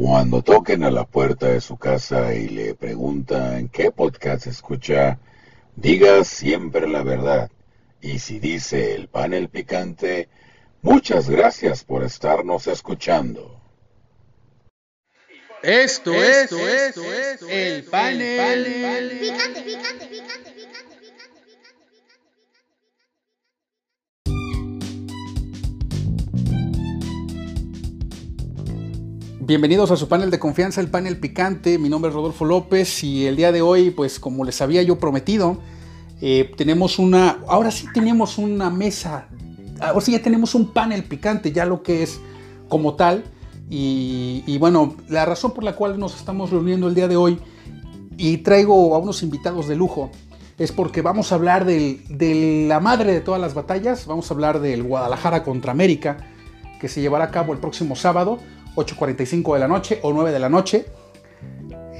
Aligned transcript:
Cuando 0.00 0.42
toquen 0.42 0.84
a 0.84 0.92
la 0.92 1.04
puerta 1.04 1.48
de 1.48 1.60
su 1.60 1.76
casa 1.76 2.32
y 2.32 2.48
le 2.48 2.76
preguntan 2.76 3.68
qué 3.68 3.90
podcast 3.90 4.46
escucha, 4.46 5.18
diga 5.74 6.22
siempre 6.22 6.86
la 6.86 7.02
verdad. 7.02 7.50
Y 8.00 8.20
si 8.20 8.38
dice 8.38 8.94
el 8.94 9.08
panel 9.08 9.48
picante, 9.48 10.28
muchas 10.82 11.28
gracias 11.28 11.82
por 11.82 12.04
estarnos 12.04 12.68
escuchando. 12.68 13.60
Esto, 15.64 16.14
es, 16.14 16.52
esto, 16.52 17.12
es, 17.12 17.42
el 17.50 17.82
panel, 17.82 19.18
picante, 19.20 19.62
picante, 19.62 20.06
picante. 20.06 20.47
Bienvenidos 29.48 29.90
a 29.90 29.96
su 29.96 30.08
panel 30.08 30.30
de 30.30 30.38
confianza, 30.38 30.82
el 30.82 30.90
panel 30.90 31.16
picante. 31.16 31.78
Mi 31.78 31.88
nombre 31.88 32.10
es 32.10 32.14
Rodolfo 32.14 32.44
López 32.44 33.02
y 33.02 33.24
el 33.24 33.34
día 33.34 33.50
de 33.50 33.62
hoy, 33.62 33.90
pues 33.90 34.20
como 34.20 34.44
les 34.44 34.60
había 34.60 34.82
yo 34.82 34.98
prometido, 34.98 35.56
eh, 36.20 36.52
tenemos 36.58 36.98
una, 36.98 37.38
ahora 37.48 37.70
sí 37.70 37.86
tenemos 37.94 38.36
una 38.36 38.68
mesa, 38.68 39.28
ahora 39.80 40.02
sí 40.02 40.12
ya 40.12 40.20
tenemos 40.20 40.54
un 40.54 40.74
panel 40.74 41.02
picante, 41.04 41.50
ya 41.50 41.64
lo 41.64 41.82
que 41.82 42.02
es 42.02 42.20
como 42.68 42.94
tal. 42.96 43.24
Y, 43.70 44.58
bueno, 44.58 44.96
la 45.08 45.24
razón 45.24 45.54
por 45.54 45.64
la 45.64 45.74
cual 45.74 45.98
nos 45.98 46.14
estamos 46.14 46.50
reuniendo 46.50 46.86
el 46.86 46.94
día 46.94 47.08
de 47.08 47.16
hoy 47.16 47.38
y 48.18 48.36
traigo 48.38 48.94
a 48.94 48.98
unos 48.98 49.22
invitados 49.22 49.66
de 49.66 49.76
lujo 49.76 50.10
es 50.58 50.72
porque 50.72 51.00
vamos 51.00 51.32
a 51.32 51.36
hablar 51.36 51.64
de 51.64 52.66
la 52.68 52.80
madre 52.80 53.14
de 53.14 53.22
todas 53.22 53.40
las 53.40 53.54
batallas, 53.54 54.04
vamos 54.04 54.30
a 54.30 54.34
hablar 54.34 54.60
del 54.60 54.82
Guadalajara 54.82 55.42
contra 55.42 55.72
América, 55.72 56.18
que 56.82 56.88
se 56.88 57.00
llevará 57.00 57.24
a 57.24 57.30
cabo 57.30 57.54
el 57.54 57.60
próximo 57.60 57.96
sábado 57.96 58.40
8.45 58.78 59.54
de 59.54 59.60
la 59.60 59.68
noche 59.68 59.98
o 60.02 60.12
9 60.12 60.32
de 60.32 60.38
la 60.38 60.48
noche. 60.48 60.86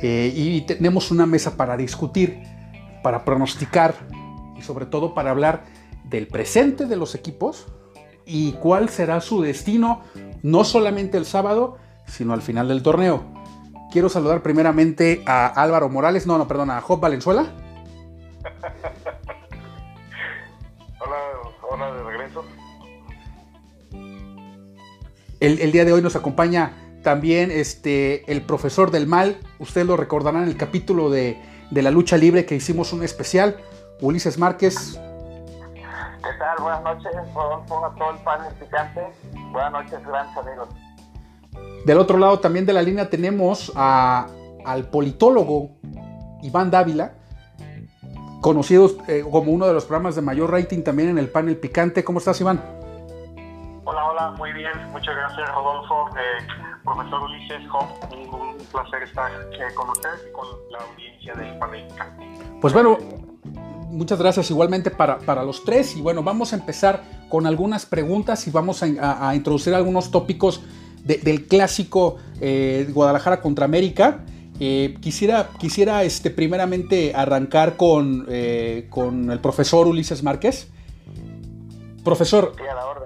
Eh, 0.01 0.33
y 0.35 0.61
tenemos 0.63 1.11
una 1.11 1.27
mesa 1.27 1.57
para 1.57 1.77
discutir, 1.77 2.41
para 3.03 3.25
pronosticar 3.25 3.95
y 4.57 4.63
sobre 4.63 4.87
todo 4.87 5.13
para 5.13 5.31
hablar 5.31 5.65
del 6.05 6.29
presente 6.29 6.87
de 6.87 6.97
los 6.97 7.15
equipos 7.15 7.67
y 8.25 8.53
cuál 8.53 8.89
será 8.89 9.21
su 9.21 9.43
destino, 9.43 10.03
no 10.43 10.63
solamente 10.65 11.19
el 11.19 11.25
sábado, 11.25 11.79
sino 12.07 12.33
al 12.33 12.43
final 12.43 12.69
del 12.69 12.83
torneo. 12.83 13.25
Quiero 13.91 14.09
saludar 14.09 14.43
primeramente 14.43 15.23
a 15.27 15.47
Álvaro 15.47 15.89
Morales, 15.89 16.27
no, 16.27 16.37
no, 16.39 16.47
perdón, 16.47 16.71
a 16.71 16.81
Job 16.81 17.01
Valenzuela. 17.01 17.47
El, 25.41 25.71
día 25.71 25.85
de 25.85 25.93
hoy 25.93 26.03
nos 26.03 26.17
acompaña 26.17 26.73
también 27.03 27.53
este, 27.53 28.31
el 28.31 28.43
profesor 28.43 28.91
del 28.91 29.07
mal. 29.07 29.37
Ustedes 29.61 29.87
lo 29.87 29.97
recordarán 29.97 30.43
en 30.43 30.49
el 30.49 30.57
capítulo 30.57 31.11
de, 31.11 31.41
la 31.71 31.91
lucha 31.93 32.17
libre 32.17 32.45
que 32.45 32.57
hicimos 32.57 32.93
un 32.93 33.05
especial. 33.05 33.57
Ulises 34.01 34.37
Márquez. 34.37 34.99
¿Qué 35.75 36.29
tal? 36.39 36.59
Buenas 36.61 36.83
noches, 36.83 37.13
Rodolfo, 37.35 37.87
a 37.87 37.95
todo 37.95 38.11
el 38.11 38.19
panel 38.19 38.53
picante. 38.55 39.01
Buenas 39.53 39.73
noches, 39.73 40.05
grandes 40.05 40.37
amigos. 40.37 40.69
Del 41.85 41.99
otro 41.99 42.19
lado 42.19 42.41
también 42.41 42.67
de 42.67 42.73
la 42.73 42.83
línea 42.83 43.09
tenemos 43.09 43.73
al 43.77 44.89
politólogo 44.91 45.71
Iván 46.43 46.71
Dávila, 46.73 47.13
conocido 48.41 48.91
eh, 49.07 49.25
como 49.31 49.53
uno 49.53 49.67
de 49.69 49.73
los 49.73 49.85
programas 49.85 50.17
de 50.17 50.23
mayor 50.23 50.51
rating 50.51 50.83
también 50.83 51.11
en 51.11 51.19
el 51.19 51.29
panel 51.29 51.57
picante. 51.57 52.03
¿Cómo 52.03 52.19
estás, 52.19 52.41
Iván? 52.41 52.78
Muy 54.37 54.53
bien. 54.53 54.73
Muchas 54.91 55.15
gracias, 55.15 55.49
Rodolfo. 55.55 56.09
Eh, 56.17 56.47
profesor 56.85 57.23
Ulises 57.23 57.63
un, 58.11 58.57
placer 58.73 59.03
estar 59.05 59.31
eh, 59.31 59.75
con 59.75 59.91
ustedes 59.91 60.27
y 60.29 60.33
con 60.33 60.47
la 60.71 60.79
audiencia 60.79 61.35
del 61.35 61.59
panel. 61.59 61.85
Pues 62.61 62.75
bueno, 62.75 62.99
muchas 63.91 64.19
gracias 64.19 64.51
igualmente 64.51 64.91
para, 64.91 65.19
para, 65.19 65.45
los 65.45 65.65
tres. 65.65 65.97
Y 65.97 66.01
bueno, 66.01 66.23
vamos 66.23 66.53
a 66.53 66.57
empezar 66.57 67.03
con 67.29 67.47
algunas 67.47 67.87
preguntas 67.87 68.47
y 68.49 68.51
vamos 68.51 68.83
a, 68.83 69.35
introducir 69.35 69.75
algunos 69.75 70.11
tópicos 70.11 70.63
del 71.05 71.47
clásico 71.47 72.17
eh, 72.41 72.89
Guadalajara 72.93 73.41
contra 73.41 73.65
América. 73.65 74.25
quisiera 74.59 75.49
quisiera 75.59 76.03
este, 76.03 76.31
primeramente 76.31 77.15
arrancar 77.15 77.77
con, 77.77 78.27
con 78.91 79.31
el 79.31 79.39
profesor 79.39 79.87
Ulises 79.87 80.23
Márquez. 80.25 80.71
Profesor, 82.05 82.55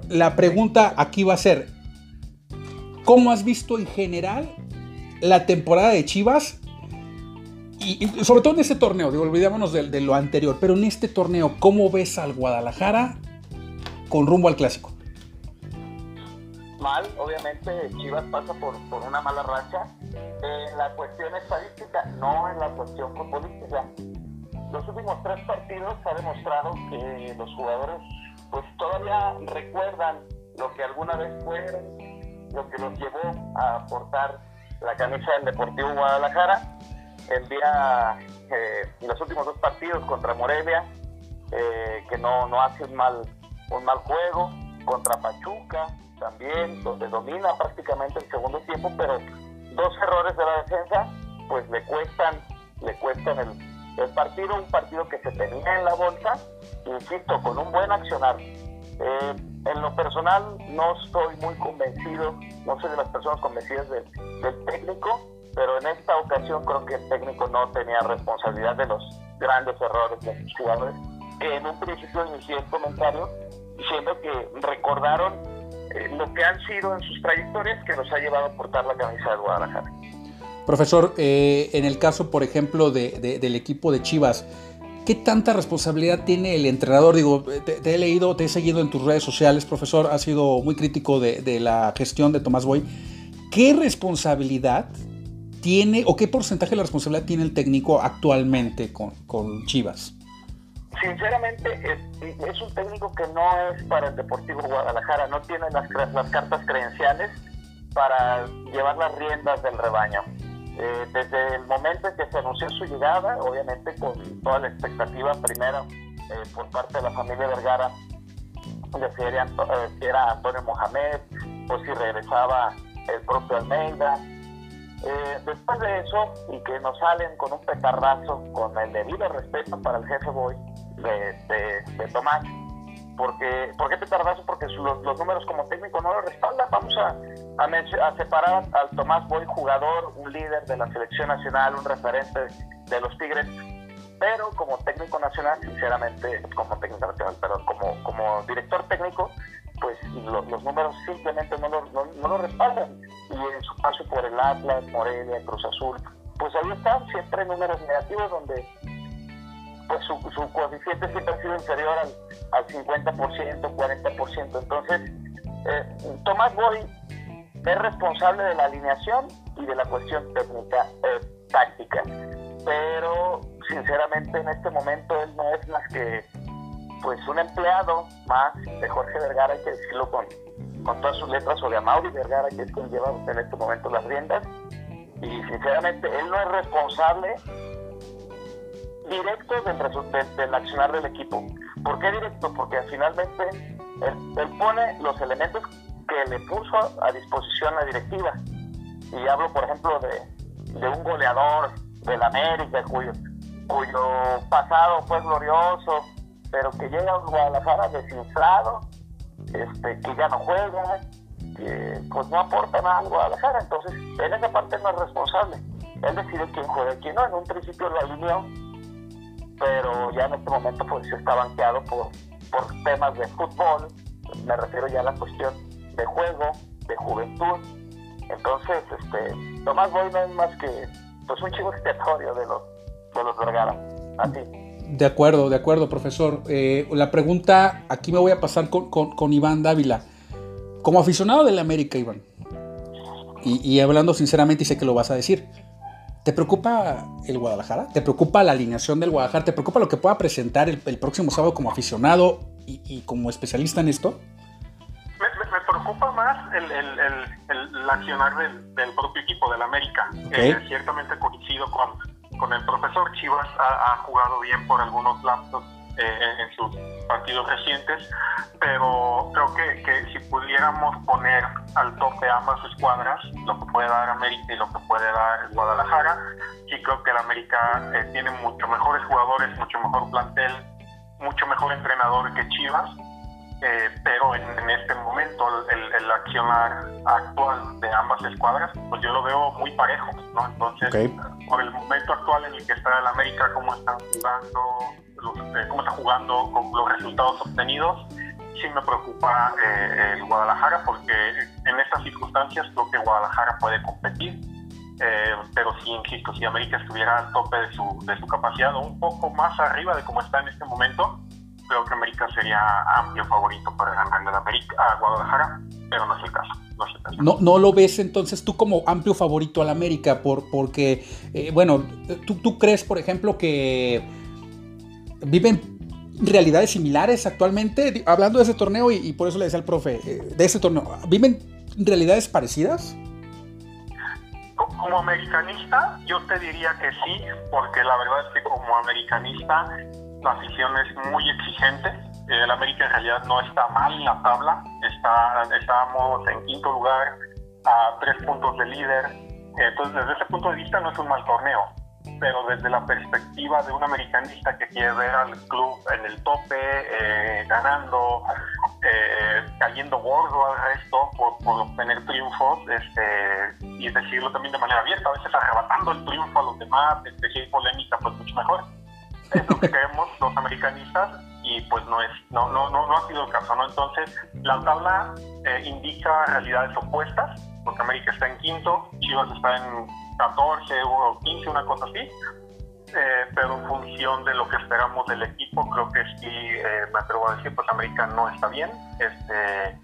la 0.09 0.37
pregunta 0.37 0.95
aquí 0.97 1.25
va 1.25 1.35
a 1.35 1.39
ser, 1.39 1.69
¿cómo 3.05 3.33
has 3.33 3.45
visto 3.45 3.79
en 3.79 3.87
general 3.87 4.55
la 5.21 5.47
temporada 5.47 5.91
de 5.91 6.05
Chivas? 6.05 6.59
Y, 7.79 8.07
sobre 8.25 8.43
todo 8.43 8.55
en 8.55 8.61
este 8.61 8.77
torneo, 8.77 9.11
digo, 9.11 9.25
olvidémonos 9.25 9.73
de, 9.73 10.01
lo 10.01 10.15
anterior, 10.15 10.59
pero 10.61 10.75
en 10.75 10.85
este 10.85 11.09
torneo, 11.09 11.57
¿cómo 11.59 11.91
ves 11.91 12.17
al 12.19 12.33
Guadalajara 12.33 13.17
con 14.09 14.27
rumbo 14.27 14.49
al 14.49 14.57
clásico? 14.57 14.93
Mal, 16.79 17.05
obviamente 17.19 17.71
Chivas 17.97 18.25
pasa 18.31 18.55
por, 18.55 18.75
una 19.07 19.21
mala 19.21 19.43
racha 19.43 19.87
en 20.13 20.79
la 20.79 20.95
cuestión 20.95 21.35
estadística, 21.35 22.05
no 22.19 22.51
en 22.51 22.59
la 22.59 22.69
cuestión 22.71 23.17
futbolística. 23.17 23.85
Los 24.73 24.89
últimos 24.89 25.23
tres 25.23 25.45
partidos 25.45 25.95
ha 26.05 26.15
demostrado 26.15 26.75
que 26.91 27.35
los 27.37 27.55
jugadores 27.55 27.99
pues 28.53 28.65
todavía 28.77 29.35
recuerdan 29.47 30.21
lo 30.59 30.73
que 30.75 30.85
alguna 30.85 31.17
vez 31.17 31.43
fueron, 31.43 31.83
lo 32.53 32.69
que 32.69 32.79
los 32.79 32.99
llevó 32.99 33.59
a 33.59 33.85
portar 33.87 34.39
la 34.83 34.95
camisa 34.95 35.33
del 35.33 35.47
Deportivo 35.47 35.93
Guadalajara. 35.95 36.79
El 37.31 37.49
día, 37.49 38.19
eh, 38.51 38.93
los 39.01 39.19
últimos 39.21 39.47
dos 39.47 39.59
partidos 39.59 40.05
contra 40.05 40.35
Morelia, 40.35 40.85
eh, 41.51 42.05
que 42.11 42.19
no, 42.19 42.47
no 42.49 42.61
hace 42.61 42.85
un 42.85 42.95
mal, 42.95 43.23
un 43.71 43.85
mal 43.85 43.99
juego, 43.99 44.51
contra 44.85 45.19
Pachuca 45.21 45.87
también, 46.19 46.83
donde 46.85 47.09
domina 47.09 47.57
prácticamente 47.57 48.19
el 48.19 48.31
segundo 48.31 48.61
tiempo, 48.61 48.93
pero 48.99 49.19
dos 49.75 49.97
errores 50.03 50.37
de 50.37 50.45
la 50.45 50.63
defensa, 50.63 51.07
pues 51.49 51.69
le 51.71 51.83
cuestan, 51.85 52.35
le 52.83 52.95
cuestan 52.99 53.39
el, 53.39 54.03
el 54.03 54.11
partido, 54.11 54.55
un 54.57 54.71
partido 54.71 55.09
que 55.09 55.19
se 55.19 55.31
tenía 55.33 55.79
en 55.79 55.85
la 55.85 55.95
bolsa, 55.95 56.35
insisto, 56.87 57.41
con 57.43 57.59
un 57.59 57.71
buen 57.73 57.91
accionar. 57.91 58.37
Eh, 58.39 59.35
en 59.65 59.81
lo 59.81 59.95
personal 59.95 60.57
no 60.71 60.97
estoy 61.05 61.37
muy 61.37 61.55
convencido, 61.55 62.35
no 62.67 62.81
soy 62.81 62.91
de 62.91 62.97
las 62.97 63.09
personas 63.09 63.41
convencidas 63.41 63.89
del, 63.89 64.05
técnico, 64.67 65.29
pero 65.55 65.79
en 65.81 65.87
esta 65.87 66.17
ocasión 66.19 66.65
creo 66.65 66.85
que 66.85 66.95
el 66.95 67.09
técnico 67.09 67.47
no 67.49 67.69
tenía 67.71 68.01
responsabilidad 68.01 68.77
de 68.77 68.87
los 68.87 69.03
grandes 69.39 69.75
errores 69.81 70.21
de 70.21 70.43
sus 70.43 70.57
jugadores, 70.59 70.95
que 71.39 71.57
en 71.57 71.67
un 71.67 71.79
principio 71.81 72.27
inicié 72.27 72.57
el 72.57 72.65
comentario 72.65 73.29
diciendo 73.77 74.13
que 74.21 74.61
recordaron 74.67 75.33
eh, 75.95 76.09
lo 76.17 76.33
que 76.35 76.45
han 76.45 76.59
sido 76.67 76.95
en 76.95 77.03
sus 77.03 77.23
trayectorias 77.23 77.85
que 77.85 77.97
los 77.97 78.11
ha 78.13 78.19
llevado 78.19 78.47
a 78.47 78.53
portar 78.53 78.85
la 78.85 78.95
camisa 78.95 79.31
de 79.31 79.37
Guadalajara. 79.37 79.93
Profesor, 80.67 81.15
eh, 81.17 81.71
en 81.73 81.85
el 81.85 81.99
caso, 81.99 82.31
por 82.31 82.45
ejemplo, 82.45 82.91
del 82.91 83.55
equipo 83.57 83.91
de 83.91 84.01
Chivas, 84.01 84.47
¿qué 85.05 85.15
tanta 85.15 85.53
responsabilidad 85.53 86.25
tiene 86.25 86.55
el 86.55 86.67
entrenador? 86.67 87.15
Digo, 87.15 87.43
te, 87.43 87.95
he 87.95 87.99
leído, 87.99 88.37
te 88.37 88.45
he 88.45 88.49
seguido 88.49 88.81
en 88.81 88.91
tus 88.91 89.03
redes 89.03 89.23
sociales, 89.23 89.65
profesor, 89.65 90.09
has 90.11 90.23
sido 90.23 90.61
muy 90.63 90.77
crítico 90.77 91.21
de, 91.21 91.61
la 91.61 91.93
gestión 91.97 92.33
de 92.33 92.41
Tomás 92.41 92.65
Boy. 92.65 92.85
¿Qué 93.51 93.75
responsabilidad 93.75 94.87
tiene 95.61 96.05
o 96.07 96.17
qué 96.17 96.27
porcentaje 96.29 96.71
de 96.71 96.77
la 96.77 96.83
responsabilidad 96.83 97.27
tiene 97.27 97.43
el 97.43 97.55
técnico 97.55 98.01
actualmente 98.01 98.93
con, 98.93 99.67
Chivas? 99.67 100.15
Sinceramente, 101.01 101.69
es, 101.83 102.61
un 102.61 102.75
técnico 102.75 103.13
que 103.15 103.25
no 103.35 103.43
es 103.75 103.83
para 103.85 104.09
el 104.09 104.17
Deportivo 104.17 104.61
Guadalajara, 104.63 105.27
no 105.29 105.41
tiene 105.43 105.67
las, 105.73 105.89
las 106.13 106.31
cartas 106.31 106.65
credenciales 106.67 107.31
para 107.93 108.47
llevar 108.73 108.97
las 108.97 109.15
riendas 109.19 109.63
del 109.63 109.77
rebaño. 109.79 110.21
Eh, 110.85 111.07
desde 111.13 111.55
el 111.55 111.67
momento 111.67 112.09
en 112.09 112.17
que 112.17 112.29
se 112.29 112.39
anunció 112.39 112.69
su 112.71 112.85
llegada, 112.87 113.39
obviamente 113.39 113.95
con 114.01 114.15
toda 114.41 114.59
la 114.59 114.67
expectativa 114.67 115.31
primero 115.35 115.87
eh, 115.93 116.43
por 116.53 116.69
parte 116.71 116.95
de 116.95 117.03
la 117.03 117.11
familia 117.13 117.47
Vergara 117.47 117.89
de 118.99 119.13
si 119.15 119.23
era, 119.23 119.45
eh, 119.45 120.13
Antonio 120.31 120.63
Mohamed 120.63 121.21
o 121.71 121.79
si 121.79 121.87
regresaba 121.87 122.75
el 123.09 123.21
propio 123.27 123.59
Almeida. 123.59 124.19
después 125.47 125.79
de 125.79 126.01
eso, 126.01 126.35
y 126.53 126.59
que 126.65 126.81
nos 126.81 126.99
salen 126.99 127.37
con 127.37 127.53
un 127.53 127.61
petarrazo, 127.61 128.43
con 128.53 128.77
el 128.77 128.93
debido 128.93 129.29
respeto 129.29 129.81
para 129.83 129.99
el 129.99 130.07
jefe 130.07 130.31
Boy 130.31 130.57
de 130.97 132.09
Tomás, 132.13 132.43
porque, 133.23 133.73
¿Por 133.79 133.89
qué 133.89 133.97
te 133.99 134.07
tardas? 134.07 134.37
Porque 134.45 134.67
los, 134.67 135.01
números 135.17 135.47
como 135.47 135.65
técnico 135.67 136.01
no 136.01 136.13
lo 136.13 136.23
respaldan. 136.23 136.67
Vamos 136.73 136.97
a, 136.99 137.11
a, 137.61 138.17
separar 138.17 138.65
al 138.73 138.91
Tomás 138.97 139.29
Boy, 139.29 139.45
jugador, 139.47 140.13
un 140.17 140.33
líder 140.33 140.67
de 140.67 140.77
la 140.77 140.89
selección 140.89 141.29
nacional, 141.29 141.77
un 141.77 141.85
referente 141.85 142.41
de 142.87 143.01
los 143.01 143.17
Tigres, 143.19 143.47
pero 144.19 144.51
como 144.57 144.77
técnico 144.79 145.21
nacional, 145.21 145.57
sinceramente, 145.61 146.43
como 146.57 146.77
técnico 146.81 147.07
nacional, 147.07 147.37
pero 147.41 147.65
como, 147.65 148.03
como 148.03 148.43
director 148.43 148.83
técnico, 148.89 149.31
pues 149.81 149.97
los 150.25 150.65
números 150.65 150.93
simplemente 151.07 151.57
no 151.59 151.69
lo, 151.69 151.85
no, 151.93 152.29
lo 152.29 152.39
respaldan. 152.39 153.01
Y 153.31 153.37
en 153.37 153.63
su 153.63 153.77
paso 153.77 154.05
por 154.07 154.25
el 154.25 154.41
Atlas, 154.41 154.85
Morelia, 154.89 155.41
Cruz 155.47 155.65
Azul, 155.65 155.97
pues 156.41 156.53
ahí 156.57 156.73
están 156.73 157.07
siempre 157.07 157.45
números 157.45 157.81
negativos 157.83 158.29
donde 158.33 158.67
pues 159.89 160.05
su, 160.05 160.19
su 160.31 160.53
coeficiente 160.53 161.09
siempre 161.09 161.35
ha 161.35 161.43
sido 161.43 161.55
inferior 161.55 161.99
al, 161.99 162.09
al 162.53 162.67
50%, 162.67 163.77
40%. 163.77 164.59
Entonces, 164.63 165.01
eh, 165.67 166.19
Tomás 166.25 166.55
Boy 166.55 166.79
es 167.65 167.79
responsable 167.79 168.43
de 168.43 168.55
la 168.55 168.65
alineación 168.65 169.29
y 169.57 169.67
de 169.67 169.75
la 169.75 169.85
cuestión 169.85 170.33
técnica, 170.35 170.87
eh, 171.05 171.27
táctica. 171.51 172.03
Pero, 172.65 173.41
sinceramente, 173.69 174.39
en 174.39 174.49
este 174.49 174.71
momento 174.71 175.21
él 175.23 175.37
no 175.37 175.55
es 175.55 175.69
más 175.69 175.89
que 175.93 176.25
pues 177.03 177.19
un 177.27 177.39
empleado 177.39 178.07
más 178.27 178.55
de 178.63 178.89
Jorge 178.89 179.19
Vergara, 179.19 179.55
hay 179.55 179.65
que 179.65 179.71
decirlo 179.71 180.09
con, 180.11 180.25
con 180.85 181.01
todas 181.01 181.17
sus 181.17 181.29
letras, 181.31 181.61
o 181.61 181.69
de 181.69 181.77
Amaury 181.77 182.11
Vergara, 182.11 182.49
que 182.49 182.63
es 182.63 182.73
quien 182.73 182.89
lleva 182.91 183.13
en 183.29 183.39
este 183.39 183.57
momento 183.57 183.91
las 183.91 184.05
riendas. 184.05 184.47
Y 185.21 185.43
sinceramente, 185.45 186.07
él 186.07 186.31
no 186.31 186.41
es 186.41 186.49
responsable 186.49 187.35
directo 189.13 189.55
del, 189.63 190.55
accionar 190.55 190.93
del 190.93 191.07
equipo. 191.07 191.47
¿Por 191.85 191.99
qué 191.99 192.11
directo? 192.11 192.53
Porque 192.55 192.81
finalmente 192.91 193.49
él, 193.53 194.49
pone 194.59 194.99
los 195.01 195.21
elementos 195.21 195.63
que 196.09 196.31
le 196.31 196.39
puso 196.41 197.03
a 197.03 197.13
disposición 197.13 197.75
la 197.75 197.85
directiva. 197.85 198.33
Y 199.13 199.29
hablo, 199.29 199.53
por 199.53 199.65
ejemplo, 199.65 200.01
de, 200.01 200.89
un 200.89 201.05
goleador 201.05 201.71
del 202.01 202.23
América, 202.23 202.83
cuyo, 202.85 203.13
cuyo 203.67 204.41
pasado 204.49 205.03
fue 205.03 205.21
glorioso, 205.21 206.05
pero 206.51 206.71
que 206.73 206.89
llega 206.89 207.13
a 207.13 207.19
Guadalajara 207.19 207.89
desinflado, 207.89 208.81
este, 209.53 210.01
que 210.01 210.17
ya 210.17 210.29
no 210.29 210.39
juega, 210.39 211.01
que 211.57 212.01
pues 212.11 212.29
no 212.29 212.41
aporta 212.41 212.81
nada 212.81 212.99
a 212.99 213.03
Guadalajara. 213.03 213.61
Entonces, 213.61 213.93
en 213.93 214.33
esa 214.33 214.51
parte 214.51 214.79
no 214.79 214.91
es 214.91 214.97
responsable. 214.97 215.57
Él 216.03 216.17
decide 216.17 216.51
quién 216.53 216.67
juega 216.67 216.95
y 216.95 216.97
quién 216.99 217.15
no. 217.15 217.27
En 217.27 217.35
un 217.35 217.45
principio 217.45 217.89
lo 217.89 218.01
alineó, 218.01 218.45
pero 219.63 220.11
ya 220.13 220.27
en 220.27 220.35
este 220.35 220.51
momento 220.51 220.85
pues 220.87 221.07
está 221.07 221.35
banqueado 221.37 221.85
por, 221.85 222.09
por 222.51 222.67
temas 222.85 223.17
de 223.17 223.29
fútbol. 223.29 223.89
Me 224.45 224.57
refiero 224.57 224.89
ya 224.89 225.01
a 225.01 225.05
la 225.05 225.15
cuestión 225.15 225.55
de 225.97 226.05
juego, 226.05 226.51
de 226.89 226.97
juventud. 226.97 227.61
Entonces, 228.29 228.83
este, 228.99 229.63
Tomás 229.65 229.91
Boy 229.93 230.11
no 230.13 230.19
es 230.19 230.31
más 230.31 230.57
que 230.59 230.69
pues 231.27 231.41
un 231.43 231.51
chivo 231.53 231.73
expiatorio 231.73 232.35
de 232.35 232.47
los, 232.47 232.63
de 233.15 233.25
los 233.25 233.39
Vergara. 233.39 233.77
Así. 234.19 234.41
De 234.89 235.07
acuerdo, 235.07 235.49
de 235.49 235.57
acuerdo, 235.57 235.89
profesor. 235.89 236.43
Eh, 236.49 236.89
la 236.91 237.11
pregunta, 237.11 237.85
aquí 237.89 238.11
me 238.11 238.19
voy 238.19 238.33
a 238.33 238.41
pasar 238.41 238.69
con, 238.69 238.91
con, 238.91 239.33
Iván 239.33 239.63
Dávila. 239.63 240.03
Como 240.83 240.99
aficionado 240.99 241.45
del 241.45 241.61
América, 241.61 241.97
Iván, 241.97 242.23
y, 243.45 243.61
y, 243.63 243.81
hablando 243.81 244.15
sinceramente, 244.15 244.65
y 244.65 244.67
sé 244.67 244.77
que 244.77 244.85
lo 244.85 244.95
vas 244.95 245.11
a 245.13 245.15
decir, 245.15 245.49
¿te 246.25 246.33
preocupa 246.33 247.05
el 247.27 247.39
Guadalajara? 247.39 247.89
¿Te 247.89 248.03
preocupa 248.03 248.43
la 248.43 248.53
alineación 248.53 249.01
del 249.01 249.11
Guadalajara? 249.11 249.45
¿Te 249.45 249.53
preocupa 249.53 249.81
lo 249.81 249.89
que 249.89 249.97
pueda 249.97 250.19
presentar 250.19 250.69
el, 250.69 250.81
el 250.85 250.99
próximo 250.99 251.31
sábado 251.31 251.55
como 251.55 251.71
aficionado 251.71 252.41
y, 252.67 252.81
y, 252.85 253.03
como 253.03 253.31
especialista 253.31 253.81
en 253.81 253.89
esto? 253.89 254.21
Me, 255.19 255.27
me 255.51 255.61
preocupa 255.69 256.13
más 256.13 256.55
el, 256.55 256.71
el, 256.71 256.99
el 257.51 257.91
accionar 257.91 258.37
del, 258.37 258.75
del, 258.75 258.95
propio 258.95 259.23
equipo, 259.23 259.51
del 259.53 259.63
América. 259.63 260.11
Okay. 260.27 260.51
Eh, 260.51 260.59
ciertamente 260.69 261.19
coincido 261.19 261.71
con 261.71 262.13
con 262.39 262.53
el 262.53 262.65
profesor. 262.65 263.11
Chivas 263.13 263.47
ha, 263.59 263.97
jugado 263.99 264.41
bien 264.41 264.67
por 264.67 264.81
algunos 264.81 265.23
lapsos 265.23 265.63
eh, 265.99 266.19
en, 266.39 266.57
sus 266.57 266.77
partidos 267.07 267.47
recientes, 267.49 268.09
pero 268.61 269.31
creo 269.35 269.55
que, 269.55 269.83
que, 269.83 270.13
si 270.13 270.19
pudiéramos 270.31 270.97
poner 271.05 271.45
al 271.75 271.95
tope 271.97 272.29
ambas 272.29 272.59
escuadras, 272.71 273.23
lo 273.47 273.59
que 273.59 273.73
puede 273.73 273.89
dar 273.89 274.11
América 274.11 274.53
y 274.53 274.57
lo 274.57 274.67
que 274.73 274.79
puede 274.89 275.05
dar 275.13 275.49
Guadalajara, 275.53 276.19
sí 276.69 276.83
creo 276.83 277.03
que 277.03 277.11
el 277.11 277.17
América 277.19 277.91
eh, 277.95 278.09
tiene 278.13 278.31
mucho 278.31 278.67
mejores 278.69 279.05
jugadores, 279.05 279.59
mucho 279.59 279.79
mejor 279.81 280.11
plantel, 280.11 280.53
mucho 281.21 281.47
mejor 281.47 281.73
entrenador 281.73 282.33
que 282.35 282.49
Chivas 282.49 282.91
eh, 283.63 283.89
pero 284.03 284.35
en, 284.35 284.43
en, 284.43 284.71
este 284.71 284.93
momento 284.97 285.47
el, 285.71 285.95
el, 285.95 286.11
accionar 286.11 286.85
actual 287.07 287.79
de 287.79 287.93
ambas 287.93 288.21
escuadras, 288.25 288.73
pues 288.91 289.01
yo 289.03 289.13
lo 289.13 289.23
veo 289.23 289.53
muy 289.53 289.71
parejo, 289.77 290.11
¿no? 290.35 290.47
Entonces, 290.47 290.89
okay. 290.89 291.17
por 291.49 291.61
el 291.61 291.71
momento 291.71 292.13
actual 292.13 292.45
en 292.47 292.55
el 292.55 292.67
que 292.67 292.73
está 292.73 292.99
el 292.99 293.07
América, 293.07 293.53
cómo 293.55 293.73
están 293.73 293.99
jugando, 294.13 294.61
cómo 295.69 295.83
está 295.83 295.93
jugando, 295.93 296.51
con 296.53 296.73
los 296.73 296.93
resultados 296.93 297.41
obtenidos, 297.43 298.07
sí 298.63 298.69
me 298.75 298.83
preocupa 298.83 299.55
eh, 299.65 300.15
el 300.17 300.25
Guadalajara, 300.25 300.83
porque 300.85 301.13
en 301.13 301.81
estas 301.81 302.03
circunstancias 302.03 302.67
creo 302.75 302.91
que 302.91 302.99
Guadalajara 302.99 303.59
puede 303.59 303.83
competir. 303.83 304.41
Eh, 305.01 305.35
pero 305.55 305.73
sí, 305.83 305.91
insisto, 305.91 306.33
si 306.35 306.45
América 306.45 306.77
estuviera 306.77 307.19
al 307.19 307.33
tope 307.33 307.57
de 307.57 307.73
su, 307.73 308.05
de 308.07 308.17
su 308.19 308.27
capacidad 308.27 308.75
o 308.77 308.81
un 308.81 309.01
poco 309.01 309.31
más 309.31 309.59
arriba 309.59 309.97
de 309.97 310.03
cómo 310.05 310.21
está 310.21 310.41
en 310.41 310.49
este 310.49 310.65
momento, 310.65 311.19
creo 311.67 311.85
que 311.85 311.95
América 311.95 312.29
sería 312.35 312.61
amplio 312.97 313.25
favorito 313.25 313.75
para 313.77 313.95
ganar 313.95 314.35
América, 314.35 314.77
a 314.79 315.01
Guadalajara, 315.01 315.61
pero 315.91 316.07
no 316.07 316.17
es 316.17 316.25
el 316.25 316.33
caso. 316.33 316.53
No, 316.79 316.87
es 316.87 316.95
el 316.95 317.03
caso. 317.03 317.17
no, 317.23 317.37
no 317.41 317.59
lo 317.59 317.73
ves 317.73 317.99
entonces 317.99 318.45
tú 318.45 318.57
como 318.57 318.83
amplio 318.87 319.15
favorito 319.15 319.61
al 319.61 319.71
América, 319.71 320.23
por, 320.23 320.49
porque, 320.51 321.05
eh, 321.35 321.51
bueno, 321.53 321.83
¿tú, 322.27 322.37
¿tú 322.37 322.59
crees, 322.59 322.85
por 322.85 322.99
ejemplo, 322.99 323.39
que 323.39 324.22
viven 325.25 325.79
realidades 326.21 326.71
similares 326.71 327.27
actualmente? 327.27 328.03
Hablando 328.07 328.39
de 328.39 328.45
ese 328.45 328.55
torneo, 328.55 328.91
y, 328.91 329.13
por 329.13 329.29
eso 329.29 329.39
le 329.39 329.47
decía 329.47 329.59
al 329.59 329.65
profe, 329.65 330.01
eh, 330.07 330.35
de 330.37 330.45
ese 330.45 330.61
torneo, 330.61 330.99
¿viven 331.09 331.39
realidades 331.77 332.29
parecidas? 332.29 332.97
Como 334.57 334.99
americanista, 334.99 335.99
yo 336.07 336.21
te 336.27 336.39
diría 336.39 336.71
que 336.81 336.91
sí, 336.91 337.25
porque 337.51 337.83
la 337.83 337.97
verdad 337.97 338.27
es 338.27 338.35
que 338.35 338.43
como 338.49 338.77
americanista 338.77 339.67
la 340.23 340.31
afición 340.31 340.73
es 340.79 341.11
muy 341.11 341.29
exigente. 341.31 341.89
El 342.29 342.51
América 342.51 342.87
en 342.87 342.91
realidad 342.93 343.25
no 343.27 343.41
está 343.41 343.69
mal 343.69 343.93
en 343.93 344.05
la 344.05 344.23
tabla, 344.23 344.63
está, 344.89 345.57
estábamos 345.59 346.27
en 346.29 346.47
quinto 346.47 346.73
lugar 346.73 347.09
a 347.65 347.99
tres 348.01 348.17
puntos 348.25 348.57
de 348.59 348.67
líder. 348.67 349.07
Entonces, 349.59 349.95
desde 349.95 350.13
ese 350.13 350.25
punto 350.27 350.51
de 350.51 350.57
vista 350.57 350.81
no 350.81 350.91
es 350.91 350.99
un 350.99 351.09
mal 351.09 351.25
torneo, 351.25 351.61
pero 352.23 352.47
desde 352.47 352.71
la 352.71 352.87
perspectiva 352.87 353.65
de 353.65 353.73
un 353.73 353.83
americanista 353.83 354.57
que 354.57 354.69
quiere 354.69 354.93
ver 354.93 355.11
al 355.11 355.37
club 355.49 355.77
en 355.93 356.07
el 356.07 356.23
tope, 356.23 356.55
eh, 356.55 357.45
ganando, 357.49 358.23
eh, 358.81 359.45
cayendo 359.59 359.99
gordo 359.99 360.47
al 360.47 360.73
resto 360.73 361.11
por, 361.17 361.37
por 361.39 361.63
obtener 361.63 362.07
triunfos, 362.07 362.61
este, 362.71 363.67
y 363.77 363.91
decirlo 363.91 364.31
también 364.31 364.53
de 364.53 364.59
manera 364.59 364.79
abierta, 364.83 365.09
a 365.09 365.13
veces 365.15 365.35
arrebatando 365.35 365.91
el 365.91 366.05
triunfo 366.05 366.39
a 366.39 366.43
los 366.45 366.59
demás, 366.61 366.99
este, 367.07 367.29
si 367.33 367.41
hay 367.41 367.47
polémica, 367.49 367.99
pues 368.01 368.15
mucho 368.15 368.35
mejor. 368.37 368.65
Es 369.33 369.51
lo 369.51 369.59
que 369.59 369.69
queremos 369.69 370.09
los 370.21 370.37
americanistas 370.37 371.21
y 371.43 371.61
pues 371.63 371.85
no 371.87 372.01
es 372.01 372.11
no 372.31 372.53
no 372.53 372.71
no, 372.71 372.87
no 372.87 372.99
ha 372.99 373.09
sido 373.09 373.25
el 373.25 373.33
caso 373.33 373.53
no 373.57 373.67
entonces 373.67 374.17
la 374.45 374.61
tabla 374.61 375.13
eh, 375.45 375.63
indica 375.65 376.27
realidades 376.27 376.77
opuestas 376.77 377.41
porque 377.65 377.83
América 377.83 378.13
está 378.13 378.29
en 378.29 378.39
quinto 378.39 378.91
Chivas 379.01 379.31
está 379.35 379.57
en 379.57 379.87
14 380.19 380.75
o 380.85 381.19
15 381.21 381.49
una 381.49 381.65
cosa 381.65 381.85
así 381.87 381.99
eh, 381.99 383.25
pero 383.35 383.59
en 383.59 383.67
función 383.67 384.25
de 384.25 384.35
lo 384.35 384.49
que 384.49 384.57
esperamos 384.57 385.07
del 385.07 385.23
equipo 385.23 385.69
creo 385.71 385.89
que 385.91 386.03
sí 386.19 386.29
eh, 386.29 386.87
me 386.93 386.99
atrevo 386.99 387.29
a 387.29 387.37
decir 387.37 387.55
pues 387.55 387.69
América 387.71 388.07
no 388.09 388.29
está 388.29 388.49
bien 388.49 388.71
este 388.99 389.79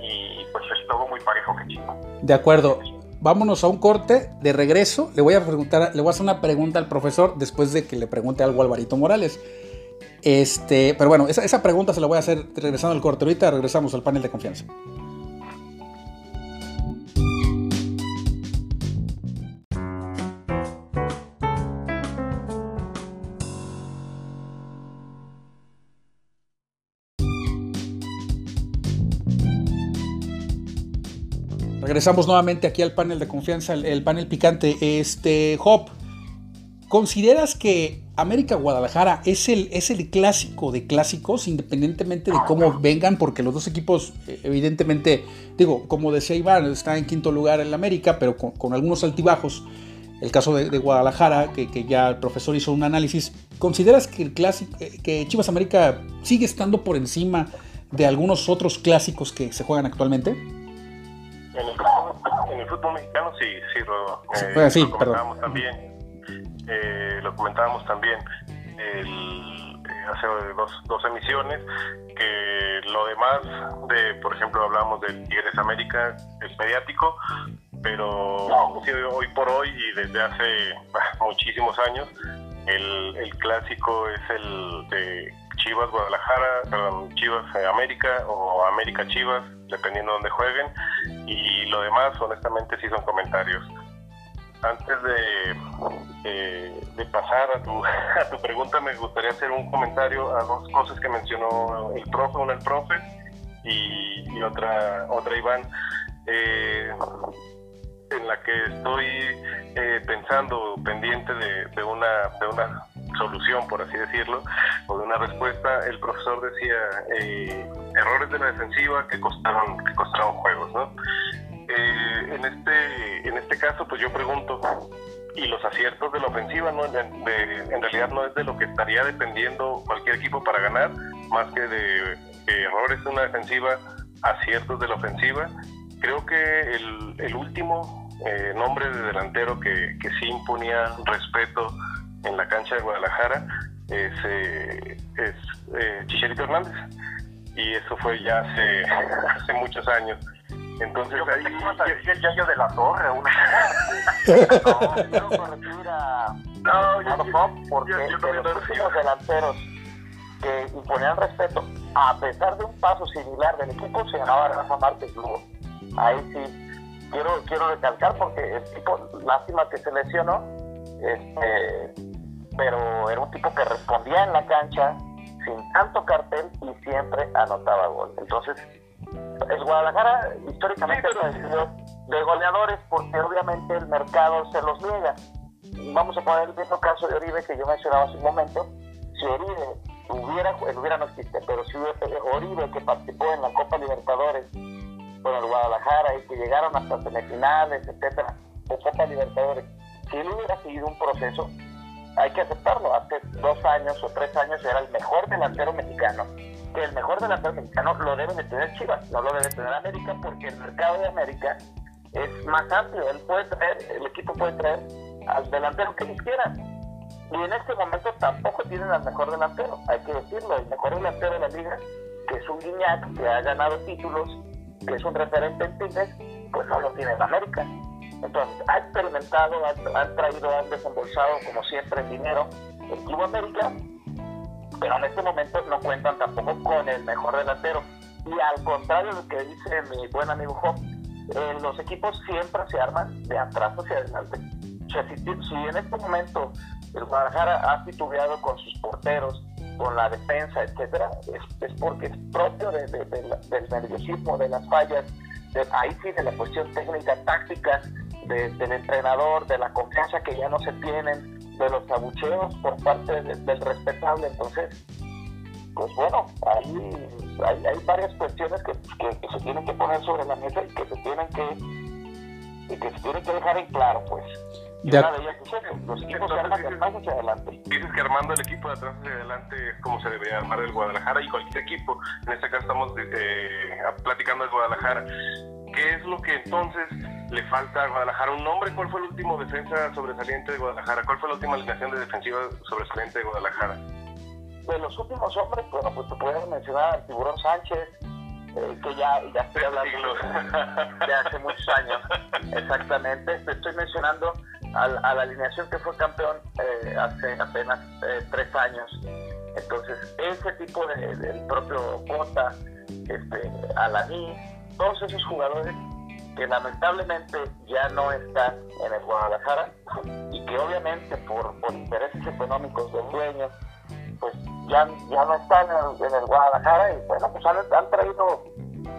y 0.00 0.44
pues 0.52 0.64
es 0.78 0.86
todo 0.88 1.08
muy 1.08 1.20
parejo 1.20 1.56
que 1.56 1.68
Chivas 1.68 1.96
de 2.22 2.34
acuerdo 2.34 2.78
vámonos 3.24 3.64
a 3.64 3.68
un 3.68 3.78
corte 3.78 4.30
de 4.42 4.52
regreso. 4.52 5.10
Le 5.16 5.22
voy 5.22 5.32
a 5.32 5.44
preguntar, 5.44 5.92
le 5.94 6.02
voy 6.02 6.08
a 6.08 6.10
hacer 6.10 6.22
una 6.22 6.42
pregunta 6.42 6.78
al 6.78 6.88
profesor 6.88 7.36
después 7.38 7.72
de 7.72 7.86
que 7.86 7.96
le 7.96 8.06
pregunte 8.06 8.44
algo 8.44 8.60
a 8.60 8.64
Alvarito 8.66 8.98
Morales. 8.98 9.40
Este, 10.20 10.94
pero 10.96 11.08
bueno, 11.08 11.26
esa, 11.26 11.42
esa 11.42 11.62
pregunta 11.62 11.94
se 11.94 12.02
la 12.02 12.06
voy 12.06 12.16
a 12.16 12.20
hacer 12.20 12.46
regresando 12.54 12.94
al 12.94 13.00
corte. 13.00 13.24
Ahorita 13.24 13.50
regresamos 13.50 13.94
al 13.94 14.02
panel 14.02 14.22
de 14.22 14.30
confianza. 14.30 14.66
Regresamos 31.94 32.26
nuevamente 32.26 32.66
aquí 32.66 32.82
al 32.82 32.90
panel 32.90 33.20
de 33.20 33.28
confianza, 33.28 33.72
el, 33.72 33.84
el 33.84 34.02
panel 34.02 34.26
picante. 34.26 34.76
Este, 34.80 35.56
Hop, 35.62 35.90
¿consideras 36.88 37.54
que 37.54 38.02
América 38.16 38.56
Guadalajara 38.56 39.22
es 39.24 39.48
el, 39.48 39.68
es 39.70 39.90
el 39.90 40.10
clásico 40.10 40.72
de 40.72 40.88
clásicos, 40.88 41.46
independientemente 41.46 42.32
de 42.32 42.38
cómo 42.48 42.80
vengan? 42.80 43.16
Porque 43.16 43.44
los 43.44 43.54
dos 43.54 43.68
equipos, 43.68 44.12
eh, 44.26 44.40
evidentemente, 44.42 45.24
digo, 45.56 45.86
como 45.86 46.10
decía 46.10 46.34
Iván, 46.34 46.66
está 46.66 46.98
en 46.98 47.06
quinto 47.06 47.30
lugar 47.30 47.60
en 47.60 47.70
la 47.70 47.76
América, 47.76 48.18
pero 48.18 48.36
con, 48.36 48.72
algunos 48.72 49.04
altibajos. 49.04 49.62
El 50.20 50.32
caso 50.32 50.52
de, 50.52 50.70
de 50.70 50.78
Guadalajara, 50.78 51.52
que, 51.52 51.70
que, 51.70 51.84
ya 51.84 52.08
el 52.08 52.16
profesor 52.16 52.56
hizo 52.56 52.72
un 52.72 52.82
análisis. 52.82 53.30
¿Consideras 53.60 54.08
que 54.08 54.24
el 54.24 54.32
clásico, 54.34 54.76
eh, 54.80 54.98
que 55.00 55.28
Chivas 55.28 55.48
América 55.48 56.02
sigue 56.24 56.44
estando 56.44 56.82
por 56.82 56.96
encima 56.96 57.52
de 57.92 58.04
algunos 58.04 58.48
otros 58.48 58.78
clásicos 58.78 59.30
que 59.30 59.52
se 59.52 59.62
juegan 59.62 59.86
actualmente? 59.86 60.63
En 61.54 62.60
el, 62.60 62.66
fútbol, 62.68 62.94
mexicano 62.94 63.32
sí, 63.38 63.46
sí, 63.72 63.80
Rodo. 63.84 64.22
Eh, 64.56 64.70
sí, 64.70 64.80
lo 64.80 64.90
comentábamos 64.90 65.40
también. 65.40 65.94
Eh, 66.68 67.20
lo 67.22 67.34
comentábamos 67.36 67.84
también 67.86 68.18
el, 68.78 69.82
eh, 69.86 70.04
hace 70.10 70.26
dos, 70.56 70.72
dos 70.86 71.04
emisiones 71.04 71.60
que 72.16 72.80
lo 72.90 73.06
demás 73.06 73.88
de, 73.88 74.14
por 74.20 74.34
ejemplo, 74.34 74.64
hablamos 74.64 75.00
del 75.00 75.28
Tigres 75.28 75.56
América, 75.58 76.16
es 76.42 76.58
mediático, 76.58 77.16
pero 77.82 78.46
hoy 78.46 79.28
por 79.34 79.48
hoy 79.48 79.68
y 79.68 79.96
desde 79.96 80.22
hace 80.22 80.74
muchísimos 81.20 81.78
años, 81.80 82.08
el, 82.66 83.16
el 83.16 83.36
clásico 83.36 84.08
es 84.08 84.20
el 84.30 84.88
de 84.88 85.34
Chivas 85.64 85.90
Guadalajara, 85.90 86.62
Chivas 87.14 87.44
América 87.72 88.24
o 88.28 88.66
América 88.66 89.06
Chivas, 89.08 89.42
dependiendo 89.68 90.12
de 90.12 90.16
dónde 90.16 90.30
jueguen. 90.30 90.66
Y 91.26 91.66
lo 91.66 91.80
demás, 91.80 92.20
honestamente, 92.20 92.76
sí 92.80 92.88
son 92.88 93.02
comentarios. 93.02 93.64
Antes 94.62 95.02
de, 95.02 95.56
eh, 96.24 97.06
pasar 97.10 97.48
a 97.54 97.62
tu, 97.62 97.84
a 97.84 98.30
tu 98.30 98.40
pregunta, 98.42 98.80
me 98.80 98.94
gustaría 98.96 99.30
hacer 99.30 99.50
un 99.50 99.70
comentario 99.70 100.36
a 100.36 100.42
dos 100.44 100.68
cosas 100.70 101.00
que 101.00 101.08
mencionó 101.08 101.92
el 101.94 102.02
profe, 102.10 102.38
una 102.38 102.52
el 102.54 102.58
profe 102.60 102.94
y, 103.64 104.42
otra, 104.42 105.06
otra 105.08 105.36
Iván. 105.36 105.62
Eh, 106.26 106.92
en 108.10 108.28
la 108.28 108.40
que 108.42 108.64
estoy 108.66 109.06
eh, 109.76 110.00
pensando 110.06 110.74
pendiente 110.84 111.32
de, 111.34 111.82
una, 111.82 112.28
de 112.40 112.46
una 112.46 112.86
solución, 113.16 113.66
por 113.68 113.82
así 113.82 113.96
decirlo, 113.96 114.42
o 114.86 114.98
de 114.98 115.04
una 115.04 115.16
respuesta, 115.16 115.86
el 115.86 115.98
profesor 116.00 116.40
decía 116.52 116.74
eh, 117.20 117.70
errores 117.96 118.30
de 118.30 118.38
la 118.38 118.46
defensiva 118.52 119.06
que 119.08 119.20
costaron, 119.20 119.78
que 119.84 119.94
costaron 119.94 120.32
juegos, 120.34 120.72
¿no? 120.72 120.96
Eh, 121.68 122.34
en 122.34 122.44
este 122.44 123.28
en 123.28 123.38
este 123.38 123.58
caso, 123.58 123.86
pues 123.88 124.00
yo 124.00 124.12
pregunto, 124.12 124.60
y 125.34 125.46
los 125.46 125.64
aciertos 125.64 126.12
de 126.12 126.20
la 126.20 126.26
ofensiva, 126.26 126.70
¿no? 126.70 126.84
en 126.84 127.82
realidad 127.82 128.10
no 128.10 128.24
es 128.26 128.34
de 128.34 128.44
lo 128.44 128.56
que 128.56 128.66
estaría 128.66 129.02
dependiendo 129.02 129.82
cualquier 129.86 130.16
equipo 130.16 130.44
para 130.44 130.60
ganar, 130.60 130.90
más 131.30 131.52
que 131.52 131.60
de 131.60 132.12
errores 132.46 133.02
de 133.02 133.10
una 133.10 133.22
defensiva, 133.22 133.78
aciertos 134.22 134.78
de 134.78 134.88
la 134.88 134.94
ofensiva. 134.94 135.48
Creo 136.00 136.24
que 136.26 136.60
el, 136.76 137.16
el 137.18 137.34
último 137.34 138.08
eh, 138.26 138.52
nombre 138.54 138.88
de 138.88 139.02
delantero 139.02 139.58
que, 139.58 139.96
que 140.00 140.08
sí 140.20 140.26
imponía 140.26 140.92
respeto 141.04 141.66
en 142.24 142.36
la 142.36 142.48
cancha 142.48 142.74
de 142.76 142.82
Guadalajara 142.82 143.46
es, 143.90 144.12
eh, 144.24 144.96
es 145.18 145.34
eh, 145.78 146.04
Chicharito 146.06 146.44
Hernández 146.44 146.72
y 147.56 147.74
eso 147.74 147.96
fue 147.98 148.22
ya 148.22 148.40
hace, 148.40 148.84
hace 149.36 149.52
muchos 149.54 149.86
años. 149.88 150.18
Entonces 150.80 151.16
yo 151.16 151.24
ahí 151.32 151.44
el 151.44 152.20
Yayo 152.20 152.46
de 152.46 152.56
la 152.56 152.68
Torre, 152.68 153.10
una 153.10 153.30
no, 154.64 155.30
no 155.30 155.90
a 155.90 156.36
yo, 157.02 157.24
yo, 157.24 157.50
porque 157.70 157.92
yo, 157.92 158.18
yo 158.18 158.42
de 158.42 158.54
los 158.54 158.68
últimos 158.68 158.92
delanteros 158.94 159.56
que 160.42 160.66
imponían 160.74 161.16
respeto, 161.16 161.64
a 161.94 162.18
pesar 162.18 162.56
de 162.58 162.64
un 162.64 162.80
paso 162.80 163.06
similar 163.06 163.56
del 163.58 163.70
equipo, 163.70 164.08
se 164.08 164.18
llamaba 164.18 164.48
Rafa 164.48 164.76
Márquez 164.78 165.14
Lugo. 165.14 165.42
Ahí 165.96 166.16
sí 166.32 167.08
quiero 167.10 167.42
quiero 167.46 167.68
recalcar 167.70 168.16
porque 168.18 168.56
el 168.56 168.64
tipo, 168.74 168.98
lástima 169.24 169.68
que 169.70 169.78
se 169.78 169.92
lesionó, 169.92 170.44
este 171.12 172.14
pero 172.56 173.10
era 173.10 173.20
un 173.20 173.30
tipo 173.30 173.52
que 173.54 173.64
respondía 173.64 174.24
en 174.24 174.32
la 174.32 174.46
cancha 174.46 174.96
sin 175.44 175.72
tanto 175.72 176.04
cartel 176.04 176.50
y 176.62 176.84
siempre 176.84 177.28
anotaba 177.34 177.88
gol. 177.88 178.14
Entonces, 178.18 178.56
el 179.50 179.64
Guadalajara 179.64 180.34
históricamente 180.48 181.08
ha 181.22 181.32
sido 181.32 181.70
de 182.08 182.22
goleadores 182.22 182.78
porque 182.88 183.20
obviamente 183.20 183.76
el 183.76 183.86
mercado 183.88 184.50
se 184.52 184.62
los 184.62 184.80
niega. 184.82 185.14
Vamos 185.92 186.16
a 186.16 186.20
poner 186.20 186.48
el 186.48 186.54
mismo 186.54 186.78
caso 186.80 187.08
de 187.08 187.16
Oribe 187.16 187.42
que 187.44 187.56
yo 187.56 187.66
mencionaba 187.66 188.04
hace 188.04 188.16
un 188.16 188.22
momento. 188.22 188.66
Si 189.18 189.26
Oribe 189.26 189.80
hubiera, 190.10 190.56
hubiera 190.56 190.96
no 190.98 191.04
existe, 191.06 191.38
pero 191.46 191.64
si 191.64 191.76
Oribe 192.32 192.70
que 192.70 192.80
participó 192.80 193.32
en 193.32 193.42
la 193.42 193.52
Copa 193.52 193.78
Libertadores 193.78 194.46
con 194.52 195.34
el 195.34 195.46
Guadalajara 195.46 196.14
y 196.16 196.26
que 196.28 196.36
llegaron 196.36 196.76
hasta 196.76 197.02
semifinales, 197.02 197.88
etcétera, 197.88 198.36
de 198.68 198.78
Copa 198.78 199.06
Libertadores, 199.06 199.64
si 200.64 200.70
él 200.70 200.82
hubiera 200.82 200.86
seguido 200.86 200.86
un 200.86 200.98
proceso, 200.98 201.50
hay 202.16 202.30
que 202.32 202.40
aceptarlo. 202.40 202.94
Hace 202.94 203.20
dos 203.40 203.64
años 203.64 204.02
o 204.02 204.08
tres 204.08 204.34
años 204.36 204.64
era 204.64 204.80
el 204.80 204.90
mejor 204.90 205.28
delantero 205.28 205.72
mexicano. 205.72 206.24
Que 206.74 206.84
el 206.84 206.92
mejor 206.92 207.20
delantero 207.20 207.54
mexicano 207.54 207.94
lo 207.94 208.16
debe 208.16 208.34
de 208.34 208.44
tener 208.44 208.72
Chivas, 208.74 209.10
no 209.10 209.22
lo 209.22 209.32
debe 209.32 209.48
tener 209.50 209.72
América, 209.72 210.16
porque 210.22 210.48
el 210.48 210.56
mercado 210.56 210.98
de 210.98 211.06
América 211.06 211.56
es 212.12 212.46
más 212.46 212.70
amplio. 212.72 213.08
Él 213.10 213.20
puede 213.26 213.44
traer, 213.44 213.78
el 213.90 214.06
equipo 214.06 214.32
puede 214.32 214.52
traer 214.54 214.80
al 215.28 215.50
delantero 215.50 215.94
que 215.96 216.16
quiera. 216.16 216.54
Y 217.30 217.36
en 217.36 217.52
este 217.52 217.74
momento 217.74 218.12
tampoco 218.18 218.62
tienen 218.64 218.90
al 218.90 219.04
mejor 219.04 219.30
delantero, 219.30 219.78
hay 219.88 219.98
que 220.00 220.14
decirlo. 220.14 220.56
El 220.56 220.66
mejor 220.66 220.94
delantero 220.94 221.32
de 221.32 221.38
la 221.40 221.48
liga, 221.48 221.78
que 222.28 222.36
es 222.36 222.48
un 222.48 222.58
Guiñac, 222.58 223.14
que 223.16 223.28
ha 223.28 223.40
ganado 223.40 223.76
títulos, 223.86 224.28
que 224.86 224.94
es 224.94 225.04
un 225.04 225.14
referente 225.14 225.64
en 225.64 225.78
Tigres, 225.78 226.14
pues 226.52 226.68
no 226.68 226.80
lo 226.80 226.90
tiene 226.92 227.12
en 227.12 227.22
América. 227.22 227.66
Entonces, 228.24 228.56
ha 228.68 228.78
experimentado, 228.78 229.54
han, 229.66 230.16
traído, 230.16 230.58
han 230.58 230.70
desembolsado, 230.70 231.36
como 231.46 231.62
siempre, 231.64 232.00
el 232.00 232.08
dinero 232.08 232.48
el 232.90 232.98
Club 233.04 233.22
América, 233.22 233.72
pero 234.80 234.96
en 234.98 235.04
este 235.04 235.22
momento 235.22 235.60
no 235.68 235.78
cuentan 235.80 236.18
tampoco 236.18 236.62
con 236.62 236.88
el 236.88 237.04
mejor 237.04 237.36
delantero. 237.36 237.82
Y 238.26 238.32
al 238.32 238.64
contrario 238.64 239.14
de 239.14 239.22
lo 239.22 239.28
que 239.28 239.38
dice 239.44 239.82
mi 239.90 240.06
buen 240.08 240.30
amigo 240.30 240.54
Job, 240.54 240.76
eh, 241.34 241.58
los 241.60 241.78
equipos 241.78 242.20
siempre 242.26 242.62
se 242.70 242.80
arman 242.80 243.22
de 243.24 243.38
atrás 243.38 243.72
hacia 243.78 243.98
adelante. 243.98 244.38
O 244.86 244.90
sea, 244.90 245.06
si, 245.08 245.54
en 245.54 245.76
este 245.76 245.96
momento 245.96 246.52
el 246.94 247.04
Guadalajara 247.04 247.72
ha 247.72 247.84
titubeado 247.84 248.40
con 248.40 248.58
sus 248.58 248.78
porteros, 248.80 249.42
con 249.76 249.96
la 249.96 250.08
defensa, 250.08 250.62
etcétera, 250.62 251.10
es, 251.60 251.72
porque 251.80 252.06
es 252.06 252.16
propio 252.32 252.70
de, 252.70 252.86
del 252.86 253.68
nerviosismo, 253.70 254.38
de 254.38 254.48
las 254.48 254.66
fallas, 254.68 255.04
ahí 255.72 255.90
sí 256.02 256.12
de 256.12 256.22
la 256.22 256.32
cuestión 256.32 256.70
técnica, 256.72 257.16
táctica, 257.24 257.80
del 258.26 258.72
entrenador, 258.72 259.46
de 259.46 259.58
la 259.58 259.72
confianza 259.72 260.20
que 260.22 260.36
ya 260.36 260.48
no 260.48 260.58
se 260.58 260.72
tienen, 260.74 261.38
de 261.58 261.70
los 261.70 261.90
abucheos 261.90 262.54
por 262.56 262.82
parte 262.82 263.22
del 263.22 263.60
respetable. 263.60 264.26
Entonces, 264.26 264.84
pues 265.74 265.94
bueno, 265.96 266.26
ahí 266.46 267.08
hay, 267.44 267.66
hay 267.66 267.84
varias 267.84 268.14
cuestiones 268.14 268.62
que, 268.62 268.72
que, 268.72 269.28
se 269.28 269.44
tienen 269.44 269.64
que 269.64 269.72
poner 269.74 270.00
sobre 270.02 270.24
la 270.24 270.36
mesa 270.36 270.62
y 270.62 270.74
que 270.74 270.86
se 270.86 270.96
tienen 271.02 271.28
que, 271.28 272.74
y 272.74 272.78
que 272.78 272.90
se 272.90 273.00
tienen 273.00 273.22
que 273.22 273.32
dejar 273.32 273.58
en 273.58 273.66
claro, 273.66 274.04
pues. 274.08 274.24
De 274.84 274.98
una 274.98 275.12
de 275.12 275.22
ellas 275.22 275.36
es 275.40 275.86
los 275.86 276.02
equipos 276.02 276.30
se 276.30 276.38
arman 276.38 276.60
de 276.60 276.68
atrás 276.68 276.94
hacia 276.94 277.12
adelante. 277.12 277.62
Dices 277.64 277.90
que 277.94 278.00
armando 278.02 278.34
el 278.34 278.40
equipo 278.40 278.68
de 278.68 278.74
atrás 278.74 278.94
hacia 278.98 279.12
adelante 279.12 279.70
es 279.70 279.80
como 279.80 279.98
se 280.02 280.10
debería 280.10 280.36
armar 280.36 280.60
el 280.60 280.72
Guadalajara 280.72 281.22
y 281.22 281.28
cualquier 281.30 281.62
equipo. 281.62 281.98
En 282.26 282.34
este 282.34 282.50
caso 282.50 282.60
estamos 282.60 282.92
eh, 282.98 283.78
platicando 284.02 284.44
del 284.44 284.52
Guadalajara. 284.52 285.06
¿Qué 285.74 285.94
es 285.94 286.04
lo 286.04 286.20
que 286.22 286.36
entonces 286.36 286.88
le 287.34 287.42
falta 287.44 287.82
a 287.82 287.88
Guadalajara 287.88 288.32
un 288.32 288.44
nombre. 288.44 288.72
¿Cuál 288.74 288.88
fue 288.90 289.00
el 289.00 289.08
último 289.08 289.36
defensa 289.38 289.92
sobresaliente 289.94 290.52
de 290.52 290.58
Guadalajara? 290.58 291.02
¿Cuál 291.04 291.18
fue 291.18 291.28
la 291.28 291.34
última 291.34 291.54
alineación 291.54 291.90
de 291.90 291.98
defensiva 292.00 292.38
sobresaliente 292.68 293.18
de 293.18 293.24
Guadalajara? 293.24 293.74
De 293.74 294.78
los 294.78 294.98
últimos 294.98 295.36
hombres, 295.36 295.66
bueno, 295.70 295.92
pues 295.94 296.08
te 296.08 296.16
puedes 296.16 296.48
mencionar 296.48 296.94
al 296.94 297.06
Tiburón 297.06 297.36
Sánchez, 297.38 297.88
eh, 298.56 298.78
que 298.82 298.94
ya, 298.94 299.20
ya 299.34 299.40
estoy 299.40 299.64
hablando 299.64 300.14
de 301.06 301.14
hace 301.14 301.38
muchos 301.40 301.68
años. 301.68 302.00
Exactamente. 302.56 303.38
Te 303.40 303.52
estoy 303.52 303.74
mencionando 303.74 304.32
a, 304.74 304.88
la 304.88 305.22
alineación 305.22 305.68
que 305.68 305.78
fue 305.78 305.94
campeón 305.96 306.36
eh, 306.62 306.96
hace 306.96 307.32
apenas 307.40 307.80
eh, 308.06 308.26
tres 308.30 308.54
años. 308.54 309.00
Entonces, 309.56 310.16
ese 310.18 310.52
tipo 310.52 310.86
de, 310.86 311.16
del 311.16 311.46
propio 311.46 312.04
Cota, 312.06 312.52
este, 312.88 313.52
Alaní, 313.76 314.34
todos 314.76 315.02
esos 315.02 315.24
jugadores 315.26 315.74
que 316.36 316.46
lamentablemente 316.46 317.38
ya 317.66 317.88
no 317.90 318.10
están 318.10 318.54
en 318.84 318.92
el 318.92 319.04
Guadalajara 319.04 319.72
y 320.32 320.44
que 320.46 320.58
obviamente 320.58 321.16
por, 321.18 321.58
por 321.60 321.72
intereses 321.72 322.26
económicos 322.26 322.92
del 322.92 323.08
dueño 323.10 323.48
pues 324.20 324.34
ya, 324.68 324.86
ya 325.10 325.24
no 325.24 325.34
están 325.34 325.66
en 325.98 326.14
el, 326.14 326.26
Guadalajara 326.26 326.92
y 326.92 327.06
bueno 327.06 327.32
pues 327.32 327.44
han, 327.46 327.90
traído 327.90 328.44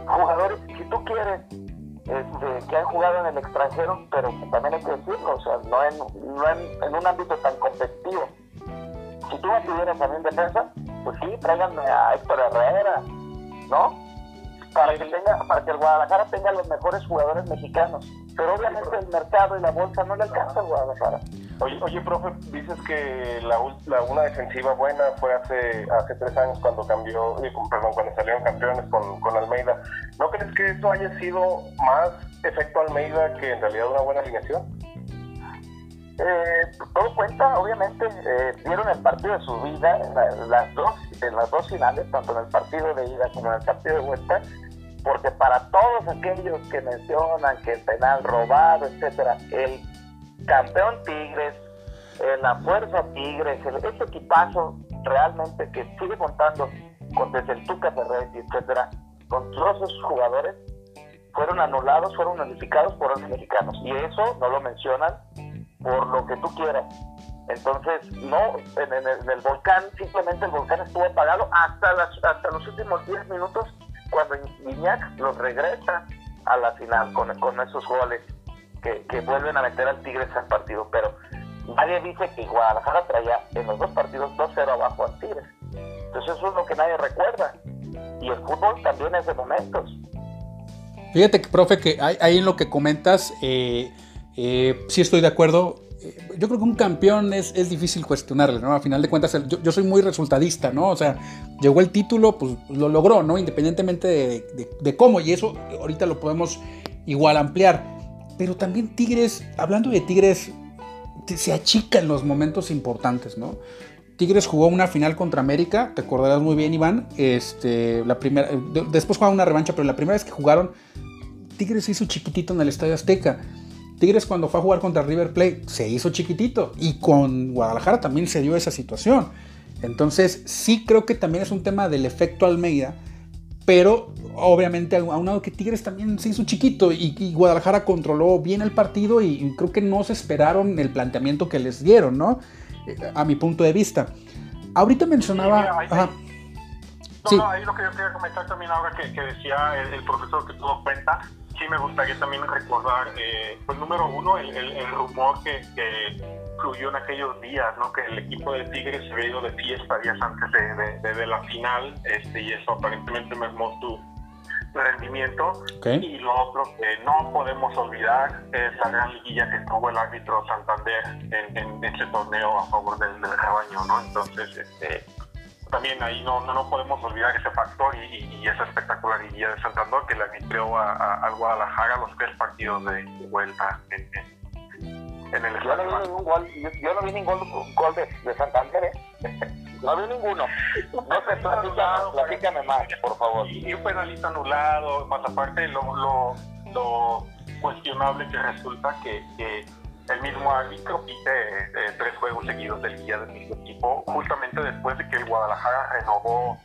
jugadores 0.08 0.60
si 0.78 0.84
tú 0.86 1.04
quieres 1.04 1.42
este, 1.52 2.68
que 2.70 2.78
han 2.78 2.86
jugado 2.86 3.20
en 3.20 3.26
el 3.26 3.38
extranjero 3.38 4.08
pero 4.12 4.30
también 4.52 4.76
hay 4.76 4.84
que 4.84 4.92
decirlo 4.92 5.36
o 5.36 5.42
sea 5.42 5.58
no 5.70 5.84
en, 5.84 5.98
no 6.36 6.50
en, 6.50 6.84
en 6.84 6.96
un 6.96 7.08
ámbito 7.08 7.36
tan 7.38 7.56
competitivo 7.58 8.30
si 9.30 9.38
tú 9.40 9.48
me 9.48 9.62
pidieras 9.62 9.98
también 9.98 10.24
defensa 10.24 10.72
pues 11.04 11.18
sí 11.20 11.38
tráiganme 11.42 11.82
a 11.82 12.14
Héctor 12.14 12.40
Herrera 12.40 13.02
¿no? 13.70 14.05
Para 14.76 14.94
que 14.94 15.06
tenga, 15.06 15.40
para 15.48 15.64
que 15.64 15.72
el 15.72 15.78
Guadalajara 15.78 16.26
tenga 16.26 16.52
los 16.52 16.68
mejores 16.68 17.06
jugadores 17.08 17.50
mexicanos. 17.50 18.06
Pero 18.36 18.56
obviamente 18.56 18.90
el 19.00 19.08
mercado 19.08 19.58
y 19.58 19.62
la 19.62 19.72
bolsa 19.72 20.04
no 20.04 20.18
le 20.18 20.24
alcanza 20.24 20.60
al 20.60 20.66
Guadalajara. 20.66 21.20
Oye, 21.62 21.80
oye, 21.82 22.02
profe, 22.02 22.32
dices 22.52 22.78
que 22.86 23.40
la, 23.42 23.58
la, 23.86 24.02
una 24.02 24.24
defensiva 24.24 24.74
buena 24.74 25.04
fue 25.18 25.34
hace 25.34 25.88
hace 25.90 26.16
tres 26.16 26.36
años 26.36 26.60
cuando 26.60 26.86
cambió, 26.86 27.38
perdón, 27.70 27.94
cuando 27.94 28.14
salieron 28.16 28.44
campeones 28.44 28.86
con, 28.92 29.22
con 29.22 29.38
Almeida. 29.38 29.82
¿No 30.20 30.30
crees 30.30 30.54
que 30.54 30.72
eso 30.72 30.92
haya 30.92 31.18
sido 31.20 31.62
más 31.78 32.10
efecto 32.44 32.82
Almeida 32.82 33.34
que 33.36 33.54
en 33.54 33.62
realidad 33.62 33.88
una 33.92 34.02
buena 34.02 34.20
alineación? 34.20 34.76
Eh, 36.18 36.72
todo 36.94 37.14
cuenta, 37.16 37.60
obviamente, 37.60 38.06
eh, 38.06 38.54
dieron 38.66 38.88
el 38.90 39.00
partido 39.00 39.38
de 39.38 39.46
su 39.46 39.62
vida 39.62 39.98
en, 39.98 40.50
las 40.50 40.74
dos, 40.74 40.94
en 41.22 41.36
las 41.36 41.52
dos 41.52 41.68
finales, 41.68 42.10
tanto 42.10 42.32
en 42.32 42.46
el 42.46 42.52
partido 42.52 42.94
de 42.94 43.06
ida 43.06 43.30
como 43.34 43.48
en 43.48 43.60
el 43.60 43.66
partido 43.66 43.96
de 43.96 44.02
vuelta, 44.02 44.42
porque 45.06 45.30
para 45.32 45.70
todos 45.70 46.08
aquellos 46.18 46.60
que 46.70 46.82
mencionan 46.82 47.62
que 47.62 47.74
el 47.74 47.82
penal 47.82 48.24
robado, 48.24 48.88
etcétera, 48.88 49.38
el 49.52 49.80
campeón 50.48 50.96
Tigres, 51.06 51.54
la 52.42 52.56
fuerza 52.56 53.04
Tigres, 53.14 53.64
el, 53.66 53.76
este 53.76 54.04
equipazo 54.04 54.76
realmente 55.04 55.72
que 55.72 55.84
sigue 56.00 56.18
contando 56.18 56.68
con 57.16 57.32
desde 57.32 57.54
el 57.54 57.68
Tuca 57.68 57.92
Ferretti, 57.92 58.40
etcétera, 58.40 58.90
con 59.30 59.50
todos 59.52 59.78
esos 59.78 60.04
jugadores, 60.04 60.56
fueron 61.34 61.60
anulados, 61.60 62.16
fueron 62.16 62.38
notificados 62.38 62.94
por 62.96 63.10
los 63.10 63.30
mexicanos. 63.30 63.76
Y 63.84 63.92
eso 63.92 64.38
no 64.40 64.50
lo 64.50 64.62
mencionan 64.62 65.14
por 65.84 66.08
lo 66.08 66.26
que 66.26 66.36
tú 66.38 66.48
quieras. 66.56 66.84
Entonces, 67.48 68.12
no, 68.24 68.58
en, 68.58 68.94
el, 69.30 69.42
volcán, 69.42 69.84
simplemente 69.98 70.46
el 70.46 70.52
volcán 70.52 70.82
estuvo 70.82 71.06
apagado 71.06 71.48
hasta, 71.52 71.94
las, 71.94 72.10
hasta 72.24 72.52
los 72.52 72.68
últimos 72.68 73.06
10 73.06 73.30
minutos, 73.30 73.66
cuando 74.16 74.48
Iñak 74.70 75.20
los 75.20 75.38
regresa 75.38 76.06
a 76.46 76.58
la 76.58 76.72
final 76.74 77.12
con, 77.14 77.30
esos 77.60 77.86
goles 77.86 78.22
que, 78.82 79.06
que 79.10 79.20
vuelven 79.22 79.58
a 79.58 79.62
meter 79.62 79.88
al 79.88 80.02
Tigres 80.04 80.30
al 80.36 80.48
partido. 80.48 80.88
Pero 80.92 81.14
nadie 81.76 82.00
dice 82.02 82.30
que 82.36 82.46
Guadalajara 82.46 83.06
traía 83.08 83.40
en 83.54 83.68
los 83.68 83.78
dos 83.78 83.92
partidos 83.92 84.32
2-0 84.38 84.70
abajo 84.70 85.06
al 85.06 85.20
Tigres. 85.20 85.46
Entonces, 85.74 86.38
eso 86.38 86.48
es 86.48 86.56
lo 86.56 86.66
que 86.66 86.76
nadie 86.76 86.98
recuerda. 86.98 87.54
Y 88.22 88.30
el 88.30 88.38
fútbol 88.38 88.82
también 88.84 89.14
es 89.16 89.26
de 89.26 89.34
momentos. 89.34 89.92
Fíjate, 91.14 91.42
que, 91.42 91.50
profe, 91.50 91.80
que 91.80 91.98
ahí 92.00 92.38
en 92.38 92.46
lo 92.46 92.56
que 92.56 92.70
comentas, 92.70 93.34
eh, 93.42 93.92
eh, 94.38 94.86
sí 94.88 95.02
estoy 95.02 95.22
de 95.22 95.28
acuerdo. 95.28 95.85
Yo 96.38 96.48
creo 96.48 96.60
que 96.60 96.64
un 96.64 96.76
campeón 96.76 97.34
es, 97.34 97.54
es 97.56 97.70
difícil 97.70 98.06
cuestionarle, 98.06 98.60
¿no? 98.60 98.74
A 98.74 98.80
final 98.80 99.02
de 99.02 99.10
cuentas, 99.10 99.34
yo, 99.48 99.62
yo, 99.62 99.72
soy 99.72 99.84
muy 99.84 100.02
resultadista, 100.02 100.72
¿no? 100.72 100.90
O 100.90 100.96
sea, 100.96 101.18
llegó 101.62 101.80
el 101.82 101.90
título, 101.90 102.38
pues 102.38 102.56
lo 102.70 102.90
logró, 102.90 103.24
¿no? 103.24 103.38
Independientemente 103.38 104.08
de, 104.08 104.70
de, 104.82 104.96
cómo, 104.96 105.20
y 105.20 105.32
eso 105.32 105.56
ahorita 105.80 106.06
lo 106.06 106.20
podemos 106.20 106.60
igual 107.06 107.38
ampliar. 107.38 107.96
Pero 108.38 108.56
también 108.56 108.96
Tigres, 108.96 109.44
hablando 109.58 109.90
de 109.90 110.02
Tigres, 110.02 110.52
se 111.36 111.54
achica 111.54 112.00
en 112.00 112.08
los 112.08 112.24
momentos 112.24 112.72
importantes, 112.72 113.38
¿no? 113.38 113.56
Tigres 114.18 114.48
jugó 114.48 114.68
una 114.68 114.88
final 114.88 115.16
contra 115.16 115.42
América, 115.42 115.92
te 115.94 116.02
acordarás 116.02 116.42
muy 116.42 116.56
bien, 116.56 116.74
Iván. 116.74 117.08
Este, 117.18 118.04
la 118.06 118.20
primera, 118.20 118.50
después 118.92 119.18
jugaron 119.18 119.36
una 119.36 119.46
revancha, 119.46 119.74
pero 119.74 119.84
la 119.84 119.96
primera 119.96 120.14
vez 120.14 120.24
que 120.24 120.32
jugaron, 120.32 120.72
Tigres 121.58 121.90
hizo 121.90 122.06
chiquitito 122.06 122.54
en 122.54 122.62
el 122.62 122.70
Estadio 122.70 122.94
Azteca. 122.94 123.42
Tigres 124.00 124.26
cuando 124.26 124.50
fue 124.50 124.60
a 124.60 124.64
jugar 124.64 124.80
contra 124.80 125.04
River 125.04 125.34
Plate 125.34 125.64
se 125.68 125.88
hizo 125.88 126.10
chiquitito 126.10 126.74
y 126.78 127.00
con 127.00 127.54
Guadalajara 127.54 128.02
también 128.02 128.28
se 128.28 128.42
dio 128.42 128.56
esa 128.56 128.72
situación. 128.72 129.30
Entonces 129.82 130.44
sí 130.46 130.86
creo 130.86 131.06
que 131.06 131.16
también 131.16 131.44
es 131.44 131.52
un 131.52 131.64
tema 131.64 131.90
del 131.90 132.06
efecto 132.06 132.46
Almeida, 132.46 132.96
pero 133.66 134.14
obviamente 134.36 134.96
a 134.96 135.04
un 135.04 135.26
lado 135.26 135.42
que 135.42 135.52
Tigres 135.52 135.84
también 135.84 136.20
se 136.20 136.30
hizo 136.30 136.44
chiquito 136.44 136.92
y, 136.92 137.34
Guadalajara 137.34 137.86
controló 137.86 138.40
bien 138.40 138.62
el 138.62 138.72
partido 138.72 139.22
y, 139.22 139.54
creo 139.58 139.72
que 139.72 139.82
no 139.82 140.04
se 140.04 140.14
esperaron 140.14 140.78
el 140.80 140.90
planteamiento 140.90 141.50
que 141.50 141.60
les 141.60 141.84
dieron, 141.84 142.18
¿no? 142.18 142.40
Eh, 142.88 142.96
a 143.16 143.26
mi 143.26 143.36
punto 143.36 143.64
de 143.64 143.74
vista. 143.74 144.08
Ahorita 144.74 145.06
mencionaba... 145.06 145.88
No, 147.32 147.38
no, 147.38 147.50
ahí 147.50 147.66
lo 147.66 147.74
que 147.74 147.82
yo 147.82 147.90
quería 147.90 148.14
comentar 148.14 148.46
también 148.46 148.70
ahora 148.70 148.96
que, 148.96 149.08
decía 149.20 149.56
el, 149.92 150.04
profesor 150.04 150.46
que 150.46 150.54
tuvo 150.54 150.84
cuenta, 150.84 151.22
sí 151.58 151.66
me 151.70 151.78
gustaría 151.78 152.18
también 152.20 152.44
recordar, 152.48 153.08
eh, 153.18 153.58
pues 153.66 153.78
número 153.78 154.08
uno, 154.08 154.38
el, 154.38 154.56
el, 154.56 154.88
rumor 154.92 155.42
que, 155.44 155.62
que, 155.76 156.46
fluyó 156.62 156.90
en 156.90 156.96
aquellos 156.96 157.40
días, 157.42 157.78
¿no? 157.78 157.92
Que 157.92 158.02
el 158.06 158.20
equipo 158.20 158.54
de 158.54 158.64
Tigres 158.66 159.06
se 159.08 159.14
había 159.14 159.28
ido 159.28 159.42
de 159.42 159.52
fiesta 159.52 160.00
días 160.00 160.18
antes 160.22 160.52
de, 161.02 161.14
de, 161.14 161.28
la 161.28 161.44
final, 161.44 161.94
este, 162.06 162.42
y 162.42 162.54
eso 162.54 162.72
aparentemente 162.72 163.36
mermó 163.36 163.78
su 163.82 164.00
rendimiento. 164.74 165.52
Y 165.86 166.18
lo 166.18 166.34
otro 166.34 166.64
que 166.78 167.04
no 167.04 167.32
podemos 167.32 167.76
olvidar 167.78 168.42
es 168.54 168.76
la 168.84 168.90
gran 168.90 169.14
liguilla 169.14 169.50
que 169.50 169.60
tuvo 169.66 169.90
el 169.90 169.98
árbitro 169.98 170.46
Santander 170.48 171.04
en, 171.06 171.58
en 171.58 171.84
ese 171.84 172.06
torneo 172.08 172.60
a 172.60 172.66
favor 172.68 172.98
del, 173.00 173.22
del 173.22 173.38
rebaño, 173.38 173.86
¿no? 173.88 174.02
Entonces, 174.02 174.58
este 174.58 175.06
también 175.76 176.02
ahí 176.02 176.24
no, 176.24 176.40
no, 176.40 176.70
podemos 176.70 177.04
olvidar 177.04 177.36
ese 177.36 177.52
factor 177.52 177.94
y, 177.98 178.48
esa 178.48 178.64
espectacularidad 178.64 179.56
de 179.56 179.62
Santander 179.62 180.00
que 180.08 180.16
le 180.16 180.24
arbitró 180.24 180.78
a, 180.78 181.16
al 181.16 181.36
Guadalajara 181.36 181.98
los 181.98 182.18
tres 182.18 182.34
partidos 182.38 182.86
de, 182.86 183.04
vuelta 183.30 183.82
en, 183.92 184.10
en, 185.34 185.46
el 185.46 185.64
yo 185.64 185.76
no, 185.76 185.84
vi 185.84 186.08
ningún 186.08 186.24
gol, 186.24 186.48
yo, 186.82 186.94
no 186.94 187.02
vi 187.02 187.12
ningún 187.12 187.76
gol 187.76 187.96
de, 187.96 188.06
de 188.24 188.34
Santander, 188.36 188.86
¿eh? 188.86 188.92
No 189.82 189.98
vi 189.98 190.08
ninguno. 190.08 190.46
No 190.94 191.02
sé, 191.04 191.36
platícame, 192.14 192.64
más, 192.64 192.88
por 193.02 193.18
favor. 193.18 193.46
Y, 193.52 193.74
un 193.74 193.84
penalista 193.84 194.30
anulado, 194.30 195.06
más 195.08 195.22
aparte 195.26 195.68
lo, 195.68 195.82
lo, 195.94 196.36
lo 196.74 197.28
cuestionable 197.62 198.26
que 198.30 198.38
resulta 198.38 198.96
que, 199.04 199.22
que 199.38 199.66
el 200.10 200.22
mismo 200.22 200.52
árbitro 200.52 201.04
pide 201.06 201.60
eh, 201.60 201.94
tres 201.98 202.16
juegos 202.18 202.46
seguidos 202.46 202.82
del 202.82 203.06
día 203.06 203.18
del 203.20 203.30
mismo 203.30 203.56
equipo, 203.56 204.04
justamente 204.08 204.62
después 204.62 204.98
de 204.98 205.08
que 205.10 205.16
el 205.18 205.26
Guadalajara 205.26 205.90
renovó 206.00 206.58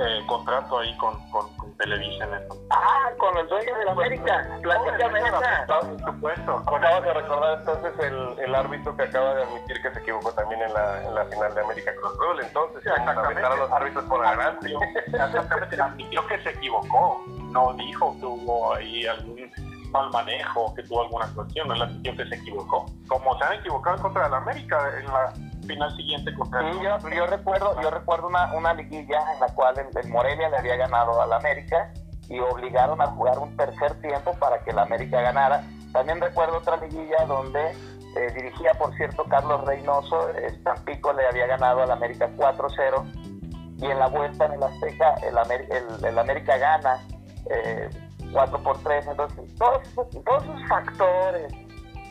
eh, 0.00 0.22
contrato 0.26 0.78
ahí 0.78 0.96
con, 0.96 1.30
con, 1.30 1.46
Televisa. 1.78 2.26
Ah, 2.70 3.10
con 3.18 3.36
el 3.36 3.46
dueño 3.46 3.78
de 3.78 3.84
la 3.84 3.92
América. 3.92 4.48
Platícame 4.62 5.20
Por 5.68 6.12
supuesto. 6.12 6.56
Acabas 6.66 7.02
de 7.04 7.14
recordar 7.14 7.58
entonces 7.60 7.92
el, 8.00 8.38
el, 8.40 8.54
árbitro 8.54 8.96
que 8.96 9.04
acaba 9.04 9.34
de 9.34 9.42
admitir 9.44 9.80
que 9.82 9.92
se 9.92 10.00
equivocó 10.00 10.32
también 10.32 10.60
en 10.62 10.74
la, 10.74 11.04
en 11.04 11.14
la 11.14 11.24
final 11.26 11.54
de 11.54 11.60
América 11.60 11.92
Cruz 11.94 12.12
Azul. 12.14 12.40
Entonces, 12.42 12.84
exactamente. 12.84 13.42
a 13.44 13.56
los 13.56 13.70
árbitros 13.70 14.04
por 14.06 14.24
la 14.24 14.34
ganancia. 14.34 14.78
Exactamente, 15.06 15.80
admitió 15.80 16.26
que 16.26 16.42
se 16.42 16.50
equivocó. 16.50 17.24
No 17.52 17.72
dijo 17.74 18.16
que 18.18 18.26
hubo 18.26 18.74
ahí 18.74 19.06
algún 19.06 19.38
mal 19.90 20.10
manejo, 20.10 20.74
que 20.74 20.82
tuvo 20.82 21.02
alguna 21.02 21.26
cuestión, 21.34 21.72
es 21.72 21.78
la 21.78 21.88
que 22.02 22.26
se 22.26 22.34
equivocó. 22.34 22.86
Como 23.06 23.36
se 23.38 23.44
han 23.44 23.54
equivocado 23.54 24.02
contra 24.02 24.26
el 24.26 24.34
América 24.34 24.78
en 24.98 25.06
la 25.06 25.32
final 25.66 25.94
siguiente 25.96 26.34
contra 26.34 26.60
sí, 26.60 26.78
yo, 26.82 27.10
yo, 27.10 27.26
recuerdo, 27.26 27.80
yo 27.82 27.90
recuerdo 27.90 28.28
una, 28.28 28.52
una 28.54 28.72
liguilla 28.74 29.20
en 29.34 29.40
la 29.40 29.48
cual 29.54 29.74
el, 29.78 30.08
Morelia 30.08 30.48
le 30.48 30.56
había 30.56 30.76
ganado 30.76 31.20
al 31.20 31.32
América 31.32 31.92
y 32.28 32.38
obligaron 32.40 33.00
a 33.00 33.06
jugar 33.08 33.38
un 33.38 33.56
tercer 33.56 34.00
tiempo 34.00 34.32
para 34.38 34.62
que 34.64 34.70
el 34.70 34.78
América 34.78 35.20
ganara. 35.20 35.62
También 35.92 36.20
recuerdo 36.20 36.58
otra 36.58 36.76
liguilla 36.76 37.24
donde 37.26 37.70
eh, 37.70 38.32
dirigía, 38.34 38.72
por 38.74 38.94
cierto, 38.96 39.24
Carlos 39.24 39.64
Reynoso, 39.64 40.28
Tampico 40.64 41.12
le 41.12 41.26
había 41.26 41.46
ganado 41.46 41.82
al 41.82 41.90
América 41.90 42.28
4-0 42.36 43.78
y 43.80 43.86
en 43.86 43.98
la 43.98 44.08
vuelta 44.08 44.46
en 44.46 44.54
el 44.54 44.62
Azteca 44.62 45.14
el, 45.22 45.36
el, 45.70 46.04
el 46.04 46.18
América 46.18 46.56
gana. 46.56 46.98
Eh, 47.50 47.88
4x3, 48.32 49.10
entonces 49.10 49.54
todos, 49.56 49.82
todos 49.94 50.42
esos 50.44 50.68
factores 50.68 51.52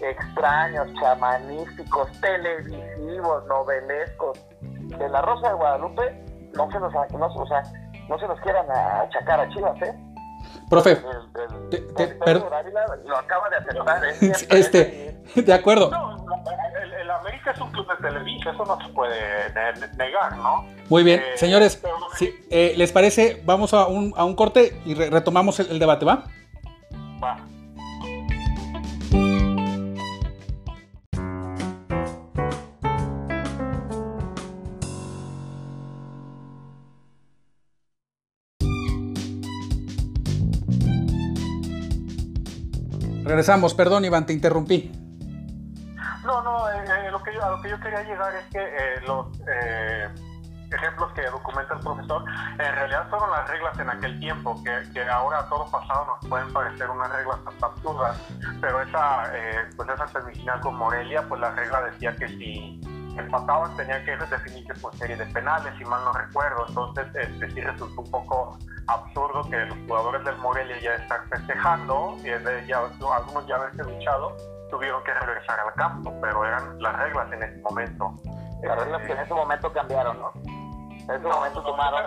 extraños, 0.01 0.87
chamanísticos, 0.99 2.11
televisivos, 2.21 3.45
novelescos 3.47 4.39
de 4.61 5.09
la 5.09 5.21
Rosa 5.21 5.49
de 5.49 5.55
Guadalupe 5.55 6.27
no 6.55 6.71
se 6.71 6.79
nos, 6.79 6.93
no, 6.93 7.25
o 7.27 7.47
sea, 7.47 7.63
no 8.09 8.19
se 8.19 8.27
nos 8.27 8.39
quieran 8.41 8.65
achacar 8.71 9.39
a 9.39 9.49
Chivas, 9.49 9.81
¿eh? 9.81 9.93
Profe, 10.69 11.01
lo 13.05 13.17
acaba 13.17 13.49
de 13.49 13.55
aceptar. 13.57 14.05
¿eh? 14.05 14.15
Este, 14.49 15.41
de 15.41 15.53
acuerdo. 15.53 15.89
No, 15.89 16.17
el, 16.99 17.09
América 17.09 17.51
es 17.51 17.61
un 17.61 17.71
club 17.71 17.87
de 17.87 17.95
Televisa, 18.07 18.36
eso 18.49 18.65
no 18.65 18.79
se 18.85 18.91
puede 18.93 19.15
negar, 19.97 20.37
¿no? 20.37 20.65
Muy 20.89 21.03
bien, 21.03 21.19
eh, 21.19 21.37
señores, 21.37 21.81
eh, 22.49 22.73
¿les 22.77 22.91
parece? 22.91 23.41
Vamos 23.45 23.73
a 23.73 23.87
un, 23.87 24.13
a 24.15 24.25
un 24.25 24.35
corte 24.35 24.81
y 24.85 24.93
retomamos 24.93 25.59
el, 25.59 25.69
el 25.71 25.79
debate, 25.79 26.05
¿va? 26.05 26.25
Va. 27.23 27.37
Regresamos, 43.23 43.73
perdón 43.73 44.05
Iván, 44.05 44.25
te 44.25 44.31
interrumpí. 44.31 44.89
A 47.47 47.51
lo 47.51 47.61
que 47.61 47.69
yo 47.69 47.79
quería 47.79 48.03
llegar 48.03 48.35
es 48.35 48.45
que 48.47 48.59
eh, 48.59 49.01
los 49.05 49.27
ejemplos 50.71 51.13
que 51.13 51.21
documenta 51.27 51.75
el 51.75 51.79
profesor 51.79 52.23
en 52.51 52.75
realidad 52.75 53.09
fueron 53.09 53.31
las 53.31 53.49
reglas 53.49 53.79
en 53.79 53.89
aquel 53.89 54.19
tiempo, 54.19 54.61
que, 54.63 54.83
que 54.93 55.01
ahora 55.03 55.39
a 55.39 55.49
todo 55.49 55.69
pasado 55.71 56.05
nos 56.05 56.29
pueden 56.29 56.51
parecer 56.51 56.89
unas 56.89 57.09
reglas 57.09 57.39
absurdas, 57.61 58.21
pero 58.59 58.81
esa, 58.81 59.31
pues 59.77 59.89
esa 59.89 60.07
semifinal 60.07 60.59
con 60.59 60.75
Morelia, 60.75 61.23
pues 61.27 61.39
la 61.39 61.51
regla 61.51 61.81
decía 61.83 62.13
que 62.17 62.27
si 62.27 62.81
empataban 63.17 63.75
tenían 63.75 64.03
que 64.05 64.17
definirse 64.17 64.73
por 64.75 64.95
serie 64.95 65.15
de 65.15 65.25
penales, 65.27 65.73
si 65.77 65.85
mal 65.85 66.03
no 66.03 66.13
recuerdo. 66.13 66.65
Entonces, 66.67 67.07
este, 67.15 67.51
sí 67.51 67.61
resultó 67.61 68.01
un 68.01 68.11
poco 68.11 68.57
absurdo 68.87 69.49
que 69.49 69.57
los 69.57 69.77
jugadores 69.87 70.23
del 70.23 70.37
Morelia 70.37 70.79
ya 70.79 70.95
están 70.95 71.27
festejando, 71.29 72.17
y 72.23 72.67
ya, 72.67 72.79
algunos 72.79 73.47
ya 73.47 73.55
haberse 73.55 73.83
luchado, 73.83 74.35
tuvieron 74.69 75.03
que 75.03 75.13
regresar 75.13 75.59
al 75.59 75.73
campo, 75.73 76.13
pero 76.21 76.45
eran 76.45 76.81
las 76.81 76.95
reglas 76.97 77.31
en 77.31 77.43
ese 77.43 77.61
momento. 77.61 78.13
Las 78.63 78.79
reglas 78.79 79.01
que 79.03 79.11
en 79.13 79.19
ese 79.19 79.33
momento 79.33 79.71
cambiaron, 79.71 80.19
¿no? 80.19 80.31
En 81.07 81.11
ese 81.11 81.27
momento 81.27 81.63
tomaron. 81.63 82.03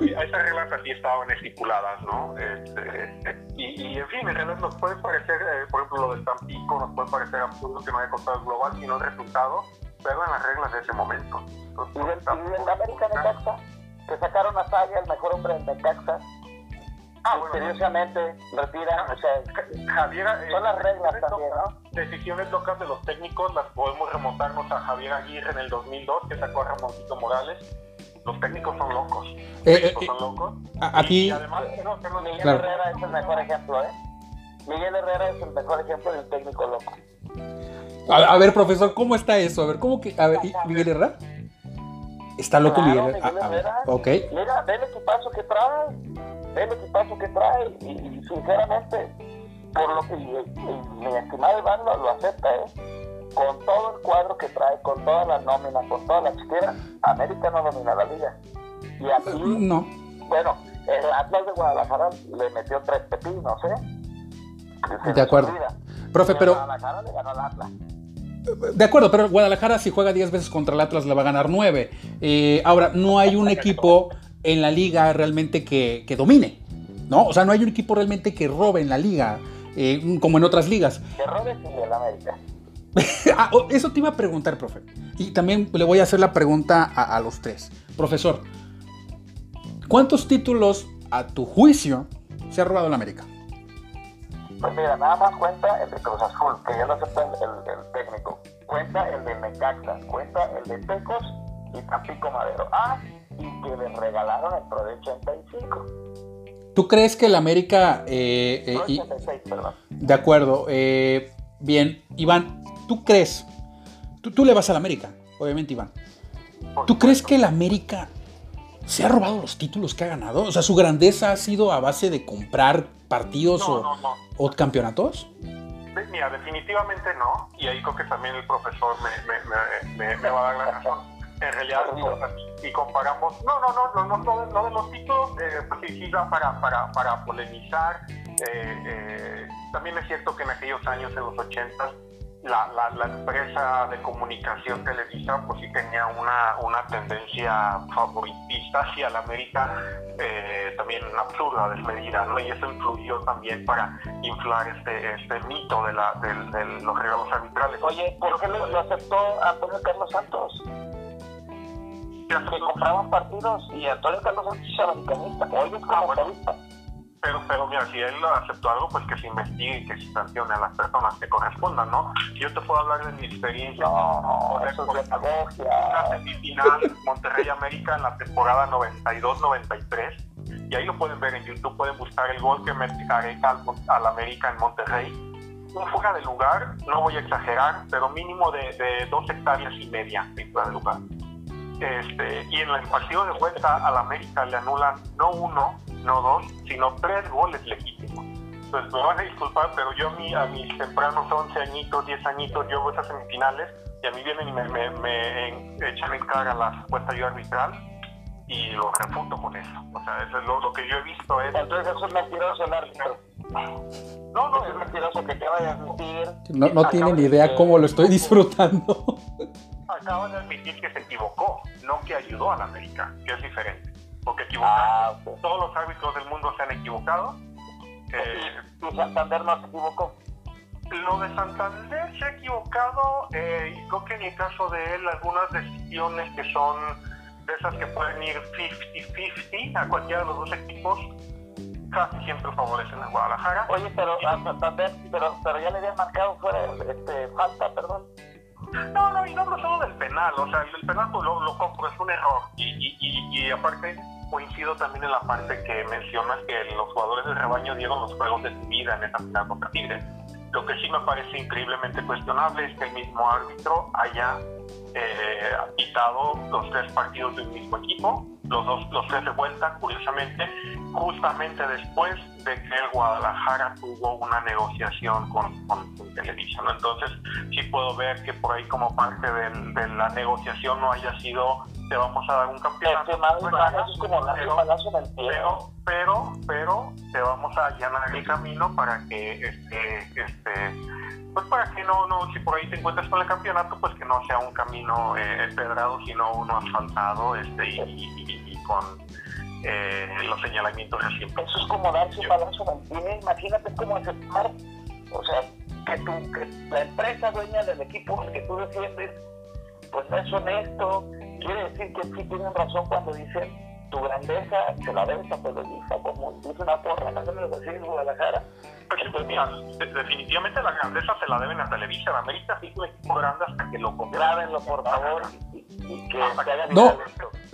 Esas 0.00 0.42
reglas 0.42 0.72
así 0.72 0.90
estaban 0.90 1.30
estipuladas, 1.30 2.02
¿no? 2.02 2.36
Este, 2.36 3.44
y, 3.56 3.80
y, 3.80 3.98
en 3.98 4.08
fin, 4.08 4.28
en 4.28 4.34
realidad 4.34 4.58
nos 4.58 4.74
puede 4.76 4.96
parecer, 4.96 5.36
eh, 5.40 5.66
por 5.70 5.82
ejemplo, 5.82 6.08
lo 6.08 6.14
del 6.14 6.24
Tampico, 6.24 6.80
nos 6.80 6.90
puede 6.94 7.10
parecer 7.10 7.40
absurdo 7.40 7.80
que 7.84 7.92
no 7.92 7.98
haya 7.98 8.10
costado 8.10 8.38
el 8.38 8.44
global, 8.44 8.72
sino 8.80 8.96
el 8.96 9.00
resultado, 9.00 9.62
pero 10.02 10.24
en 10.24 10.30
las 10.32 10.42
reglas 10.42 10.72
de 10.72 10.80
ese 10.80 10.92
momento. 10.94 11.44
Entonces, 11.48 11.94
¿Y, 11.94 12.00
el, 12.00 12.50
y 12.50 12.62
el 12.62 12.68
América 12.68 13.08
de 13.08 13.14
Caxa? 13.14 13.56
Que 14.08 14.18
sacaron 14.18 14.58
a 14.58 14.64
Saya, 14.64 14.98
el 14.98 15.08
mejor 15.08 15.34
hombre 15.34 15.54
de 15.54 15.60
Necaxa. 15.60 16.18
Ah, 17.26 17.38
misteriosamente 17.42 18.20
retira, 18.54 19.06
o 19.10 19.16
sea, 19.18 19.94
Javier, 19.94 20.26
eh, 20.26 20.50
son 20.50 20.62
las 20.62 20.76
reglas 20.76 21.14
también, 21.26 21.50
¿no? 21.56 21.90
Decisiones 21.92 22.50
locas 22.50 22.78
de 22.78 22.86
los 22.86 23.00
técnicos 23.02 23.54
las 23.54 23.64
podemos 23.68 24.12
remontarnos 24.12 24.70
a 24.70 24.80
Javier 24.80 25.12
Aguirre 25.12 25.50
en 25.52 25.58
el 25.58 25.68
2002, 25.70 26.28
que 26.28 26.36
sacó 26.36 26.60
a 26.60 26.64
Ramoncito 26.64 27.16
Morales, 27.16 27.58
los 28.26 28.40
técnicos 28.40 28.76
son 28.76 28.92
locos. 28.92 29.26
Eh, 29.36 29.54
eh, 29.64 29.94
son 30.04 30.18
locos. 30.18 30.54
Aquí. 30.80 31.28
Y 31.28 31.30
además, 31.30 31.64
Miguel 32.22 32.48
Herrera 32.48 32.90
es 32.94 33.02
el 33.02 33.08
mejor 33.08 33.40
ejemplo, 33.40 33.82
¿eh? 33.82 33.88
Miguel 34.66 34.94
Herrera 34.94 35.30
es 35.30 35.42
el 35.42 35.50
mejor 35.50 35.80
ejemplo 35.80 36.12
de 36.12 36.18
un 36.20 36.30
técnico 36.30 36.66
loco. 36.66 36.92
A, 38.10 38.36
ver, 38.36 38.52
profesor, 38.52 38.92
¿cómo 38.92 39.14
está 39.14 39.38
eso? 39.38 39.62
A 39.62 39.66
ver, 39.66 39.78
¿cómo 39.78 39.98
que.? 39.98 40.14
A 40.18 40.26
ver, 40.26 40.40
¿Miguel 40.66 40.88
Herrera? 40.88 41.16
¿Está 42.38 42.60
loco 42.60 42.82
Miguel, 42.82 43.14
Miguel 43.14 43.38
Herrera? 43.40 43.82
ok. 43.86 44.06
Mira, 44.32 44.60
ve 44.62 44.74
el 44.74 44.82
equipazo 44.82 45.30
que 45.30 45.42
trae. 45.44 46.43
Ve 46.54 46.64
el 46.64 46.72
equipazo 46.72 47.18
que 47.18 47.28
trae. 47.28 47.76
Y, 47.80 48.22
sinceramente, 48.26 49.14
por 49.72 49.94
lo 49.94 50.02
que 50.02 50.16
mi 50.16 51.16
estimado 51.16 51.58
Iván 51.58 51.84
lo, 51.84 51.96
lo 51.98 52.10
acepta, 52.10 52.48
¿eh? 52.54 53.04
con 53.34 53.58
todo 53.64 53.96
el 53.96 54.02
cuadro 54.02 54.36
que 54.36 54.48
trae, 54.48 54.80
con 54.82 55.04
toda 55.04 55.24
la 55.24 55.40
nómina, 55.40 55.80
con 55.88 56.06
toda 56.06 56.22
la 56.22 56.36
chiquera, 56.36 56.74
América 57.02 57.50
no 57.50 57.62
domina 57.70 57.94
la 57.94 58.04
liga. 58.04 58.36
Y 59.00 59.10
aquí, 59.10 59.42
no. 59.58 59.86
bueno, 60.28 60.56
el 60.86 61.12
Atlas 61.12 61.46
de 61.46 61.52
Guadalajara 61.52 62.10
le 62.36 62.50
metió 62.50 62.80
tres 62.84 63.00
pepinos, 63.10 63.60
¿eh? 63.64 65.12
de 65.12 65.20
acuerdo. 65.20 65.52
Profe, 66.12 66.34
pero... 66.36 66.52
Guadalajara 66.52 67.02
le 67.02 67.12
ganó 67.12 67.30
al 67.30 67.40
Atlas. 67.40 67.70
De 68.74 68.84
acuerdo, 68.84 69.10
pero 69.10 69.28
Guadalajara 69.30 69.78
si 69.78 69.90
juega 69.90 70.12
10 70.12 70.30
veces 70.30 70.50
contra 70.50 70.74
el 70.74 70.80
Atlas 70.80 71.06
le 71.06 71.14
va 71.14 71.22
a 71.22 71.24
ganar 71.24 71.48
9. 71.48 71.90
Eh, 72.20 72.62
ahora, 72.64 72.90
no 72.94 73.18
hay 73.18 73.36
un 73.36 73.48
equipo 73.48 74.10
en 74.44 74.62
la 74.62 74.70
liga 74.70 75.12
realmente 75.12 75.64
que, 75.64 76.04
que, 76.06 76.16
domine, 76.16 76.58
¿no? 77.08 77.26
O 77.26 77.32
sea, 77.32 77.44
no 77.44 77.52
hay 77.52 77.62
un 77.62 77.68
equipo 77.68 77.94
realmente 77.94 78.34
que 78.34 78.46
robe 78.46 78.80
en 78.80 78.88
la 78.88 78.98
liga, 78.98 79.38
eh, 79.74 80.18
como 80.20 80.38
en 80.38 80.44
otras 80.44 80.68
ligas. 80.68 81.00
Que 81.16 81.24
robe 81.24 81.56
sin 81.56 81.72
el 81.72 81.92
América. 81.92 82.36
Ah, 83.36 83.50
oh, 83.52 83.66
eso 83.70 83.90
te 83.90 83.98
iba 83.98 84.10
a 84.10 84.14
preguntar, 84.14 84.56
profe. 84.56 84.80
Y 85.18 85.32
también 85.32 85.68
le 85.72 85.84
voy 85.84 85.98
a 85.98 86.04
hacer 86.04 86.20
la 86.20 86.32
pregunta 86.32 86.84
a, 86.84 87.18
los 87.18 87.40
tres. 87.40 87.72
Profesor, 87.96 88.42
¿cuántos 89.88 90.28
títulos 90.28 90.86
a 91.10 91.26
tu 91.26 91.44
juicio 91.44 92.06
se 92.50 92.60
ha 92.60 92.64
robado 92.64 92.88
la 92.88 92.94
América? 92.94 93.24
Pues 94.60 94.72
mira, 94.76 94.96
nada 94.96 95.16
más 95.16 95.36
cuenta 95.36 95.82
el 95.82 95.90
de 95.90 95.96
Cruz 95.96 96.22
Azul, 96.22 96.54
que 96.64 96.72
ya 96.74 96.86
lo 96.86 96.92
acepta 96.92 97.22
el, 97.22 97.92
técnico. 97.92 98.40
Cuenta 98.66 99.08
el 99.08 99.24
de 99.24 99.34
Necaxa, 99.40 99.98
cuenta 100.06 100.50
el 100.58 100.68
de 100.68 100.78
Tecos 100.86 101.24
y 101.74 101.82
Tampico 101.82 102.30
Madero. 102.30 102.68
Ah, 102.72 102.98
y 103.38 103.62
que 103.62 103.76
le 103.76 103.88
regalaron 103.88 104.54
el 104.54 104.68
Pro 104.68 104.84
de 104.84 104.94
85. 104.94 105.86
¿Tú 106.74 106.88
crees 106.88 107.16
que 107.16 107.26
el 107.26 107.34
América... 107.34 108.04
Eh, 108.06 108.64
eh, 108.66 108.76
86, 108.76 109.42
perdón. 109.48 109.74
De 109.90 110.14
acuerdo. 110.14 110.66
Eh, 110.68 111.32
bien, 111.60 112.02
Iván, 112.16 112.64
¿Tú 112.86 113.04
crees? 113.04 113.46
Tú, 114.20 114.44
le 114.44 114.54
vas 114.54 114.68
a 114.70 114.72
la 114.72 114.78
América, 114.78 115.10
obviamente, 115.38 115.72
Iván. 115.72 115.92
¿Tú 116.86 116.98
crees 116.98 117.22
que 117.22 117.36
el 117.36 117.44
América 117.44 118.08
se 118.86 119.04
ha 119.04 119.08
robado 119.08 119.40
los 119.40 119.58
títulos 119.58 119.94
que 119.94 120.04
ha 120.04 120.08
ganado? 120.08 120.42
O 120.42 120.52
sea, 120.52 120.62
¿su 120.62 120.74
grandeza 120.74 121.32
ha 121.32 121.36
sido 121.36 121.72
a 121.72 121.80
base 121.80 122.10
de 122.10 122.24
comprar 122.24 122.86
partidos 123.08 123.62
o, 123.66 124.50
campeonatos? 124.50 125.28
Mira, 126.10 126.30
definitivamente 126.30 127.10
no. 127.18 127.48
Y 127.58 127.66
ahí 127.66 127.82
creo 127.82 127.96
que 127.96 128.04
también 128.04 128.34
el 128.34 128.46
profesor 128.46 128.96
me, 129.96 130.30
va 130.30 130.40
a 130.40 130.52
dar 130.52 130.56
la 130.56 130.70
razón. 130.72 130.98
En 131.40 131.52
realidad, 131.52 131.82
si 132.60 132.72
comparamos, 132.72 133.34
no, 133.44 133.60
no, 133.60 133.68
no, 133.68 134.06
no, 134.06 134.18
no, 134.18 134.46
no 134.46 134.64
de 134.64 134.70
los 134.70 134.90
títulos, 134.90 135.30
eh, 135.40 135.62
pues 135.68 135.80
sí, 135.82 136.04
sí 136.04 136.10
da 136.10 136.28
para, 136.30 136.60
para, 136.60 136.90
para 136.92 137.24
polemizar. 137.24 138.00
Eh, 138.08 138.82
eh, 138.86 139.48
también 139.72 139.98
es 139.98 140.06
cierto 140.06 140.34
que 140.36 140.44
en 140.44 140.50
aquellos 140.50 140.86
años, 140.86 141.10
en 141.12 141.20
los 141.20 141.38
80, 141.38 141.92
la, 142.44 142.90
la, 142.94 143.06
empresa 143.06 143.86
de 143.90 144.00
comunicación 144.02 144.84
Televisa 144.84 145.42
pues 145.46 145.60
sí 145.60 145.72
tenía 145.72 146.06
una, 146.08 146.56
una 146.60 146.86
tendencia 146.88 147.80
favoritista 147.94 148.80
hacia 148.80 149.08
la 149.10 149.20
América 149.20 149.74
eh, 150.18 150.74
también 150.76 151.02
absurda, 151.18 151.70
desmedida, 151.70 152.24
¿no? 152.26 152.38
Y 152.38 152.50
eso 152.50 152.70
influyó 152.70 153.18
también 153.20 153.64
para 153.64 153.98
inflar 154.22 154.68
este, 154.68 155.14
este 155.14 155.40
mito 155.48 155.84
de, 155.86 155.92
la, 155.94 156.12
de, 156.20 156.82
los 156.82 156.98
regalos 156.98 157.32
arbitrales. 157.32 157.82
Oye, 157.82 158.16
¿por 158.20 158.38
qué 158.40 158.48
lo, 158.48 158.78
aceptó 158.78 159.42
Antonio 159.42 159.80
Carlos 159.82 160.10
Santos? 160.10 160.62
Que 162.28 162.60
compraban 162.60 163.10
partidos 163.10 163.62
y 163.74 163.86
Antonio 163.86 164.20
Carlos 164.22 164.46
es 164.56 164.80
americanista, 164.80 165.48
hoy 165.52 165.70
es 165.74 165.82
pero, 167.24 167.40
pero 167.48 167.66
mira, 167.68 167.86
si 167.86 167.98
él 167.98 168.14
aceptó 168.42 168.68
algo, 168.68 168.88
pues 168.90 169.02
que 169.06 169.16
se 169.16 169.28
investigue 169.28 169.78
y 169.78 169.86
que 169.86 169.96
se 169.96 170.12
sancione 170.12 170.52
a 170.52 170.60
las 170.60 170.76
personas 170.76 171.14
que 171.18 171.26
correspondan, 171.26 171.90
¿no? 171.90 172.12
Yo 172.34 172.52
te 172.52 172.60
puedo 172.60 172.80
hablar 172.80 173.06
de 173.06 173.12
mi 173.12 173.26
experiencia. 173.26 173.82
No, 173.86 174.20
no, 174.20 174.66
eso 174.66 174.86
es 174.94 175.08
La 175.08 176.08
semifinal 176.10 176.80
Monterrey 177.06 177.48
América 177.48 177.96
en 177.96 178.02
la 178.02 178.14
temporada 178.18 178.68
92-93. 178.70 180.68
Y 180.70 180.74
ahí 180.74 180.84
lo 180.84 180.98
pueden 180.98 181.18
ver 181.18 181.34
en 181.34 181.44
YouTube, 181.44 181.74
pueden 181.78 181.96
buscar 181.96 182.30
el 182.30 182.42
gol 182.42 182.62
que 182.62 182.74
mete 182.74 182.94
Areca 183.08 183.50
al, 183.50 183.62
al 183.88 184.06
América 184.06 184.50
en 184.50 184.58
Monterrey. 184.58 185.12
Un 185.74 185.86
fuga 185.88 186.12
de 186.12 186.20
lugar, 186.22 186.76
no 186.86 187.00
voy 187.00 187.16
a 187.16 187.20
exagerar, 187.20 187.86
pero 187.90 188.10
mínimo 188.10 188.50
de, 188.50 188.60
de 188.76 189.06
dos 189.10 189.28
hectáreas 189.30 189.72
y 189.80 189.86
media 189.86 190.30
en 190.36 190.52
fuga 190.52 190.66
de 190.66 190.72
lugar. 190.72 190.98
Este, 191.84 192.46
y 192.50 192.60
en 192.60 192.70
el 192.70 192.88
partido 192.88 193.26
de 193.26 193.32
vuelta 193.38 193.86
al 193.86 193.96
América 193.96 194.44
le 194.46 194.56
anulan 194.56 194.94
no 195.16 195.30
uno, 195.32 195.78
no 196.02 196.22
dos, 196.22 196.46
sino 196.66 196.94
tres 196.96 197.28
goles 197.30 197.64
legítimos. 197.66 198.24
Entonces 198.24 198.92
me 198.92 199.02
van 199.02 199.18
a 199.18 199.22
disculpar, 199.22 199.70
pero 199.76 199.92
yo 199.94 200.08
a, 200.08 200.12
mí, 200.12 200.34
a 200.34 200.46
mis 200.46 200.78
tempranos 200.78 201.30
11 201.30 201.60
añitos, 201.60 202.06
10 202.06 202.26
añitos, 202.26 202.66
yo 202.70 202.80
voy 202.80 202.96
a 202.96 203.00
esas 203.00 203.08
semifinales 203.08 203.70
y 204.02 204.06
a 204.06 204.10
mí 204.12 204.22
vienen 204.22 204.48
y 204.48 204.52
me, 204.52 204.68
me, 204.68 204.90
me 204.90 205.88
echan 205.90 206.14
en 206.14 206.26
cara 206.26 206.54
la 206.54 206.82
supuesta 206.82 207.12
ayuda 207.12 207.28
arbitral 207.28 207.72
y 208.48 208.70
lo 208.70 208.90
refuto 208.92 209.36
con 209.36 209.56
eso. 209.56 209.70
O 209.92 210.04
sea, 210.04 210.22
eso 210.26 210.38
es 210.38 210.46
lo, 210.46 210.72
que 210.72 210.88
yo 210.88 210.96
he 210.96 211.02
visto. 211.02 211.40
Es, 211.40 211.54
Entonces 211.54 211.92
eso 211.94 212.06
es 212.06 212.14
mentiroso 212.14 212.64
el 212.64 212.72
árbitro. 212.72 213.16
No, 214.32 214.48
no, 214.48 214.66
es 214.66 214.74
mentiroso 214.74 215.24
que 215.24 215.34
te 215.34 215.48
vaya 215.48 215.70
a 215.70 215.72
admitir. 215.74 216.28
No, 216.50 216.68
no 216.68 216.88
tienen 216.88 217.18
idea 217.18 217.54
cómo 217.54 217.78
lo 217.78 217.86
estoy 217.86 218.08
disfrutando. 218.08 219.18
Acaba 219.88 220.28
de 220.28 220.36
admitir 220.38 220.80
que 220.80 220.90
se 220.92 220.98
equivocó, 221.00 221.62
no 221.82 222.00
que 222.00 222.14
ayudó 222.14 222.52
a 222.52 222.56
la 222.56 222.64
América, 222.64 223.14
que 223.24 223.32
es 223.32 223.42
diferente 223.42 223.94
porque. 224.24 224.44
Ah, 224.60 225.14
Todos 225.24 225.68
los 225.68 225.76
árbitros 225.76 226.14
del 226.14 226.24
mundo 226.26 226.52
se 226.56 226.62
han 226.62 226.72
equivocado. 226.72 227.36
Eh, 228.12 228.90
¿Y 228.90 228.96
Santander 228.96 229.44
no 229.44 229.60
se 229.60 229.66
equivocó? 229.66 230.14
Lo 230.90 231.18
de 231.18 231.34
Santander 231.34 232.18
se 232.18 232.24
ha 232.24 232.30
equivocado 232.30 233.28
eh, 233.32 233.74
y 233.74 233.88
creo 233.88 234.04
que 234.04 234.14
en 234.14 234.22
el 234.22 234.34
caso 234.36 234.68
de 234.68 234.94
él 234.94 235.08
algunas 235.08 235.50
decisiones 235.50 236.30
que 236.36 236.52
son 236.52 236.76
de 237.46 237.52
esas 237.54 237.74
que 237.76 237.86
pueden 237.88 238.22
ir 238.22 238.36
50-50 238.92 239.76
a 239.76 239.88
cualquiera 239.88 240.20
de 240.20 240.26
los 240.26 240.36
dos 240.36 240.52
equipos 240.52 240.98
casi 241.90 242.24
siempre 242.24 242.52
favorecen 242.52 243.02
a 243.02 243.06
Guadalajara. 243.08 243.66
Oye, 243.70 243.90
pero 243.96 244.16
a 244.26 244.42
Santander, 244.42 244.92
pero, 245.10 245.36
pero 245.42 245.60
ya 245.60 245.70
le 245.70 245.78
habían 245.78 245.96
marcado 245.96 246.36
fuera 246.36 246.66
este, 246.88 247.28
falta, 247.28 247.74
perdón. 247.74 248.02
Y 249.26 249.34
no 249.34 249.42
hablo 249.42 249.58
solo 249.58 249.78
del 249.78 249.94
penal, 249.94 250.34
o 250.36 250.46
sea, 250.50 250.62
el 250.62 250.86
penal 250.86 251.10
pues, 251.10 251.24
lo, 251.24 251.40
lo 251.40 251.58
compro, 251.58 251.88
es 251.88 251.98
un 251.98 252.10
error. 252.10 252.42
Y, 252.56 252.64
y, 252.64 252.96
y, 253.00 253.46
y 253.46 253.50
aparte, 253.50 253.96
coincido 254.30 254.74
también 254.76 255.04
en 255.04 255.10
la 255.10 255.20
parte 255.20 255.62
que 255.64 255.84
mencionas 255.84 256.38
que 256.46 256.74
los 256.74 256.92
jugadores 256.92 257.24
del 257.26 257.36
rebaño 257.36 257.74
dieron 257.76 258.00
los 258.00 258.12
juegos 258.14 258.42
de 258.42 258.50
su 258.50 258.68
vida 258.68 258.96
en 258.96 259.04
esa 259.04 259.18
final 259.18 259.48
contra 259.48 259.70
Tigres. 259.70 260.04
Lo 260.52 260.64
que 260.66 260.74
sí 260.80 260.88
me 260.90 261.00
parece 261.00 261.38
increíblemente 261.38 262.04
cuestionable 262.04 262.66
es 262.66 262.78
que 262.78 262.84
el 262.84 262.92
mismo 262.92 263.30
árbitro 263.30 263.90
haya 263.94 264.38
eh, 264.94 265.52
pitado 265.76 266.34
los 266.50 266.70
tres 266.70 266.92
partidos 266.92 267.34
del 267.36 267.48
mismo 267.48 267.78
equipo, 267.78 268.26
los 268.44 268.66
dos, 268.66 268.90
los 268.90 269.06
tres 269.08 269.24
de 269.24 269.30
vuelta, 269.30 269.74
curiosamente, 269.80 270.44
justamente 270.92 271.66
después 271.66 272.14
de 272.44 272.54
que 272.54 272.74
el 272.74 272.90
Guadalajara 272.92 273.74
tuvo 273.80 274.16
una 274.16 274.40
negociación 274.42 275.28
con, 275.30 275.66
con, 275.66 275.94
Televisa. 276.14 276.62
Entonces, 276.70 277.10
sí 277.50 277.62
puedo 277.70 277.96
ver 277.96 278.22
que 278.22 278.32
por 278.34 278.54
ahí 278.54 278.62
como 278.68 278.94
parte 278.94 279.26
de 279.32 279.88
la 279.88 280.08
negociación 280.10 280.80
no 280.80 280.92
haya 280.92 281.18
sido 281.18 281.64
te 281.88 281.96
vamos 281.96 282.28
a 282.28 282.32
dar 282.32 282.48
un 282.48 282.58
campeonato. 282.58 283.18
pero, 285.16 285.70
pero, 285.84 286.32
pero, 286.46 286.92
te 287.12 287.20
vamos 287.20 287.56
a 287.56 287.66
allanar 287.66 288.14
el 288.14 288.24
camino 288.24 288.74
para 288.74 289.04
que 289.08 289.32
este, 289.32 289.98
este, 290.16 290.72
pues 291.34 291.46
para 291.48 291.68
que 291.72 291.82
no, 291.82 292.06
no, 292.06 292.32
si 292.32 292.38
por 292.38 292.56
ahí 292.56 292.68
te 292.70 292.78
encuentras 292.78 293.08
con 293.08 293.20
el 293.20 293.26
campeonato, 293.26 293.76
pues 293.80 293.92
que 293.96 294.04
no 294.04 294.24
sea 294.26 294.38
un 294.38 294.54
camino 294.54 295.16
eh, 295.16 295.44
empedrado, 295.44 295.98
sino 296.06 296.32
uno 296.32 296.56
asfaltado, 296.56 297.34
este, 297.34 297.68
y, 297.68 298.56
con 298.64 298.84
eh, 299.64 300.08
los 300.26 300.40
señalamientos 300.40 301.00
de 301.00 301.26
Eso 301.26 301.58
es 301.60 301.66
como 301.66 301.92
darse 301.92 302.20
un 302.20 302.28
balazo 302.28 302.82
pie, 302.88 303.18
imagínate 303.20 303.74
cómo 303.76 303.96
aceptar, 303.96 304.50
o 305.10 305.24
sea, 305.24 305.40
que, 305.84 305.98
tu, 305.98 306.32
que 306.32 306.46
la 306.70 306.82
empresa 306.82 307.30
dueña 307.32 307.62
del 307.64 307.80
equipo 307.82 308.24
que 308.32 308.40
tú 308.42 308.56
defiendes, 308.56 309.10
pues 309.92 310.08
no 310.08 310.18
es 310.18 310.32
honesto, 310.32 311.10
quiere 311.44 311.70
decir 311.70 311.92
que 311.94 312.02
sí 312.04 312.28
tienen 312.28 312.54
razón 312.54 312.86
cuando 312.86 313.12
dicen 313.12 313.63
tu 313.94 314.00
grandeza 314.00 314.56
se 314.84 314.92
la 314.92 315.06
debes 315.06 315.30
a 315.30 315.36
Televisa, 315.36 315.96
como 316.02 316.32
dice 316.42 316.62
una 316.62 316.82
porra, 316.82 317.10
no 317.12 317.32
me 317.32 317.40
lo 317.42 317.48
decir 317.48 317.80
Guadalajara. 317.80 318.42
Pues 319.12 319.26
mira, 319.26 319.48
definitivamente 319.78 320.62
la 320.62 320.72
grandeza 320.72 321.14
se 321.20 321.28
la 321.28 321.38
deben 321.38 321.60
a 321.60 321.70
Televisa. 321.70 322.10
La 322.10 322.18
América 322.18 322.58
sí 322.60 322.72
fue 322.74 322.88
equipo 322.88 323.14
grande 323.14 323.44
hasta 323.46 323.70
que 323.70 323.78
lo 323.78 323.94
Grábenlo, 324.10 324.60
por 324.60 324.84
favor, 324.84 325.22
y, 325.52 326.08
que 326.08 326.18
se 326.18 326.50
hagan 326.50 326.74
No, 326.74 326.98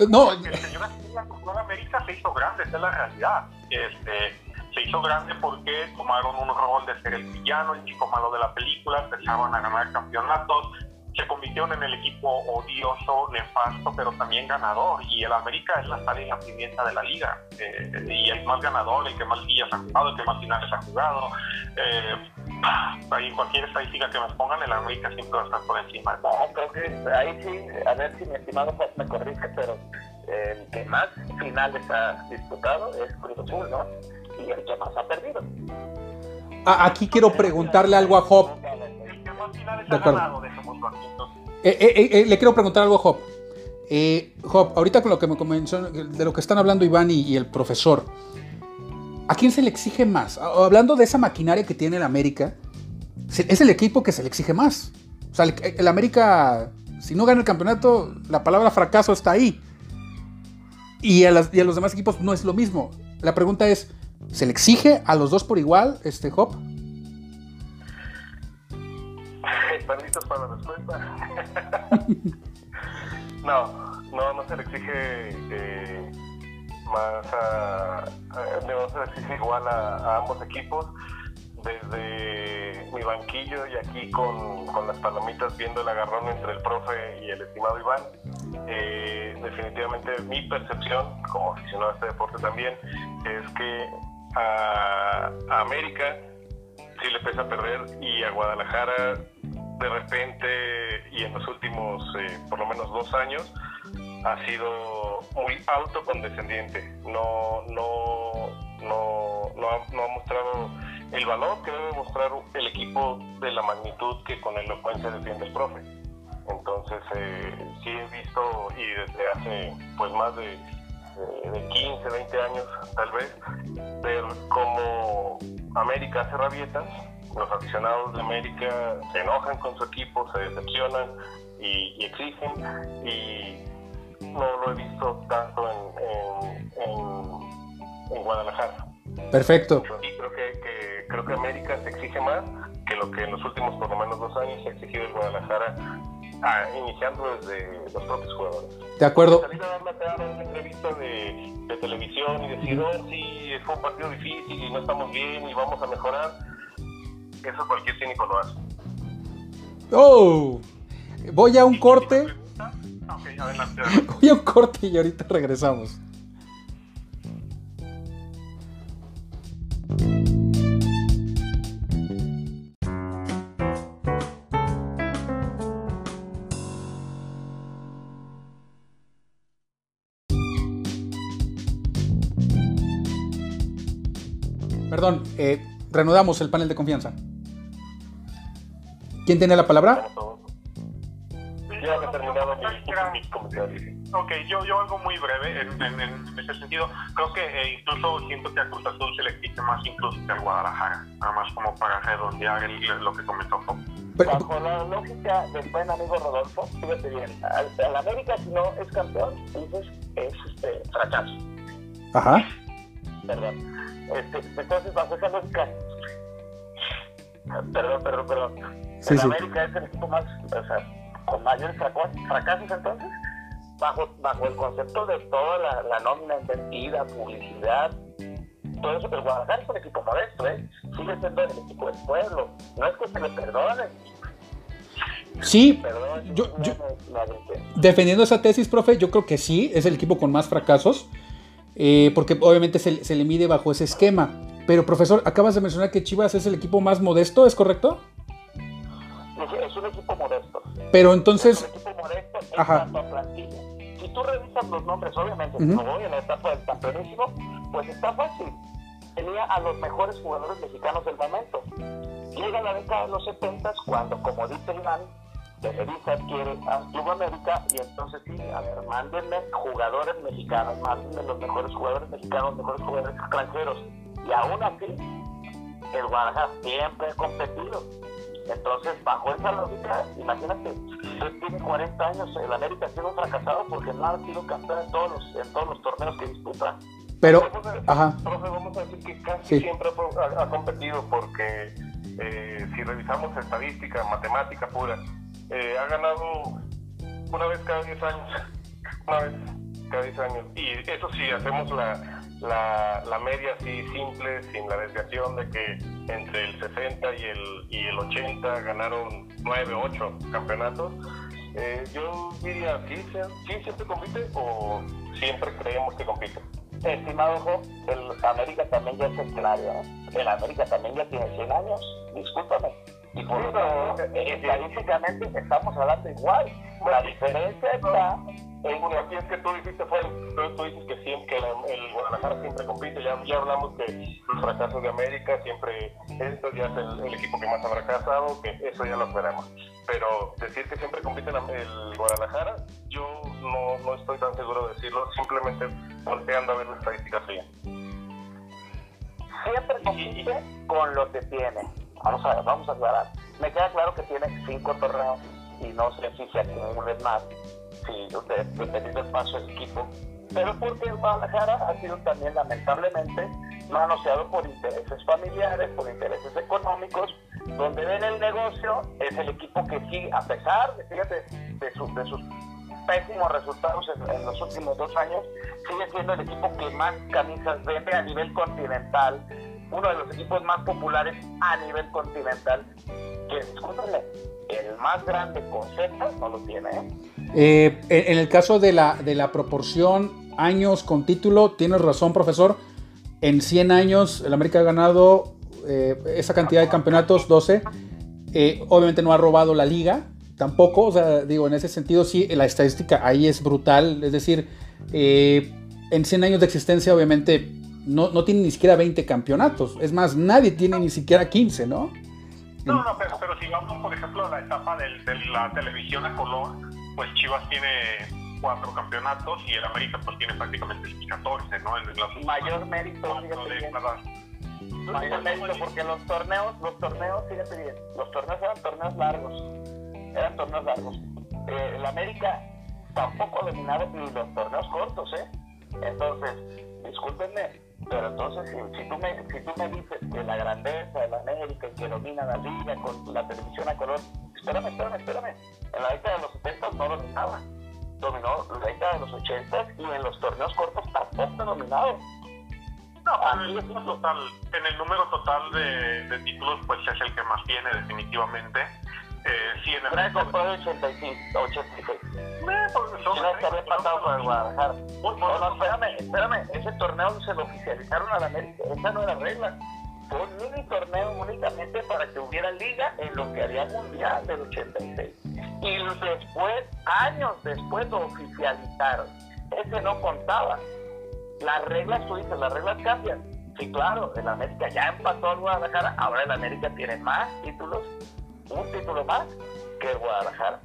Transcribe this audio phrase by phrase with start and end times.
[0.09, 0.33] no.
[0.33, 3.45] El señor la América se hizo grande, esa es la realidad.
[3.71, 4.41] Este,
[4.75, 8.39] se hizo grande porque tomaron un rol de ser el villano, el chico malo de
[8.39, 10.69] la película, empezaron a ganar campeonatos,
[11.17, 15.03] se convirtieron en el equipo odioso, nefasto, pero también ganador.
[15.09, 17.39] Y el América es la sal y pimienta de la liga.
[17.59, 20.73] Eh, y el más ganador, el que más guías ha jugado, el que más finales
[20.73, 21.31] ha jugado.
[21.77, 22.31] Eh,
[23.11, 26.19] ahí cualquier estadística que me pongan, el América siempre va a estar por encima.
[26.23, 29.79] No, creo que ahí sí, a ver si mi estimado Juan me corrige, pero
[30.29, 33.85] el que más finales ha disputado es Cruz Azul, ¿no?
[34.39, 35.43] Y el que más ha perdido.
[36.67, 38.61] Ah, aquí quiero preguntarle algo a Job.
[39.89, 40.43] De acuerdo.
[41.63, 43.17] Eh, eh, eh, le quiero preguntar algo a Job.
[44.43, 47.47] Job, ahorita con lo que me comenzó, de lo que están hablando Iván y, el
[47.47, 48.05] profesor,
[49.27, 50.39] ¿a quién se le exige más?
[50.39, 52.55] Hablando de esa maquinaria que tiene el América,
[53.29, 54.93] es el equipo que se le exige más.
[55.33, 56.71] O sea, el, América,
[57.01, 59.61] si no gana el campeonato, la palabra fracaso está ahí.
[61.03, 62.93] Y a, y a, los demás equipos no es lo mismo.
[63.23, 63.89] La pregunta es,
[64.31, 66.57] ¿se le exige a los dos por igual, este Job?
[70.03, 71.17] listos para la respuesta?
[73.45, 76.13] no, no, no se le exige eh,
[76.87, 78.05] más a,
[78.67, 80.87] no se le exige igual a, ambos equipos.
[81.63, 87.23] Desde mi banquillo y aquí con, con, las palomitas viendo el agarrón entre el profe
[87.23, 88.01] y el estimado Iván,
[88.67, 92.75] eh, definitivamente mi percepción como aficionado a este deporte también
[93.27, 93.91] es que
[94.37, 96.17] a América
[97.01, 100.47] sí le pesa perder y a Guadalajara de repente
[101.13, 103.53] y en los últimos eh, por lo menos dos años
[104.25, 106.83] ha sido muy autocondescendiente.
[107.03, 108.51] No, no,
[108.83, 110.71] no, no, ha, no ha mostrado
[111.13, 115.53] el valor que debe mostrar el equipo de la magnitud que con elocuencia defiende el
[115.53, 115.81] profe.
[116.49, 120.59] Entonces, eh, sí he visto, y desde hace pues más de,
[121.51, 123.37] de, 15, 20 años tal vez,
[124.03, 124.80] ver cómo
[125.75, 126.85] América hace rabietas
[127.35, 131.11] los aficionados de América se enojan con su equipo, se decepcionan
[131.61, 132.51] y, exigen
[133.07, 133.65] y
[134.27, 137.41] no lo he visto tanto en, en,
[138.25, 138.87] Guadalajara.
[139.31, 139.85] Perfecto.
[140.03, 142.43] Y creo que, creo que América se exige más
[142.87, 145.77] que lo que en los últimos por lo menos dos años ha exigido el Guadalajara
[146.43, 148.79] ah, iniciando desde los propios jugadores.
[148.99, 149.41] De acuerdo.
[149.43, 153.75] Salir a dar la cara una entrevista de, de televisión y decir, oh, sí, fue
[153.75, 156.51] un partido difícil y no estamos bien y vamos a mejorar
[157.49, 158.55] eso cualquier cínico lo hace.
[159.93, 160.61] ¡Oh!
[161.33, 162.27] Voy a un corte.
[163.39, 163.83] adelante,
[164.21, 165.99] Voy a un corte y ahorita regresamos.
[185.01, 187.15] Perdón, eh, reanudamos el panel de confianza.
[189.25, 190.09] ¿Quién tiene la palabra?
[191.81, 192.55] Ya he terminado
[193.11, 193.83] mis, comentarios.
[194.13, 196.87] Ok, yo, yo algo muy breve en, en, ese sentido.
[197.15, 200.33] Creo que eh, incluso siento que a Cruz Azul se le exige más incluso que
[200.33, 201.07] al Guadalajara.
[201.19, 203.59] Nada más como para redondear el, lo que comentó
[204.19, 208.93] Pero, Bajo la lógica del buen amigo Rodolfo, fíjate bien, al, América si no es
[208.93, 209.87] campeón, entonces
[210.17, 211.33] es este, fracaso.
[212.13, 212.45] Ajá.
[213.27, 213.80] Perdón.
[214.15, 215.69] Este, entonces, bajo esa lógica,
[217.73, 218.55] perdón, perdón, perdón,
[219.01, 223.09] sí, América es el equipo más, o sea, con mayores fracasos entonces,
[223.79, 227.91] bajo, bajo el concepto de toda la, la nómina invertida, publicidad,
[228.81, 230.69] todo eso, pero Guadalajara es un equipo modesto, ¿eh?
[230.97, 232.51] Sigue siendo el equipo del pueblo.
[232.79, 233.85] No es que se le perdone.
[235.43, 235.83] Sí,
[236.35, 236.45] yo,
[237.77, 241.09] defendiendo esa tesis, profe, yo creo que sí, es el equipo con más fracasos,
[241.83, 244.29] eh, porque obviamente se, se, le mide bajo ese esquema.
[244.67, 247.99] Pero, profesor, acabas de mencionar que Chivas es el equipo más modesto, ¿es correcto?
[249.67, 250.63] Es un equipo modesto.
[250.93, 251.63] Pero entonces...
[251.63, 252.79] Es un equipo modesto en Ajá.
[252.81, 253.63] cuanto a plantilla.
[253.99, 255.77] Si tú revisas los nombres, obviamente, uh -huh.
[255.77, 257.33] como voy en la etapa del campeonísimo,
[257.73, 258.47] pues está fácil.
[259.15, 261.63] Tenía a los mejores jugadores mexicanos del momento.
[262.37, 265.01] Llega la década de los 70 cuando, como dice Iván,
[265.61, 271.39] Televisa adquiere a Club América y entonces sí, a ver, mándenme jugadores mexicanos, mándenme los
[271.39, 273.79] mejores jugadores mexicanos, mejores jugadores extranjeros.
[274.27, 274.87] Y aún así,
[275.95, 277.83] el Guadalajara siempre ha competido.
[278.49, 283.93] Entonces, bajo esa lógica, imagínate, usted tiene 40 años, el América ha sido fracasado porque
[283.93, 286.77] no ha sido campeón en todos los, en todos los torneos que disputa.
[287.21, 287.43] Pero,
[287.87, 288.17] ajá.
[288.25, 289.61] profe, vamos a decir que casi Sí.
[289.61, 289.91] siempre
[290.37, 291.75] ha, ha competido porque
[292.19, 294.97] eh, si revisamos estadística, matemática pura,
[295.51, 296.61] eh, ha ganado
[297.33, 298.43] una vez cada 10 años.
[299.07, 299.33] Una vez
[299.91, 300.45] cada 10 años.
[300.55, 305.79] Y eso sí, hacemos la, la, la media así simple, sin la desviación de que
[306.13, 310.93] entre el 60 y el, y el 80 ganaron 9, 8 campeonatos.
[311.57, 314.83] Eh, yo diría, ¿sí, ¿sí siempre compite o
[315.19, 316.41] siempre creemos que compite?
[316.85, 319.83] Estimado el América también ya es centenario, ¿eh?
[320.15, 321.81] El América también ya tiene 100 años,
[322.15, 322.69] discúlpame.
[323.15, 326.47] Y por eso, estadísticamente, estamos hablando igual.
[326.89, 331.03] La diferencia está en Bueno, aquí es que tú dijiste fue, tú, tú dices que
[331.03, 335.41] siempre que la- el Guadalajara siempre compite, ya, ya hablamos que los fracasos de América
[335.43, 339.07] siempre, esto ya es el, el equipo que más ha fracasado, que eso ya lo
[339.07, 339.51] esperamos.
[339.87, 342.57] Pero decir que siempre compite el Guadalajara,
[342.89, 345.67] yo no, no estoy tan seguro de decirlo, simplemente
[346.05, 347.45] volteando a ver la estadística fría.
[349.45, 351.61] siempre compite con lo que tiene.
[352.03, 353.07] Vamos a, vamos a aclarar.
[353.41, 355.19] Me queda claro que tiene cinco torneos
[355.61, 357.23] y no sé si se acumulen más,
[357.87, 359.87] si usted, dependiendo del paso del equipo.
[360.33, 363.29] Pero porque el Guadalajara ha sido también lamentablemente
[363.69, 367.11] manoseado por intereses familiares, por intereses económicos,
[367.57, 371.25] donde ven el negocio, es el equipo que sí, a pesar de, fíjate,
[371.57, 372.21] de, su- de sus
[372.87, 375.25] pésimos resultados en, en los últimos dos años,
[375.69, 379.21] sigue siendo el equipo que más camisas vende a nivel continental,
[379.71, 382.65] uno de los equipos más populares a nivel continental,
[383.29, 384.01] que, discúlpenme,
[384.49, 386.89] el más grande con Z no lo tiene, ¿eh?
[387.35, 392.57] Eh, en el caso de la, de la proporción años con título, tienes razón, profesor.
[393.21, 395.35] En 100 años, el América ha ganado
[395.69, 397.63] eh, esa cantidad de campeonatos, 12.
[398.33, 400.07] Eh, obviamente no ha robado la liga,
[400.37, 400.87] tampoco.
[400.87, 404.03] O sea, digo, en ese sentido, sí, la estadística ahí es brutal.
[404.03, 404.49] Es decir,
[404.93, 409.77] en 100 años de existencia, obviamente, no, no tiene ni siquiera 20 campeonatos.
[409.81, 411.91] Es más, nadie tiene ni siquiera 15, ¿no?
[412.65, 416.05] No, no, pero, pero si vamos, por ejemplo, a la etapa del- de la televisión
[416.05, 416.57] a color,
[416.95, 417.67] pues Chivas tiene
[418.41, 421.79] cuatro campeonatos y el América pues tiene prácticamente 14, ¿no?
[421.79, 423.61] En las Mayor mérito, bien.
[423.61, 424.01] décadas.
[424.93, 429.43] Mayor mérito porque los torneos, los torneos, fíjate bien, los torneos eran torneos largos,
[430.15, 430.97] eran torneos largos.
[431.49, 432.41] Eh, el América
[432.95, 435.25] tampoco ha dominado ni los torneos cortos, ¿eh?
[435.83, 436.37] Entonces,
[436.85, 441.09] discúlpenme, pero entonces si, si tú me, si tú me dices que la grandeza de
[441.09, 444.01] la América y que domina la liga con la televisión a color,
[444.37, 445.37] espérame, espérame, espérame.
[445.73, 447.41] En la década de los 70 no dominaba.
[448.01, 451.99] Dominó la década de los 80 y en los torneos cortos tampoco ha dominado.
[453.05, 454.19] No, en el número total,
[454.53, 458.61] en el número total de, de títulos, pues es el que más tiene, definitivamente.
[458.61, 462.10] Eh, sí, en el Franco fue de 85, 86.
[462.41, 464.75] Eh, pues, son- Tienes que haber pasado por el Guadalajara.
[465.03, 466.49] No, no, espérame, espérame.
[466.55, 468.65] Ese torneo se lo oficializaron a la América.
[468.77, 469.59] Esa no era regla.
[470.09, 474.41] Fue un mini torneo únicamente para que hubiera liga en lo que había mundial del
[474.41, 475.11] 86.
[475.63, 479.07] Y después, años después, lo oficializaron.
[479.65, 480.59] Ese no contaba.
[481.43, 483.23] Las reglas, tú dices, las reglas cambian.
[483.59, 485.95] Sí, claro, el América ya empató al Guadalajara.
[485.99, 487.83] Ahora el América tiene más títulos,
[488.51, 489.27] un título más
[489.81, 490.61] que el Guadalajara.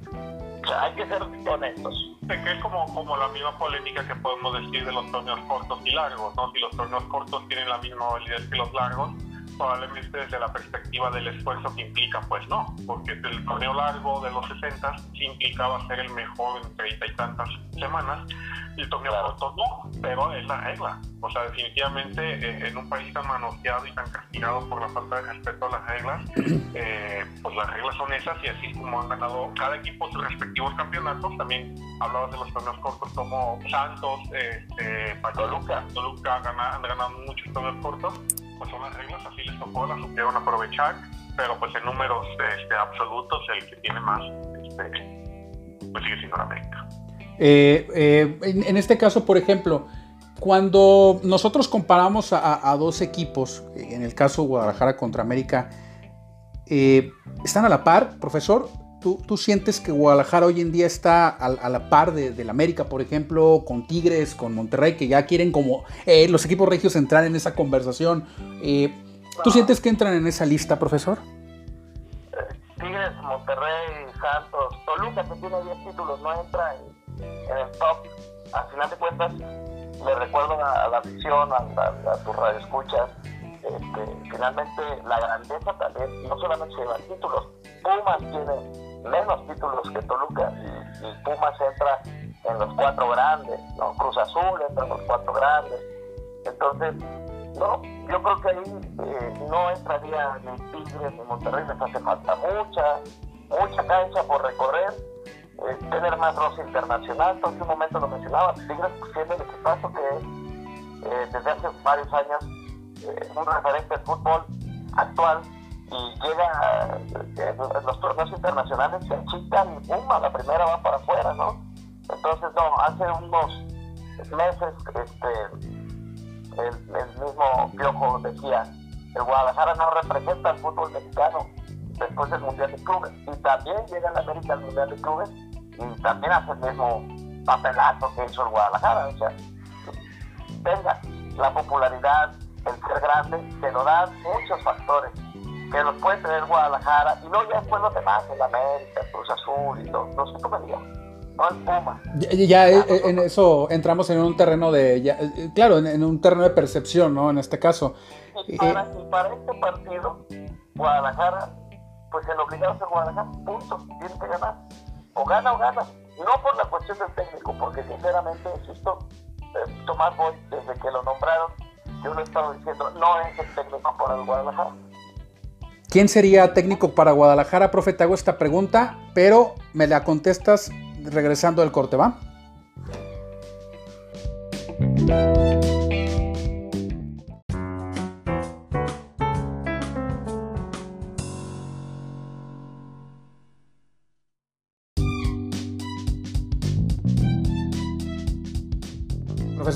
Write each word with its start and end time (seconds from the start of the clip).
Sea, 0.66 0.82
hay 0.82 0.94
que 0.94 1.06
ser 1.06 1.22
honestos. 1.22 2.16
que 2.26 2.52
es 2.52 2.62
como, 2.62 2.92
como 2.92 3.16
la 3.16 3.28
misma 3.28 3.56
polémica 3.58 4.06
que 4.06 4.14
podemos 4.16 4.60
decir 4.60 4.84
de 4.84 4.92
los 4.92 5.10
torneos 5.12 5.38
cortos 5.48 5.78
y 5.84 5.90
largos, 5.90 6.34
¿no? 6.34 6.50
Si 6.52 6.58
los 6.58 6.70
torneos 6.76 7.04
cortos 7.04 7.46
tienen 7.48 7.68
la 7.68 7.78
misma 7.78 8.06
validez 8.08 8.48
que 8.48 8.56
los 8.56 8.72
largos, 8.72 9.12
probablemente 9.56 10.18
desde 10.18 10.38
la 10.38 10.52
perspectiva 10.52 11.10
del 11.10 11.28
esfuerzo 11.28 11.74
que 11.74 11.82
implica, 11.82 12.20
pues 12.28 12.46
no, 12.48 12.74
porque 12.86 13.12
el 13.12 13.44
torneo 13.44 13.74
largo 13.74 14.20
de 14.20 14.30
los 14.30 14.46
60 14.48 14.98
sí 15.12 15.24
implicaba 15.24 15.86
ser 15.86 16.00
el 16.00 16.10
mejor 16.10 16.60
en 16.62 16.76
treinta 16.76 17.06
y 17.06 17.14
tantas 17.14 17.48
semanas, 17.72 18.26
y 18.76 18.82
el 18.82 18.90
torneo 18.90 19.12
Claro. 19.12 19.36
corto 19.36 19.54
no, 19.56 19.90
pero 20.02 20.32
es 20.34 20.46
la 20.46 20.60
regla. 20.60 21.00
O 21.20 21.30
sea, 21.30 21.42
definitivamente 21.44 22.20
eh, 22.22 22.68
en 22.68 22.76
un 22.76 22.88
país 22.88 23.12
tan 23.12 23.26
manoseado 23.26 23.86
y 23.86 23.92
tan 23.92 24.08
castigado 24.10 24.68
por 24.68 24.80
la 24.80 24.88
falta 24.88 25.16
de 25.22 25.32
respeto 25.32 25.66
a 25.66 25.70
las 25.70 25.86
reglas, 25.86 26.22
eh, 26.74 27.24
pues 27.42 27.56
las 27.56 27.70
reglas 27.72 27.96
son 27.96 28.12
esas 28.12 28.36
y 28.44 28.48
así 28.48 28.72
como 28.74 29.00
han 29.00 29.08
ganado 29.08 29.52
cada 29.58 29.76
equipo 29.76 30.10
sus 30.12 30.22
respectivos 30.28 30.74
campeonatos, 30.74 31.36
también 31.36 31.74
hablabas 32.00 32.30
de 32.30 32.38
los 32.38 32.52
torneos 32.52 32.78
cortos 32.78 33.12
como 33.14 33.58
Santos, 33.70 34.20
este, 34.32 35.16
Toluca, 35.34 35.84
Toluca 35.94 36.36
han 36.36 36.82
ganado 36.82 37.10
muchos 37.26 37.52
torneos 37.52 37.76
cortos, 37.82 38.20
pues 38.58 38.70
son 38.70 38.82
las 38.82 38.94
reglas, 38.96 39.24
así 39.26 39.42
les 39.44 39.58
tocó, 39.58 39.86
las 39.86 40.00
supieron 40.00 40.36
aprovechar, 40.36 40.96
pero 41.36 41.58
pues 41.58 41.74
en 41.74 41.84
números 41.84 42.26
este, 42.58 42.74
absolutos 42.74 43.40
el 43.54 43.66
que 43.66 43.76
tiene 43.76 44.00
más 44.00 44.20
este, 44.64 45.16
pues 45.92 46.04
sigue 46.04 46.18
siendo 46.18 46.36
la 46.36 46.44
América. 46.44 46.88
Eh, 47.38 47.88
eh, 47.94 48.38
en, 48.42 48.76
este 48.76 48.96
caso, 48.96 49.24
por 49.24 49.36
ejemplo, 49.36 49.86
cuando 50.40 51.20
nosotros 51.22 51.68
comparamos 51.68 52.32
a, 52.32 52.76
dos 52.78 53.00
equipos, 53.00 53.64
en 53.74 54.02
el 54.02 54.14
caso 54.14 54.42
Guadalajara 54.44 54.96
contra 54.96 55.22
América, 55.22 55.70
eh, 56.66 57.10
¿están 57.44 57.64
a 57.64 57.68
la 57.68 57.84
par, 57.84 58.18
profesor? 58.18 58.68
¿Tú, 59.00 59.36
sientes 59.36 59.78
que 59.78 59.92
Guadalajara 59.92 60.46
hoy 60.46 60.60
en 60.60 60.72
día 60.72 60.86
está 60.86 61.28
a, 61.28 61.68
la 61.68 61.88
par 61.88 62.12
de, 62.12 62.44
la 62.44 62.50
América, 62.50 62.84
por 62.84 63.00
ejemplo, 63.00 63.62
con 63.64 63.86
Tigres, 63.86 64.34
con 64.34 64.52
Monterrey, 64.52 64.96
que 64.96 65.06
ya 65.06 65.26
quieren 65.26 65.52
como 65.52 65.84
los 66.28 66.44
equipos 66.44 66.68
regios 66.68 66.96
entrar 66.96 67.24
en 67.24 67.36
esa 67.36 67.54
conversación? 67.54 68.24
¿Tú 69.44 69.50
sientes 69.52 69.80
que 69.80 69.90
entran 69.90 70.14
en 70.14 70.26
esa 70.26 70.44
lista, 70.44 70.78
profesor? 70.78 71.18
Tigres, 72.80 73.14
Monterrey, 73.22 74.06
Santos, 74.20 74.74
Toluca, 74.84 75.22
que 75.22 75.40
tiene 75.40 75.62
10 75.62 75.84
títulos, 75.88 76.20
no 76.20 76.42
entra 76.42 76.74
en, 76.74 76.95
el 77.50 77.70
top. 77.78 77.98
Al 78.52 78.68
final 78.70 78.90
de 78.90 78.96
cuentas, 78.96 79.32
le 79.34 80.14
recuerdo 80.14 80.54
a, 80.54 80.88
la 80.88 80.98
afición, 80.98 81.52
a, 81.52 81.56
a, 81.56 82.16
tus 82.24 82.36
radioescuchas, 82.36 83.10
este, 83.62 84.30
finalmente 84.30 84.82
la 85.04 85.18
grandeza 85.18 85.72
también 85.78 86.28
no 86.28 86.38
solamente 86.38 86.76
lleva 86.76 86.96
títulos, 86.96 87.48
Pumas 87.82 88.18
tiene 88.18 88.86
menos 89.08 89.46
títulos 89.46 89.90
que 89.90 90.02
Toluca 90.02 90.52
y, 91.02 91.24
Pumas 91.24 91.60
entra 91.60 92.00
en 92.44 92.58
los 92.58 92.74
cuatro 92.74 93.08
grandes, 93.10 93.60
¿no? 93.76 93.92
Cruz 93.94 94.16
Azul 94.18 94.60
entra 94.68 94.84
en 94.84 94.90
los 94.90 95.00
cuatro 95.02 95.32
grandes. 95.32 95.80
Entonces, 96.44 96.94
no, 97.58 97.82
yo 97.82 98.22
creo 98.22 98.36
que 98.40 98.48
ahí 98.50 98.90
eh, 99.04 99.46
no 99.48 99.70
entraría 99.70 100.38
ni 100.44 100.84
Tigres 100.84 101.12
ni 101.12 101.22
Monterrey, 101.22 101.64
les 101.66 101.80
hace 101.80 101.98
falta 102.00 102.36
mucha, 102.36 103.00
mucha 103.48 103.86
cancha 103.86 104.22
por 104.24 104.42
recorrer, 104.44 104.94
eh, 105.58 105.76
tener 105.90 106.16
más 106.18 106.34
roce 106.36 106.62
internacional, 106.62 107.40
todo 107.40 107.52
un 107.52 107.68
momento 107.68 107.98
lo 107.98 108.08
mencionaba, 108.08 108.54
Tigres 108.54 108.92
siendo 109.12 109.34
el 109.34 109.42
equipazo 109.42 109.92
que 109.92 110.00
es 110.00 110.22
eh, 111.06 111.28
desde 111.32 111.50
hace 111.50 111.68
varios 111.82 112.12
años 112.12 112.44
un 113.36 113.46
referente 113.46 113.94
del 113.94 114.04
fútbol 114.04 114.44
actual 114.96 115.40
y 115.90 116.20
llega 116.20 116.98
los 117.84 118.00
torneos 118.00 118.30
internacionales 118.30 119.04
se 119.06 119.14
achican 119.14 119.76
y 119.76 119.86
pum, 119.86 120.08
la 120.08 120.32
primera 120.32 120.64
va 120.64 120.82
para 120.82 120.96
afuera, 120.96 121.32
¿no? 121.34 121.62
Entonces, 122.08 122.48
no, 122.56 122.76
hace 122.80 123.04
unos 123.22 123.66
meses, 124.32 124.74
este 124.94 125.76
el, 126.62 127.20
mismo 127.20 127.70
Piojo 127.76 128.18
decía, 128.20 128.62
el 129.14 129.22
Guadalajara 129.22 129.74
no 129.74 129.90
representa 129.90 130.50
al 130.50 130.58
fútbol 130.58 130.90
mexicano 130.92 131.46
después 131.98 132.30
del 132.30 132.40
Mundial 132.40 132.72
de 132.72 132.84
Clubes. 132.84 133.12
Y 133.26 133.42
también 133.42 133.76
llega 133.86 134.10
la 134.12 134.20
América 134.20 134.52
al 134.54 134.60
Mundial 134.60 134.90
de 134.90 134.96
Clubes 134.96 135.30
también 136.02 136.32
hace 136.32 136.52
el 136.52 136.58
mismo 136.58 137.06
papelazo 137.44 138.12
que 138.14 138.24
hizo 138.24 138.44
el 138.44 138.50
Guadalajara. 138.50 139.08
O 139.08 139.18
sea, 139.18 139.32
venga, 140.62 141.00
la 141.36 141.52
popularidad, 141.52 142.32
el 142.66 142.74
ser 142.74 143.00
grande, 143.00 143.38
te 143.60 143.72
lo 143.72 143.84
dan 143.84 144.10
muchos 144.22 144.62
factores 144.62 145.10
que 145.70 145.82
los 145.82 145.96
puede 145.96 146.16
tener 146.18 146.44
Guadalajara 146.44 147.18
y 147.24 147.28
no 147.28 147.42
ya 147.50 147.60
después 147.60 147.82
los 147.82 147.94
demás, 147.94 148.22
el 148.32 148.40
América, 148.40 149.00
Cruz 149.12 149.30
Azul 149.30 149.80
y 149.80 149.90
todo. 149.90 150.06
No 150.16 150.26
sé 150.26 150.42
cómo 150.42 150.58
me 150.60 151.06
ya, 152.46 152.68
eh, 152.70 152.84
eh, 152.88 153.00
en 153.04 153.18
eso 153.18 153.68
entramos 153.70 154.08
en 154.10 154.18
un 154.18 154.36
terreno 154.36 154.72
de, 154.72 154.96
eh, 154.96 155.50
claro, 155.54 155.78
en, 155.78 156.02
un 156.02 156.20
terreno 156.20 156.42
de 156.42 156.50
percepción, 156.50 157.14
¿no? 157.14 157.30
En 157.30 157.38
este 157.38 157.58
caso. 157.58 157.94
Y 158.46 158.56
para, 158.56 158.82
este 158.82 159.54
partido, 159.60 160.26
Guadalajara, 160.74 161.50
pues 162.10 162.26
el 162.28 162.40
obligado 162.40 162.74
es 162.74 162.80
el 162.80 162.88
Guadalajara, 162.88 163.30
punto, 163.44 163.86
tiene 163.98 164.18
que 164.18 164.26
ganar. 164.28 164.54
O 165.16 165.24
gana 165.24 165.52
o 165.52 165.58
gana. 165.58 165.82
No 166.18 166.42
por 166.42 166.56
la 166.56 166.64
cuestión 166.64 166.98
del 166.98 167.12
técnico, 167.14 167.54
porque 167.58 167.82
sinceramente, 167.82 168.48
insisto, 168.60 168.98
Tomás 169.86 170.16
Boy, 170.16 170.34
desde 170.50 170.72
que 170.80 170.90
lo 170.90 171.02
nombraron, 171.02 171.52
yo 172.02 172.14
lo 172.14 172.20
he 172.20 172.22
estado 172.22 172.52
diciendo, 172.54 172.90
no 172.90 173.20
es 173.20 173.38
el 173.38 173.54
técnico 173.54 173.96
para 173.96 174.14
el 174.14 174.24
Guadalajara. 174.24 174.70
¿Quién 175.88 176.08
sería 176.08 176.52
técnico 176.52 176.94
para 176.94 177.12
Guadalajara, 177.12 177.70
profe? 177.70 177.92
Te 177.92 178.04
hago 178.04 178.14
esta 178.14 178.38
pregunta, 178.38 178.98
pero 179.14 179.54
me 179.72 179.86
la 179.86 180.04
contestas 180.04 180.70
regresando 181.02 181.62
del 181.62 181.72
corte, 181.72 181.96
¿va? 181.96 182.18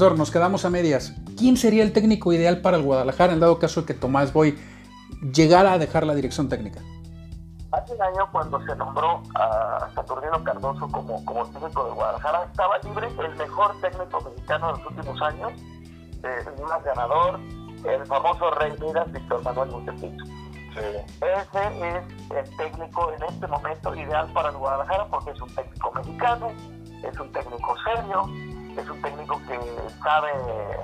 Profesor, 0.01 0.19
nos 0.19 0.31
quedamos 0.31 0.65
a 0.65 0.71
medias. 0.71 1.15
¿Quién 1.37 1.59
sería 1.59 1.83
el 1.83 1.93
técnico 1.93 2.33
ideal 2.33 2.63
para 2.63 2.79
el 2.79 2.83
Guadalajara 2.83 3.35
en 3.35 3.41
dado 3.41 3.59
caso 3.59 3.83
de 3.83 3.87
que 3.87 3.93
Tomás 3.93 4.33
Boy 4.33 4.59
llegara 5.21 5.75
a 5.75 5.79
dejar 5.79 6.07
la 6.07 6.15
dirección 6.15 6.49
técnica? 6.49 6.81
Hace 7.71 7.93
un 7.93 8.01
año 8.01 8.27
cuando 8.33 8.59
se 8.65 8.75
nombró 8.77 9.23
a 9.35 9.91
Saturnino 9.95 10.43
Cardoso 10.43 10.89
como, 10.89 11.23
como 11.27 11.45
técnico 11.51 11.85
de 11.85 11.91
Guadalajara, 11.91 12.45
estaba 12.45 12.79
libre 12.79 13.09
el 13.09 13.37
mejor 13.37 13.79
técnico 13.83 14.23
mexicano 14.23 14.69
de 14.69 14.79
los 14.79 14.87
últimos 14.91 15.21
años, 15.21 15.53
eh, 16.23 16.45
el 16.57 16.63
más 16.63 16.83
ganador, 16.83 17.39
el 17.85 18.07
famoso 18.07 18.51
Rey 18.53 18.73
Midas, 18.81 19.13
Víctor 19.13 19.43
Manuel 19.43 19.69
Montepito. 19.69 20.25
Ese 20.79 21.05
es 21.21 22.49
el 22.49 22.57
técnico 22.57 23.13
en 23.13 23.23
este 23.25 23.47
momento 23.47 23.95
ideal 23.95 24.33
para 24.33 24.49
el 24.49 24.57
Guadalajara 24.57 25.09
porque 25.09 25.33
es 25.33 25.43
un 25.43 25.55
técnico 25.55 25.93
mexicano, 25.93 26.49
es 27.03 27.21
un 27.21 27.31
técnico 27.33 27.75
serio, 27.85 28.25
es 28.77 28.89
un 28.89 29.03
técnico 29.03 29.41
que 29.47 29.59
sabe 30.03 30.31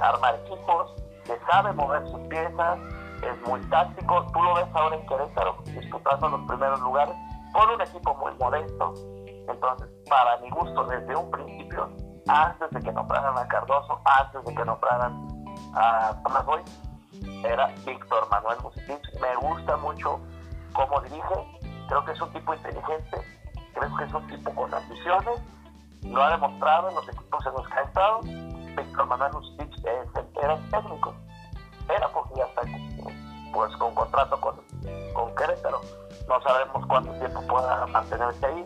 armar 0.03 0.35
equipos, 0.47 0.95
que 1.25 1.39
sabe 1.51 1.73
mover 1.73 2.07
sus 2.09 2.21
piezas, 2.29 2.79
es 3.23 3.49
muy 3.49 3.61
táctico. 3.69 4.27
Tú 4.33 4.43
lo 4.43 4.55
ves 4.55 4.67
ahora 4.75 4.97
en 4.97 5.07
Querétaro 5.07 5.57
disputando 5.67 6.29
los 6.29 6.47
primeros 6.47 6.81
lugares 6.81 7.15
con 7.53 7.71
un 7.71 7.81
equipo 7.81 8.15
muy 8.15 8.33
modesto. 8.35 8.95
Entonces, 9.49 9.89
para 10.09 10.37
mi 10.39 10.51
gusto, 10.51 10.85
desde 10.85 11.17
un 11.17 11.31
principio, 11.31 11.89
antes 12.29 12.71
de 12.71 12.81
que 12.81 12.93
nombraran 12.93 13.39
a 13.39 13.47
Cardoso, 13.49 14.01
antes 14.05 14.45
de 14.45 14.55
que 14.55 14.65
nombraran 14.65 15.29
a 15.75 16.15
Tomás 16.23 16.45
Boy, 16.45 16.63
era 17.45 17.67
Víctor 17.85 18.29
Manuel 18.31 18.59
Musitich. 18.63 19.21
Me 19.21 19.37
gusta 19.37 19.77
mucho 19.77 20.21
cómo 20.75 21.01
dirige, 21.01 21.35
creo 21.89 22.05
que 22.05 22.13
es 22.13 22.21
un 22.21 22.33
tipo 22.33 22.55
inteligente, 22.55 23.19
creo 23.75 23.97
que 23.97 24.05
es 24.05 24.13
un 24.13 24.27
tipo 24.27 24.55
con 24.55 24.75
ambiciones, 24.75 25.41
lo 26.03 26.23
ha 26.23 26.31
demostrado 26.31 26.89
en 26.89 26.95
los 26.97 27.09
equipos 27.09 27.26
que 27.55 27.75
ha 27.75 27.83
estado. 27.83 28.21
Víctor 28.23 29.07
Manuel 29.07 29.33
era 30.43 30.59
técnico 30.71 31.15
era 31.89 32.09
porque 32.09 32.35
ya 32.37 32.45
está 32.45 32.63
pues, 33.53 33.77
con 33.77 33.95
contrato 33.95 34.41
con, 34.41 34.57
con 35.15 35.35
Querétaro. 35.35 35.81
No 36.29 36.41
sabemos 36.43 36.85
cuánto 36.87 37.13
tiempo 37.13 37.41
pueda 37.47 37.87
mantenerse 37.87 38.47
ahí, 38.47 38.65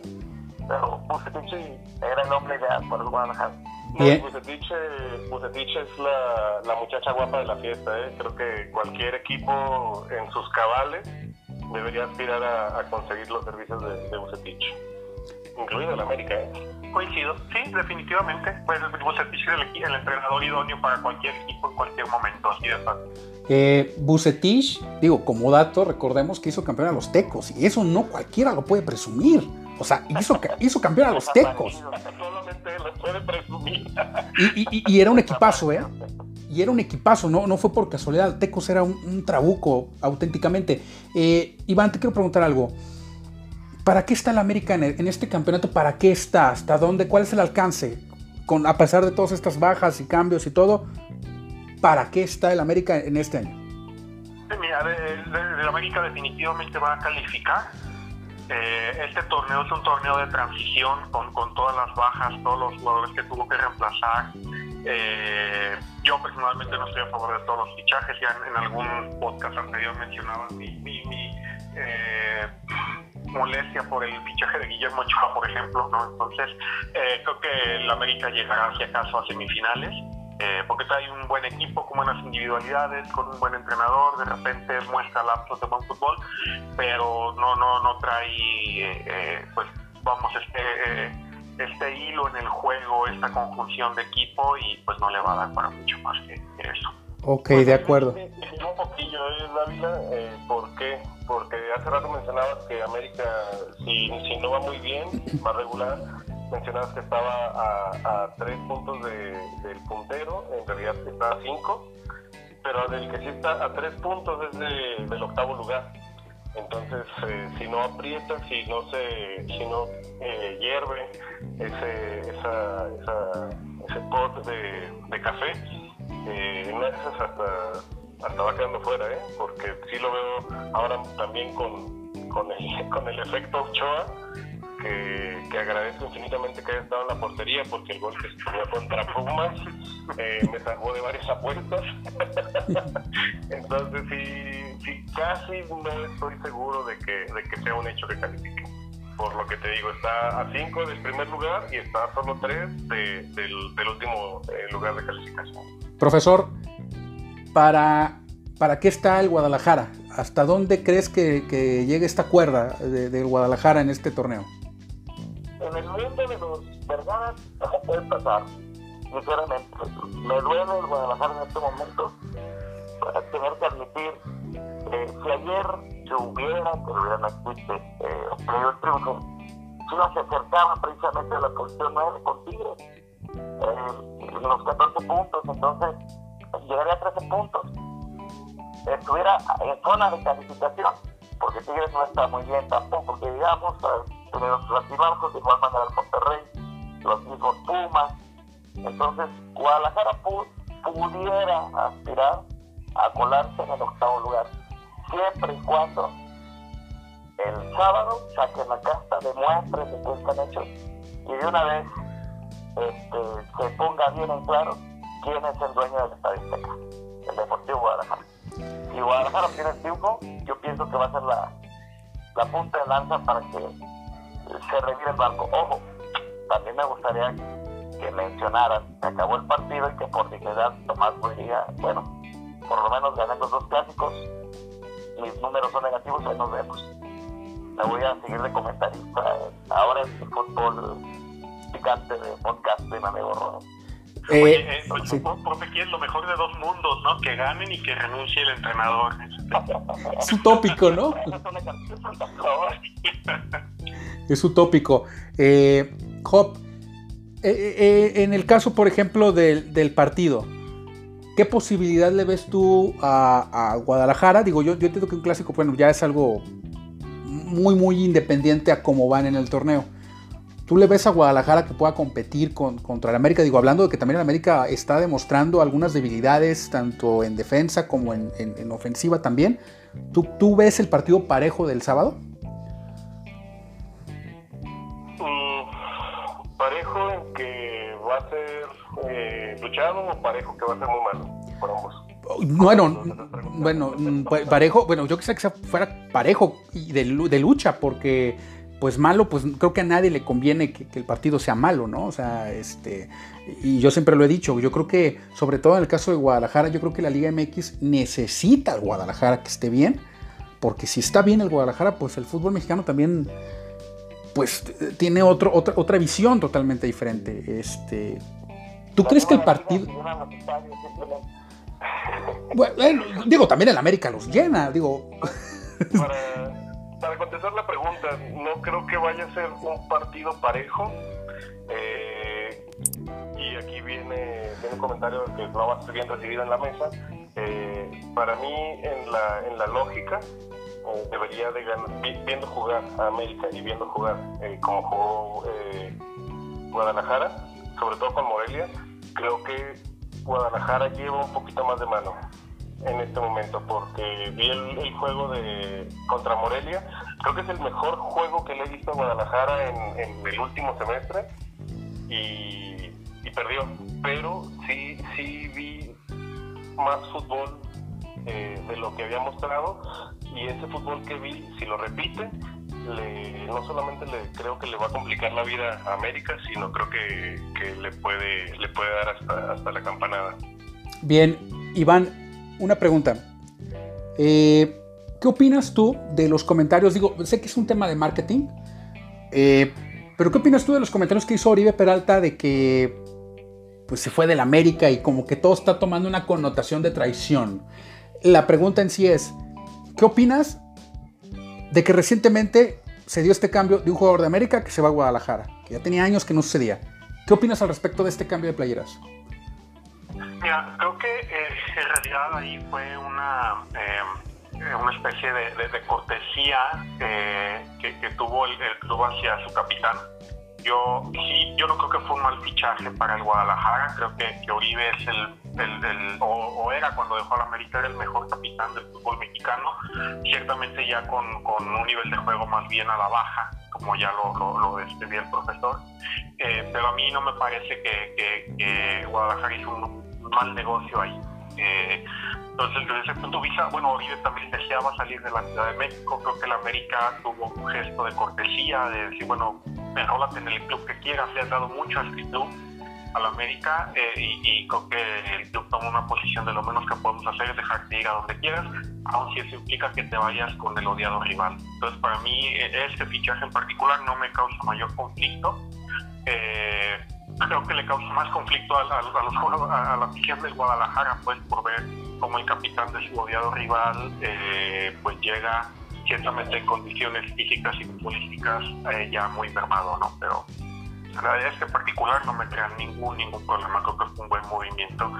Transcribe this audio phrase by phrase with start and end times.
[0.67, 1.53] pero Bucetich
[2.01, 3.53] era el hombre ideal para el Guadalajara.
[3.99, 4.05] No,
[5.29, 7.99] Bucetich, es la, la, muchacha guapa de la fiesta.
[7.99, 8.15] ¿eh?
[8.17, 11.07] Creo que cualquier equipo en sus cabales
[11.73, 14.63] debería aspirar a, conseguir los servicios de, de Bucetich,
[15.61, 16.33] incluido el América.
[16.35, 16.51] ¿eh?
[16.91, 18.51] Coincido, sí, definitivamente.
[18.65, 23.03] Pues Bucetich es el, entrenador idóneo para cualquier equipo en cualquier momento, así de fácil.
[23.49, 28.03] Eh, Bucetich, digo, como dato, recordemos que hizo campeón a los Tecos y eso no
[28.03, 29.47] cualquiera lo puede presumir.
[29.79, 31.73] O sea, hizo, hizo campeón a los Tecos.
[31.73, 33.87] Solamente lo puede presumir.
[34.87, 35.83] Y, era un equipazo, ¿eh?
[36.49, 38.37] Y era un equipazo, no, no fue por casualidad.
[38.37, 40.81] Tecos era un, trabuco, auténticamente.
[41.15, 42.73] Eh, Iván, te quiero preguntar algo.
[43.83, 45.71] ¿Para qué está el América en, este campeonato?
[45.71, 46.49] ¿Para qué está?
[46.49, 47.07] ¿Hasta dónde?
[47.07, 47.97] ¿Cuál es el alcance?
[48.45, 50.87] Con, a pesar de todas estas bajas y cambios y todo,
[51.81, 53.59] ¿para qué está el América en este año?
[54.59, 57.71] mira, el, América definitivamente va a calificar.
[58.49, 63.15] Eh, este torneo es un torneo de transición con, todas las bajas, todos los jugadores
[63.15, 64.31] que tuvo que reemplazar.
[64.85, 69.57] Eh, yo personalmente no estoy a favor de todos los fichajes, ya en, algún podcast
[69.57, 71.31] anterior mencionaba mi, mi, mi
[71.77, 72.47] eh,
[73.31, 76.11] molestia por el fichaje de Guillermo Ochoa, por ejemplo, ¿no?
[76.11, 76.49] Entonces,
[76.93, 79.91] eh, creo que el América llegará, si acaso, a semifinales,
[80.39, 84.81] eh, porque trae un buen equipo con buenas individualidades, con un buen entrenador, de repente
[84.91, 86.15] muestra lapsos de buen fútbol,
[86.75, 88.29] pero no, no, no trae,
[88.79, 89.67] eh, pues,
[90.03, 91.11] vamos, este,
[91.59, 95.35] este hilo en el juego, esta conjunción de equipo, y pues no le va a
[95.45, 96.91] dar para mucho más que eso.
[97.23, 98.15] Ok, de acuerdo.
[98.15, 99.99] un poquillo, ¿eh, Dávila?
[100.11, 100.99] Eh, ¿Por qué?
[101.27, 103.23] Porque hace rato mencionabas que América,
[103.85, 105.07] si, no va muy bien,
[105.45, 105.97] va regular,
[106.51, 109.31] mencionabas que estaba a, tres puntos de,
[109.63, 111.87] del puntero, en realidad está a cinco,
[112.63, 115.93] pero del que sí está a tres puntos es de, del octavo lugar.
[116.55, 119.85] Entonces, eh, si no aprieta, si no se, si no
[120.19, 121.09] eh, hierve
[121.59, 123.49] ese, esa, esa,
[123.87, 125.51] ese pot de, de café,
[126.27, 129.19] eh, de esas hasta, va quedando fuera, ¿eh?
[129.37, 134.05] porque sí lo veo ahora también con, con, el, con el efecto Ochoa,
[134.81, 138.69] que, que, agradezco infinitamente que haya estado en la portería, porque el gol que se
[138.71, 139.59] contra Pumas
[140.17, 141.81] eh, me salvó de varias apuestas.
[143.49, 148.19] Entonces sí, sí, casi no estoy seguro de que, de que sea un hecho que
[148.19, 148.63] califique
[149.17, 152.39] por lo que te digo, está a 5 del primer lugar y está a solo
[152.41, 155.63] 3 de, del, del, último eh, lugar de calificación.
[155.99, 156.47] Profesor,
[157.53, 158.21] ¿para,
[158.59, 159.91] ¿para qué está el Guadalajara?
[160.15, 164.43] ¿Hasta dónde crees que, que llegue esta cuerda del de Guadalajara en este torneo?
[165.59, 168.43] En el momento de los Vergadas no puede pasar,
[169.03, 169.77] sinceramente.
[170.15, 172.11] Me duele el Guadalajara en este momento
[172.99, 174.41] para tener que admitir
[174.91, 175.65] eh, si ayer
[176.07, 179.19] se hubiera, que hubieran existe, eh, el triunfo,
[179.89, 182.77] Chivas se acercaba precisamente a la posición 9 con Tigres,
[183.33, 186.20] eh, los 14 puntos, entonces
[186.59, 187.61] llegaría a 13 puntos.
[188.87, 190.93] Estuviera en zona de calificación,
[191.39, 193.75] porque Tigres no está muy bien tampoco, que digamos,
[194.31, 198.13] tenido sus altibajos, de igual manera el Monterrey, los mismos Pumas.
[198.75, 202.41] Entonces, Guadalajara pudiera aspirar
[202.95, 204.47] a colarse en el octavo lugar
[205.11, 206.09] siempre y cuando
[207.45, 211.87] el sábado saquen la casta, demuestren de qué están hechos y de una vez
[212.77, 213.17] este,
[213.57, 214.77] se ponga bien en claro
[215.23, 216.69] quién es el dueño del Estadio Azteca,
[217.29, 218.21] el Deportivo Guadalajara.
[218.91, 221.51] Si Guadalajara tiene el triunfo, yo pienso que va a ser la,
[222.35, 225.49] la punta de lanza para que se revire el barco.
[225.51, 225.79] Ojo,
[226.49, 227.35] también me gustaría
[227.99, 232.03] que mencionaran que acabó el partido y que por dignidad Tomás diga, bueno,
[232.67, 234.13] por lo menos ganen los dos clásicos
[235.21, 236.83] mis números son negativos, ahí nos vemos.
[236.97, 239.21] Me voy a seguir de comentarista
[239.69, 240.97] ahora en el fútbol
[241.71, 243.59] picante de podcast de mi amigo Rodo.
[244.31, 245.19] Eh, oye, eh, sí.
[245.19, 247.19] profe, es lo mejor de dos mundos, ¿no?
[247.21, 249.13] Que ganen y que renuncie el entrenador.
[250.19, 251.13] es utópico, ¿no?
[254.29, 255.05] es utópico.
[255.37, 256.57] Eh, Job,
[257.43, 260.45] eh, eh, en el caso, por ejemplo, del, del partido,
[261.35, 264.43] ¿Qué posibilidad le ves tú a, a Guadalajara?
[264.43, 266.43] Digo, yo, yo entiendo que un clásico, bueno, ya es algo
[267.23, 269.85] muy, muy independiente a cómo van en el torneo.
[270.71, 273.43] ¿Tú le ves a Guadalajara que pueda competir con, contra el América?
[273.43, 278.13] Digo, hablando de que también el América está demostrando algunas debilidades, tanto en defensa como
[278.13, 279.59] en, en, en ofensiva también.
[280.13, 282.15] ¿Tú, ¿Tú, ves el partido parejo del sábado?
[285.19, 290.87] Mm, parejo en que va a ser eh, luchado o parejo que va a ser
[290.87, 291.27] muy malo
[291.59, 292.11] para ambos?
[292.45, 293.03] Bueno,
[293.55, 298.37] bueno, mm, parejo, bueno, yo quisiera que fuera parejo y de, de, lucha, porque
[298.81, 302.07] pues malo, pues creo que a nadie le conviene que, el partido sea malo, ¿no?
[302.07, 303.09] O sea, este,
[303.61, 306.17] y yo siempre lo he dicho, yo creo que, sobre todo en el caso de
[306.17, 309.99] Guadalajara, yo creo que la Liga MX necesita al Guadalajara que esté bien,
[310.59, 313.29] porque si está bien el Guadalajara, pues el fútbol mexicano también,
[314.33, 314.63] pues
[314.97, 317.59] tiene otro, otra, otra visión totalmente diferente.
[317.59, 318.17] Este,
[318.95, 319.85] ¿Tú crees que el partido...
[322.55, 325.11] Bueno, digo, también el América los llena, digo...
[327.01, 330.91] para, contestar la pregunta, no creo que vaya a ser un partido parejo.
[331.69, 332.65] Eh,
[333.37, 336.57] y aquí viene, viene, un comentario que no va a ser bien recibido en la
[336.57, 336.89] mesa.
[337.35, 343.07] Eh, para mí, en la, en la lógica, eh, debería de ganar, viendo jugar a
[343.07, 345.43] América y viendo jugar eh, como jugó
[346.69, 347.35] Guadalajara,
[347.79, 348.67] sobre todo con Morelia,
[349.13, 349.75] creo que
[350.23, 352.13] Guadalajara lleva un poquito más de mano
[352.85, 356.85] en este momento porque vi el, juego de contra Morelia
[357.21, 360.39] creo que es el mejor juego que le he visto a Guadalajara en, en el
[360.39, 361.27] último semestre
[362.09, 362.91] y,
[363.33, 363.65] perdió
[364.03, 365.95] pero sí sí vi
[366.75, 367.61] más fútbol
[368.25, 369.81] eh, de lo que había mostrado
[370.35, 372.29] y ese fútbol que vi si lo repite
[373.47, 376.89] no solamente le creo que le va a complicar la vida a América, sino creo
[376.89, 380.37] que, que le puede le puede dar hasta, hasta la campanada.
[381.01, 381.37] Bien,
[381.75, 382.20] Iván,
[382.61, 383.17] una pregunta.
[384.17, 384.77] Eh,
[385.19, 386.93] ¿Qué opinas tú de los comentarios?
[386.93, 388.47] Digo, sé que es un tema de marketing,
[389.31, 389.71] eh,
[390.17, 393.03] pero ¿qué opinas tú de los comentarios que hizo Oribe Peralta de que
[393.87, 397.63] pues, se fue del América y como que todo está tomando una connotación de traición?
[398.23, 399.33] La pregunta en sí es,
[399.97, 400.59] ¿qué opinas
[401.71, 404.87] de que recientemente se dio este cambio de un jugador de América que se va
[404.87, 406.79] a Guadalajara, que ya tenía años que no sucedía?
[407.27, 408.99] ¿Qué opinas al respecto de este cambio de playeras?
[410.41, 411.40] Mira, creo que eh,
[412.01, 413.63] realidad ahí fue una...
[413.75, 414.21] Eh,
[414.53, 416.59] eh, una especie de, cortesía
[416.99, 419.97] eh, que, tuvo el, club hacia su capitán.
[420.63, 423.95] Yo sí, yo no creo que fue un mal fichaje para el Guadalajara.
[423.95, 428.29] Creo que, que Oribe es el, el, o, era cuando dejó al América el mejor
[428.29, 429.71] capitán del fútbol mexicano.
[430.23, 434.11] Ciertamente ya con, con, un nivel de juego más bien a la baja, como ya
[434.11, 435.79] lo, lo, describía el profesor.
[436.37, 441.01] Eh, pero a mí no me parece que, que, que Guadalajara hizo un mal negocio
[441.01, 441.19] ahí.
[441.57, 442.05] Eh,
[442.51, 445.77] entonces, desde ese punto de vista, bueno, Oribe también deseaba salir de la Ciudad de
[445.77, 446.19] México.
[446.21, 449.61] Creo que la América tuvo un gesto de cortesía, de decir, bueno,
[449.95, 451.33] enrólate en el club que quieras.
[451.33, 452.47] Le has dado mucho a este club,
[453.13, 456.85] a la América, eh, y, creo que el club toma una posición de lo menos
[456.87, 458.65] que podemos hacer es dejarte ir a donde quieras,
[459.05, 461.57] aun si eso implica que te vayas con el odiado rival.
[461.73, 465.57] Entonces, para mí, e, este fichaje en particular no me causa mayor conflicto.
[466.25, 466.99] Eh,
[467.47, 471.63] creo que le causa más conflicto a, a, a la afición del Guadalajara, pues, por
[471.63, 471.83] ver
[472.21, 475.69] como el capitán de su odiado rival eh, pues llega
[476.05, 478.63] ciertamente en condiciones físicas y futbolísticas
[478.93, 480.11] eh, ya muy mermado, ¿no?
[480.19, 480.45] Pero
[481.47, 485.11] este particular no me crea ningún, ningún problema, creo que es un buen movimiento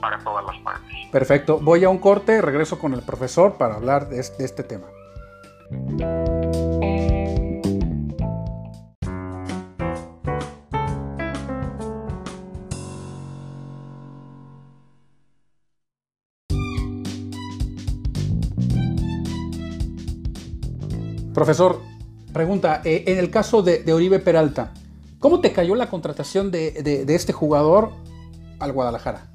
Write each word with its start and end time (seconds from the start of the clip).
para 0.00 0.18
todas 0.18 0.44
las 0.44 0.56
partes. 0.58 0.96
Perfecto, 1.10 1.58
voy 1.58 1.84
a 1.84 1.88
un 1.88 1.98
corte, 1.98 2.40
regreso 2.40 2.78
con 2.78 2.94
el 2.94 3.02
profesor 3.02 3.58
para 3.58 3.74
hablar 3.74 4.08
de 4.08 4.20
este, 4.20 4.38
de 4.38 4.44
este 4.44 4.62
tema. 4.62 4.86
Profesor, 21.34 21.80
pregunta, 22.32 22.80
eh, 22.84 23.04
en 23.06 23.18
el 23.18 23.30
caso 23.30 23.62
de, 23.62 23.92
Oribe 23.92 24.18
Peralta, 24.18 24.72
¿cómo 25.20 25.40
te 25.40 25.52
cayó 25.52 25.76
la 25.76 25.88
contratación 25.88 26.50
de, 26.50 27.04
este 27.08 27.32
jugador 27.32 27.92
al 28.58 28.72
Guadalajara? 28.72 29.26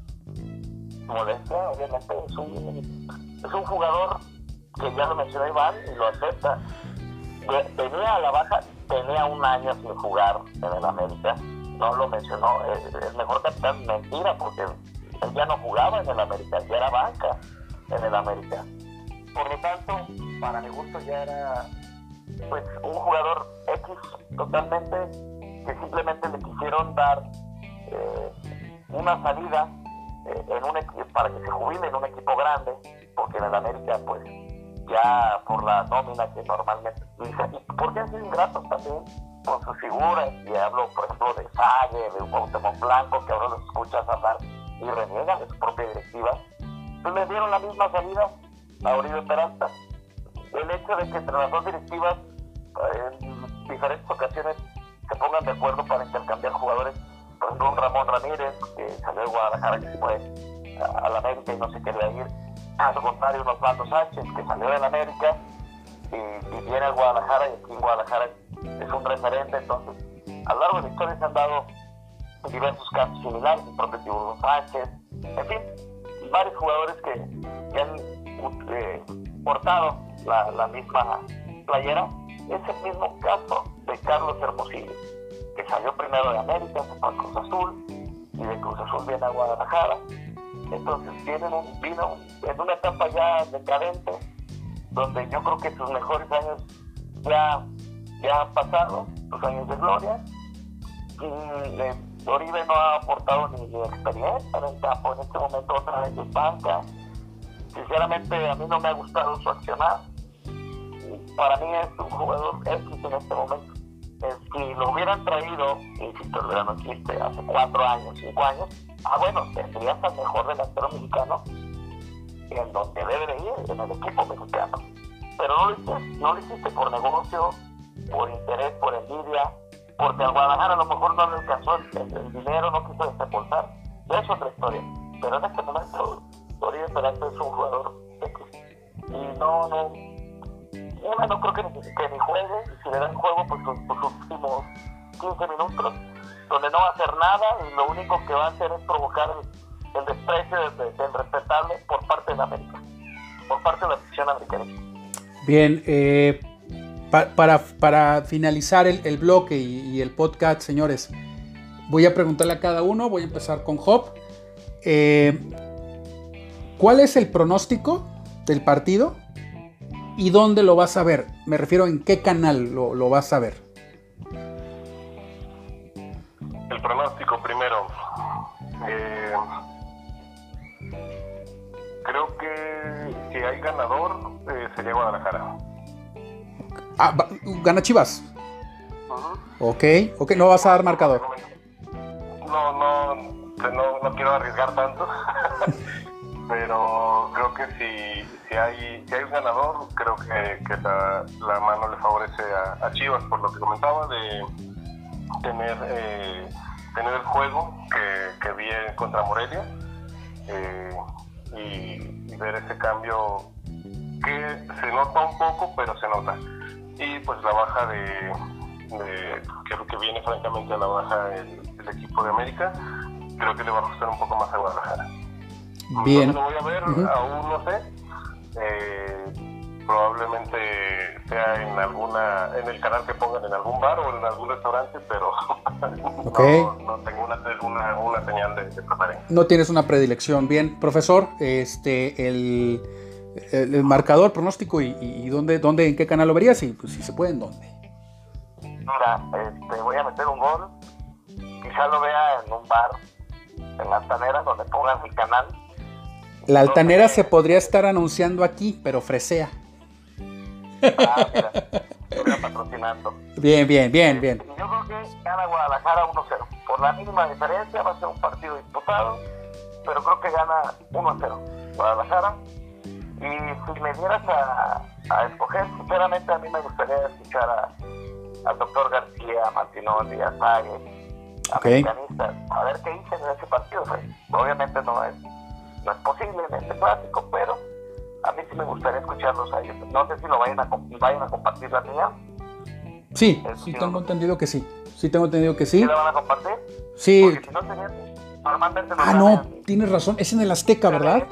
Molestia, 1.08 1.70
obviamente, 1.70 2.14
es 2.28 2.36
un, 2.36 3.40
es 3.46 3.54
un 3.54 3.64
jugador 3.64 4.20
que 4.76 4.94
ya 4.94 5.06
lo 5.06 5.16
mencionó 5.16 5.48
Iván 5.48 5.76
y 5.90 5.96
lo 5.96 6.08
acepta. 6.08 6.60
Tenía 7.78 8.16
a 8.16 8.20
la 8.20 8.32
baja, 8.32 8.60
tenía 8.90 9.26
un 9.26 9.46
año 9.46 9.74
sin 9.76 9.96
jugar 9.96 10.42
en 10.56 10.64
el 10.64 10.84
América, 10.84 11.36
no 11.78 11.96
lo 11.96 12.10
mencionó, 12.10 12.48
el 12.66 13.16
mejor 13.16 13.42
capitán, 13.42 13.86
mentira, 13.86 14.38
porque 14.38 14.64
él 14.64 15.34
ya 15.34 15.46
no 15.46 15.58
jugaba 15.60 16.02
en 16.02 16.10
el 16.10 16.20
América, 16.20 16.60
ya 16.68 16.76
era 16.76 16.90
banca 16.90 17.40
en 17.90 18.04
el 18.04 18.16
América. 18.16 18.66
Por 19.34 19.50
lo 19.50 19.60
tanto, 19.60 20.08
para 20.42 20.62
mi 20.62 20.70
gusto 20.70 21.00
ya 21.02 21.24
era 21.24 21.70
pues 22.50 22.64
un 22.84 22.94
jugador 22.94 23.48
X 23.68 23.96
totalmente 24.36 24.98
que 25.66 25.74
simplemente 25.80 26.30
le 26.30 26.40
quisieron 26.40 26.96
dar 26.96 27.24
eh, 27.88 28.32
una 28.90 29.22
salida 29.24 29.68
eh, 30.28 30.46
en 30.50 30.64
un 30.64 31.12
para 31.14 31.30
que 31.30 31.40
se 31.40 31.52
jubile 31.52 31.88
en 31.88 31.96
un 31.96 32.06
equipo 32.06 32.36
grande 32.36 32.72
porque 33.16 33.38
en 33.38 33.44
el 33.46 33.56
América 33.56 34.00
pues 34.06 34.24
ya 34.88 35.42
por 35.48 35.64
la 35.64 35.84
nómina 35.84 36.32
que 36.34 36.44
normalmente 36.44 37.02
y 37.20 37.74
porque 37.74 38.00
han 38.00 38.08
sido 38.10 38.26
ingratos 38.26 38.64
también 38.70 39.04
con 39.46 39.62
sus 39.62 39.78
figuras 39.80 40.32
y 40.46 40.56
hablo 40.56 40.90
por 40.90 41.06
ejemplo 41.06 41.34
de 41.36 41.48
Sague, 41.54 42.12
de 42.20 42.32
Cuauhtémoc 42.32 42.80
Blanco 42.80 43.26
que 43.26 43.34
ahora 43.34 43.50
los 43.50 43.62
escuchas 43.66 44.10
hablar 44.10 44.38
y 44.42 44.84
reniegan 44.84 45.40
de 45.40 45.48
su 45.48 45.60
propia 45.60 45.88
directiva 45.88 46.32
pues 47.02 47.14
le 47.14 47.26
dieron 47.28 47.52
la 47.52 47.60
misma 47.60 47.92
salida 47.92 48.30
a 48.84 48.96
Oribe 48.96 49.22
Peralta 49.24 49.68
el 50.58 50.72
hecho 50.72 50.96
de 50.96 51.10
que 51.10 51.18
entre 51.18 51.38
las 51.38 51.52
dos 51.52 51.66
directivas 51.66 52.16
en 52.94 53.68
diferentes 53.68 54.10
ocasiones 54.10 54.56
se 55.10 55.16
pongan 55.16 55.44
de 55.46 55.52
acuerdo 55.52 55.86
para 55.86 56.06
intercambiar 56.06 56.54
jugadores. 56.54 56.94
Por 57.40 57.50
ejemplo, 57.50 57.72
un 57.72 57.78
Ramón 57.78 58.08
Ramírez, 58.08 58.56
que 58.76 58.90
salió 59.04 59.22
de 59.22 59.28
Guadalajara, 59.28 59.80
que 59.80 59.92
se 59.92 59.98
fue 59.98 60.16
a, 60.82 61.10
la 61.10 61.18
América 61.20 61.54
y 61.54 61.58
no 61.58 61.72
se 61.72 61.82
quería 61.82 62.12
ir. 62.12 62.28
A 62.78 62.92
lo 62.92 63.02
contrario, 63.02 63.42
un 63.42 63.48
Osvaldo 63.48 63.86
Sánchez, 63.86 64.24
que 64.36 64.46
salió 64.46 64.70
de 64.70 64.80
la 64.80 64.88
América 64.88 65.38
y, 66.12 66.62
viene 66.66 66.86
a 66.86 66.92
Guadalajara 66.92 67.50
y 67.50 67.54
aquí 67.54 67.72
en 67.72 67.80
Guadalajara 67.80 68.26
es 68.64 68.92
un 68.92 69.06
referente. 69.06 69.58
Entonces, 69.58 70.04
a 70.46 70.54
lo 70.54 70.60
largo 70.60 70.78
de 70.78 70.84
la 70.84 70.90
historia 70.90 71.18
se 71.18 71.26
han 71.26 71.34
dado 71.34 71.66
diversos 72.50 72.90
casos 72.92 73.18
similares, 73.22 73.64
el 73.68 73.76
propio 73.76 74.00
Tiburón 74.00 74.42
Sánchez, 74.42 74.90
en 75.24 75.46
fin, 75.48 76.32
varios 76.32 76.56
jugadores 76.58 76.96
que, 77.02 77.12
han 77.80 77.96
eh, 78.70 79.04
portado 79.44 80.05
la, 80.26 80.68
misma 80.68 81.20
playera 81.66 82.10
es 82.50 82.62
el 82.70 82.84
mismo 82.84 83.20
caso 83.20 83.64
de 83.86 83.98
Carlos 84.00 84.38
Hermosillo, 84.42 84.92
que 85.56 85.68
salió 85.68 85.96
primero 85.96 86.32
de 86.32 86.38
América, 86.40 86.84
se 86.84 87.00
fue 87.00 87.10
a 87.10 87.18
Cruz 87.18 87.38
Azul, 87.38 87.86
y 88.34 88.44
de 88.44 88.60
Cruz 88.60 88.80
Azul 88.80 89.06
viene 89.08 89.26
a 89.26 89.30
Guadalajara. 89.30 89.98
Entonces 90.72 91.26
viene 91.26 91.46
un, 91.48 91.82
vino 91.82 92.16
en 92.44 92.62
una 92.62 92.74
etapa 92.74 93.08
ya 93.10 93.46
decadente, 93.46 94.12
donde 94.92 95.28
yo 95.30 95.44
creo 95.44 95.58
que 95.58 95.76
sus 95.76 95.90
mejores 95.92 96.32
años 96.32 96.64
ya, 97.22 97.66
ya 98.22 98.42
han 98.42 98.54
pasado, 98.54 99.06
sus 99.30 99.44
años 99.44 99.68
de 99.68 99.76
gloria. 99.76 100.24
Y 101.22 101.82
eh, 101.82 101.96
no 102.26 102.74
ha 102.74 102.96
aportado 102.96 103.48
ni, 103.50 103.64
experiencia 103.64 104.58
en 104.58 104.64
el 104.64 104.82
campo, 104.82 105.14
en 105.14 105.22
este 105.22 105.40
momento 105.40 105.76
otra 105.76 106.02
vez 106.02 106.18
en 106.18 106.32
banca. 106.32 106.82
Sinceramente 107.74 108.50
a 108.50 108.56
mí 108.56 108.66
no 108.68 108.80
me 108.80 108.90
ha 108.90 108.94
gustado 108.94 109.36
su 109.42 109.50
accionar 109.50 110.15
para 111.36 111.58
mí 111.58 111.68
es 111.74 112.00
un 112.00 112.10
jugador 112.10 112.62
X 112.66 112.86
en 113.04 113.14
este 113.14 113.36
momento. 113.36 113.74
si 114.54 114.74
lo 114.76 114.92
hubieran 114.92 115.24
traído, 115.26 115.78
insisto, 116.00 116.42
lo 116.42 116.48
hubieran 116.48 116.80
existe 116.80 117.22
hace 117.22 117.42
cuatro 117.46 117.86
años, 117.86 118.16
cinco 118.20 118.44
años, 118.44 118.68
ah, 119.04 119.18
bueno, 119.20 119.42
tendrías 119.54 120.04
al 120.04 120.16
mejor 120.16 120.48
delantero 120.48 120.90
mexicano 120.90 121.44
en 122.50 122.72
donde 122.72 123.06
debe 123.06 123.28
de 123.28 123.38
ir, 123.38 123.72
en 123.72 123.80
el 123.80 123.92
equipo 123.92 124.26
mexicano. 124.26 124.78
Pero 125.38 125.58
no 125.58 125.66
lo 125.66 125.72
hiciste, 125.74 126.20
no 126.20 126.34
lo 126.34 126.40
hiciste 126.40 126.72
por 126.72 126.92
negocio, 126.92 127.50
por 128.12 128.30
interés, 128.30 128.72
por 128.74 128.94
envidia, 128.94 129.54
porque 129.98 130.24
al 130.24 130.32
Guadalajara 130.32 130.74
a 130.74 130.78
lo 130.78 130.86
mejor 130.86 131.16
no 131.16 131.30
le 131.30 131.38
alcanzó 131.38 131.76
el, 131.76 132.32
dinero, 132.32 132.72
no 132.72 132.92
quiso 132.92 133.12
desembolsar. 133.12 133.74
Es 134.10 134.30
otra 134.30 134.50
historia. 134.50 134.82
Pero 135.22 135.38
en 135.38 135.46
este 135.46 135.62
momento, 135.62 136.24
Dorian 136.60 136.94
Peralta 136.94 137.28
es 137.28 137.34
un 137.34 137.52
jugador 137.52 137.96
X. 138.22 138.46
Y 139.08 139.40
no, 139.40 139.68
no, 139.68 139.94
una 141.06 141.28
no 141.28 141.40
creo 141.40 141.54
que 141.54 141.62
que 141.62 142.10
ni 142.10 142.20
juegue, 142.20 142.64
y 142.66 142.84
si 142.84 142.90
le 142.90 142.98
dan 142.98 143.14
juego, 143.14 143.46
pues 143.48 143.62
los, 143.62 143.78
últimos 143.78 144.64
15 145.12 145.48
minutos, 145.48 145.94
donde 146.50 146.70
no 146.70 146.78
va 146.78 146.88
a 146.88 146.92
hacer 146.92 147.14
nada 147.16 147.46
y 147.62 147.76
lo 147.76 147.88
único 147.88 148.20
que 148.26 148.34
va 148.34 148.48
a 148.48 148.50
hacer 148.50 148.72
es 148.78 148.84
provocar 148.86 149.30
el, 149.94 150.06
desprecio 150.06 150.58
del, 150.72 151.14
respetable 151.14 151.76
por 151.88 152.06
parte 152.08 152.34
de 152.34 152.42
América, 152.42 152.82
por 153.48 153.64
parte 153.64 153.86
de 153.86 153.90
la 153.90 153.96
afición 153.96 154.30
americana. 154.30 154.66
Bien, 155.48 155.84
eh, 155.86 156.40
para, 157.36 157.60
para, 157.60 158.22
finalizar 158.24 158.88
el, 158.88 159.18
bloque 159.18 159.58
y, 159.58 160.02
el 160.02 160.12
podcast, 160.12 160.62
señores, 160.62 161.12
voy 161.90 162.06
a 162.06 162.14
preguntarle 162.14 162.54
a 162.54 162.60
cada 162.60 162.82
uno, 162.82 163.10
voy 163.10 163.22
a 163.22 163.26
empezar 163.26 163.64
con 163.64 163.80
Hop. 163.86 164.10
Eh, 164.84 165.40
¿Cuál 166.78 167.00
es 167.00 167.16
el 167.16 167.30
pronóstico 167.30 168.06
del 168.46 168.62
partido 168.64 169.16
y 170.18 170.30
dónde 170.30 170.64
lo 170.64 170.76
vas 170.76 170.98
a 170.98 171.04
ver? 171.04 171.28
Me 171.46 171.58
refiero 171.58 171.88
en 171.88 172.04
qué 172.04 172.22
canal 172.22 172.74
lo, 172.74 172.96
lo 172.96 173.10
vas 173.10 173.34
a 173.34 173.40
ver. 173.40 173.64
El 176.70 176.82
pronóstico 176.82 177.42
primero. 177.42 177.88
Eh, 178.88 179.34
creo 182.04 182.38
que 182.38 183.14
si 183.32 183.38
hay 183.38 183.60
ganador 183.60 184.32
eh, 184.50 184.68
sería 184.76 184.94
Guadalajara. 184.94 185.58
Ah, 186.98 187.14
¿Gana 187.64 187.82
Chivas? 187.82 188.24
Ok, 189.60 189.84
ok, 190.18 190.32
no 190.36 190.48
vas 190.50 190.66
a 190.66 190.72
dar 190.72 190.84
marcador. 190.84 191.22
No, 192.48 192.72
no, 192.74 193.16
no, 193.16 194.00
no 194.04 194.16
quiero 194.16 194.32
arriesgar 194.32 194.74
tanto, 194.76 195.08
pero 196.48 197.32
creo 197.34 197.54
que 197.54 197.66
si, 197.78 198.30
si, 198.48 198.56
hay, 198.56 199.06
si 199.08 199.14
hay 199.14 199.24
un 199.24 199.32
ganador, 199.32 199.88
creo 199.96 200.16
que, 200.16 200.78
la, 200.82 201.26
la, 201.46 201.60
mano 201.60 201.90
le 201.90 201.98
favorece 201.98 202.44
a, 202.44 202.86
a, 202.86 202.92
Chivas, 202.92 203.24
por 203.26 203.40
lo 203.42 203.52
que 203.52 203.60
comentaba, 203.60 204.08
de 204.08 204.46
tener, 205.42 205.78
eh, 205.84 206.50
tener 206.96 207.14
el 207.14 207.24
juego 207.24 207.76
que, 207.92 208.48
que 208.48 208.54
vi 208.54 208.66
contra 208.96 209.24
Morelia 209.24 209.64
eh, 210.48 210.96
y, 211.56 212.16
ver 212.38 212.56
ese 212.56 212.78
cambio 212.78 213.38
que 213.74 214.68
se 214.82 214.88
nota 214.92 215.22
un 215.22 215.38
poco, 215.38 215.74
pero 215.78 215.98
se 215.98 216.08
nota 216.10 216.36
y 216.98 217.20
pues 217.20 217.42
la 217.44 217.52
baja 217.52 217.88
de, 217.88 218.34
creo 219.66 219.88
que 219.88 219.98
viene 219.98 220.22
francamente 220.22 220.74
a 220.74 220.78
la 220.78 220.86
baja 220.86 221.36
el, 221.36 221.62
equipo 221.88 222.24
de 222.24 222.30
América, 222.32 222.74
creo 223.38 223.56
que 223.56 223.64
le 223.64 223.70
va 223.70 223.80
a 223.80 223.84
costar 223.84 224.10
un 224.10 224.18
poco 224.18 224.36
más 224.38 224.52
a 224.52 224.58
Guadalajara. 224.58 225.08
Bien. 226.04 226.34
lo 226.34 226.44
voy 226.44 226.54
a 226.60 226.64
ver, 226.64 226.84
aún 226.84 227.50
no 227.50 227.64
sé. 227.66 227.82
Eh, 228.62 229.34
probablemente 229.86 230.58
sea 231.28 231.62
en 231.62 231.78
alguna 231.78 232.50
en 232.58 232.68
el 232.68 232.80
canal 232.80 233.06
que 233.06 233.14
pongan 233.14 233.46
en 233.46 233.54
algún 233.54 233.80
bar 233.80 234.00
o 234.00 234.18
en 234.18 234.26
algún 234.26 234.50
restaurante, 234.50 235.00
pero 235.08 235.32
no, 236.82 237.00
tengo 237.00 237.26
una, 237.68 238.00
una, 238.00 238.26
señal 238.26 238.56
de, 238.56 238.70
de 238.70 238.82
preferencia. 238.82 239.26
No 239.30 239.46
tienes 239.46 239.70
una 239.70 239.84
predilección. 239.84 240.48
Bien, 240.48 240.80
profesor, 240.80 241.28
este 241.40 242.28
el 242.28 242.82
el, 243.52 243.84
marcador, 243.84 244.32
pronóstico 244.32 244.82
y, 244.82 245.30
dónde, 245.30 245.60
dónde, 245.60 245.88
en 245.88 245.96
qué 245.96 246.08
canal 246.08 246.28
lo 246.28 246.34
verías 246.34 246.62
y 246.64 246.74
pues, 246.74 246.94
si 246.94 247.02
se 247.02 247.14
puede, 247.14 247.32
en 247.32 247.40
dónde. 247.40 247.68
Mira, 248.62 249.22
este, 249.44 249.82
voy 249.82 249.96
a 249.96 250.04
meter 250.04 250.28
un 250.28 250.40
gol. 250.40 250.70
Quizá 251.36 251.88
lo 251.88 252.02
vea 252.02 252.42
en 252.46 252.54
un 252.54 252.68
bar, 252.68 252.92
en 253.58 253.90
la 253.90 253.98
altanera, 253.98 254.44
donde 254.44 254.64
pongan 254.66 255.02
mi 255.04 255.10
canal. 255.10 255.46
La 256.48 256.60
altanera 256.60 257.08
se 257.08 257.24
podría 257.24 257.58
estar 257.58 257.86
anunciando 257.86 258.44
aquí, 258.44 258.80
pero 258.84 259.02
fresea. 259.02 259.50
Ah, 261.00 261.28
mira, 262.24 262.38
patrocinando. 262.42 263.14
Bien, 263.38 263.68
bien, 263.68 263.92
bien, 263.92 264.22
bien. 264.22 264.38
Yo 264.38 264.68
creo 264.68 264.88
que 264.88 265.24
gana 265.24 265.46
Guadalajara 265.48 266.06
1-0. 266.12 266.66
Por 266.68 266.80
la 266.80 266.94
mínima 266.94 267.28
diferencia 267.28 267.82
va 267.82 267.92
a 267.92 268.00
ser 268.00 268.08
un 268.08 268.22
partido 268.22 268.58
disputado, 268.58 269.20
pero 269.86 270.04
creo 270.04 270.20
que 270.22 270.30
gana 270.32 270.62
1-0. 270.92 271.76
Guadalajara 271.76 272.36
y 273.18 273.74
si 273.74 273.80
me 273.82 273.94
dieras 273.94 274.22
a, 274.28 274.82
a, 275.10 275.26
escoger, 275.28 275.66
sinceramente 275.78 276.32
a 276.32 276.38
mí 276.38 276.50
me 276.50 276.60
gustaría 276.62 277.08
escuchar 277.08 277.70
al 278.46 278.58
doctor 278.60 278.90
García, 278.92 279.48
a 279.48 279.52
Martinoli, 279.52 280.22
a 280.22 280.38
Sague, 280.38 280.70
a 281.52 281.58
okay. 281.58 281.86
a 282.52 282.64
ver 282.66 282.76
qué 282.84 282.92
dicen 282.92 283.20
en 283.24 283.38
ese 283.38 283.48
partido. 283.48 283.84
Pues, 283.84 284.02
obviamente 284.32 284.82
no 284.84 285.04
es, 285.06 285.16
no 285.86 285.92
es 285.92 285.98
posible 286.00 286.44
en 286.50 286.56
este 286.56 286.78
clásico, 286.78 287.30
pero 287.32 287.58
a 288.24 288.32
mí 288.32 288.42
sí 288.50 288.58
me 288.58 288.64
gustaría 288.66 289.00
escucharlos 289.00 289.54
a 289.54 289.62
ellos. 289.62 289.76
No 289.92 290.08
sé 290.08 290.18
si 290.20 290.28
lo 290.28 290.40
vayan 290.40 290.60
a, 290.60 290.70
vayan 291.00 291.22
a 291.22 291.28
compartir 291.28 291.72
la 291.72 291.82
mía. 291.82 292.10
Sí, 293.14 293.42
sí 293.64 293.74
tengo 293.74 294.00
entendido 294.00 294.38
que 294.38 294.48
sí. 294.48 294.68
Sí 294.98 295.10
tengo 295.10 295.26
entendido 295.26 295.56
que 295.56 295.66
sí. 295.66 295.80
¿Sí 295.80 295.86
la 295.86 295.94
van 295.96 296.08
a 296.08 296.14
compartir? 296.14 296.52
Sí. 296.98 297.22
Porque 297.24 297.48
si 297.48 297.54
no 297.54 297.60
tenían, 297.60 297.92
normalmente 298.44 298.96
Ah, 298.98 299.14
no, 299.14 299.46
tienes 299.66 299.90
razón. 299.92 300.16
Es 300.20 300.34
en 300.34 300.42
el 300.42 300.52
Azteca, 300.52 300.90
¿verdad? 300.90 301.24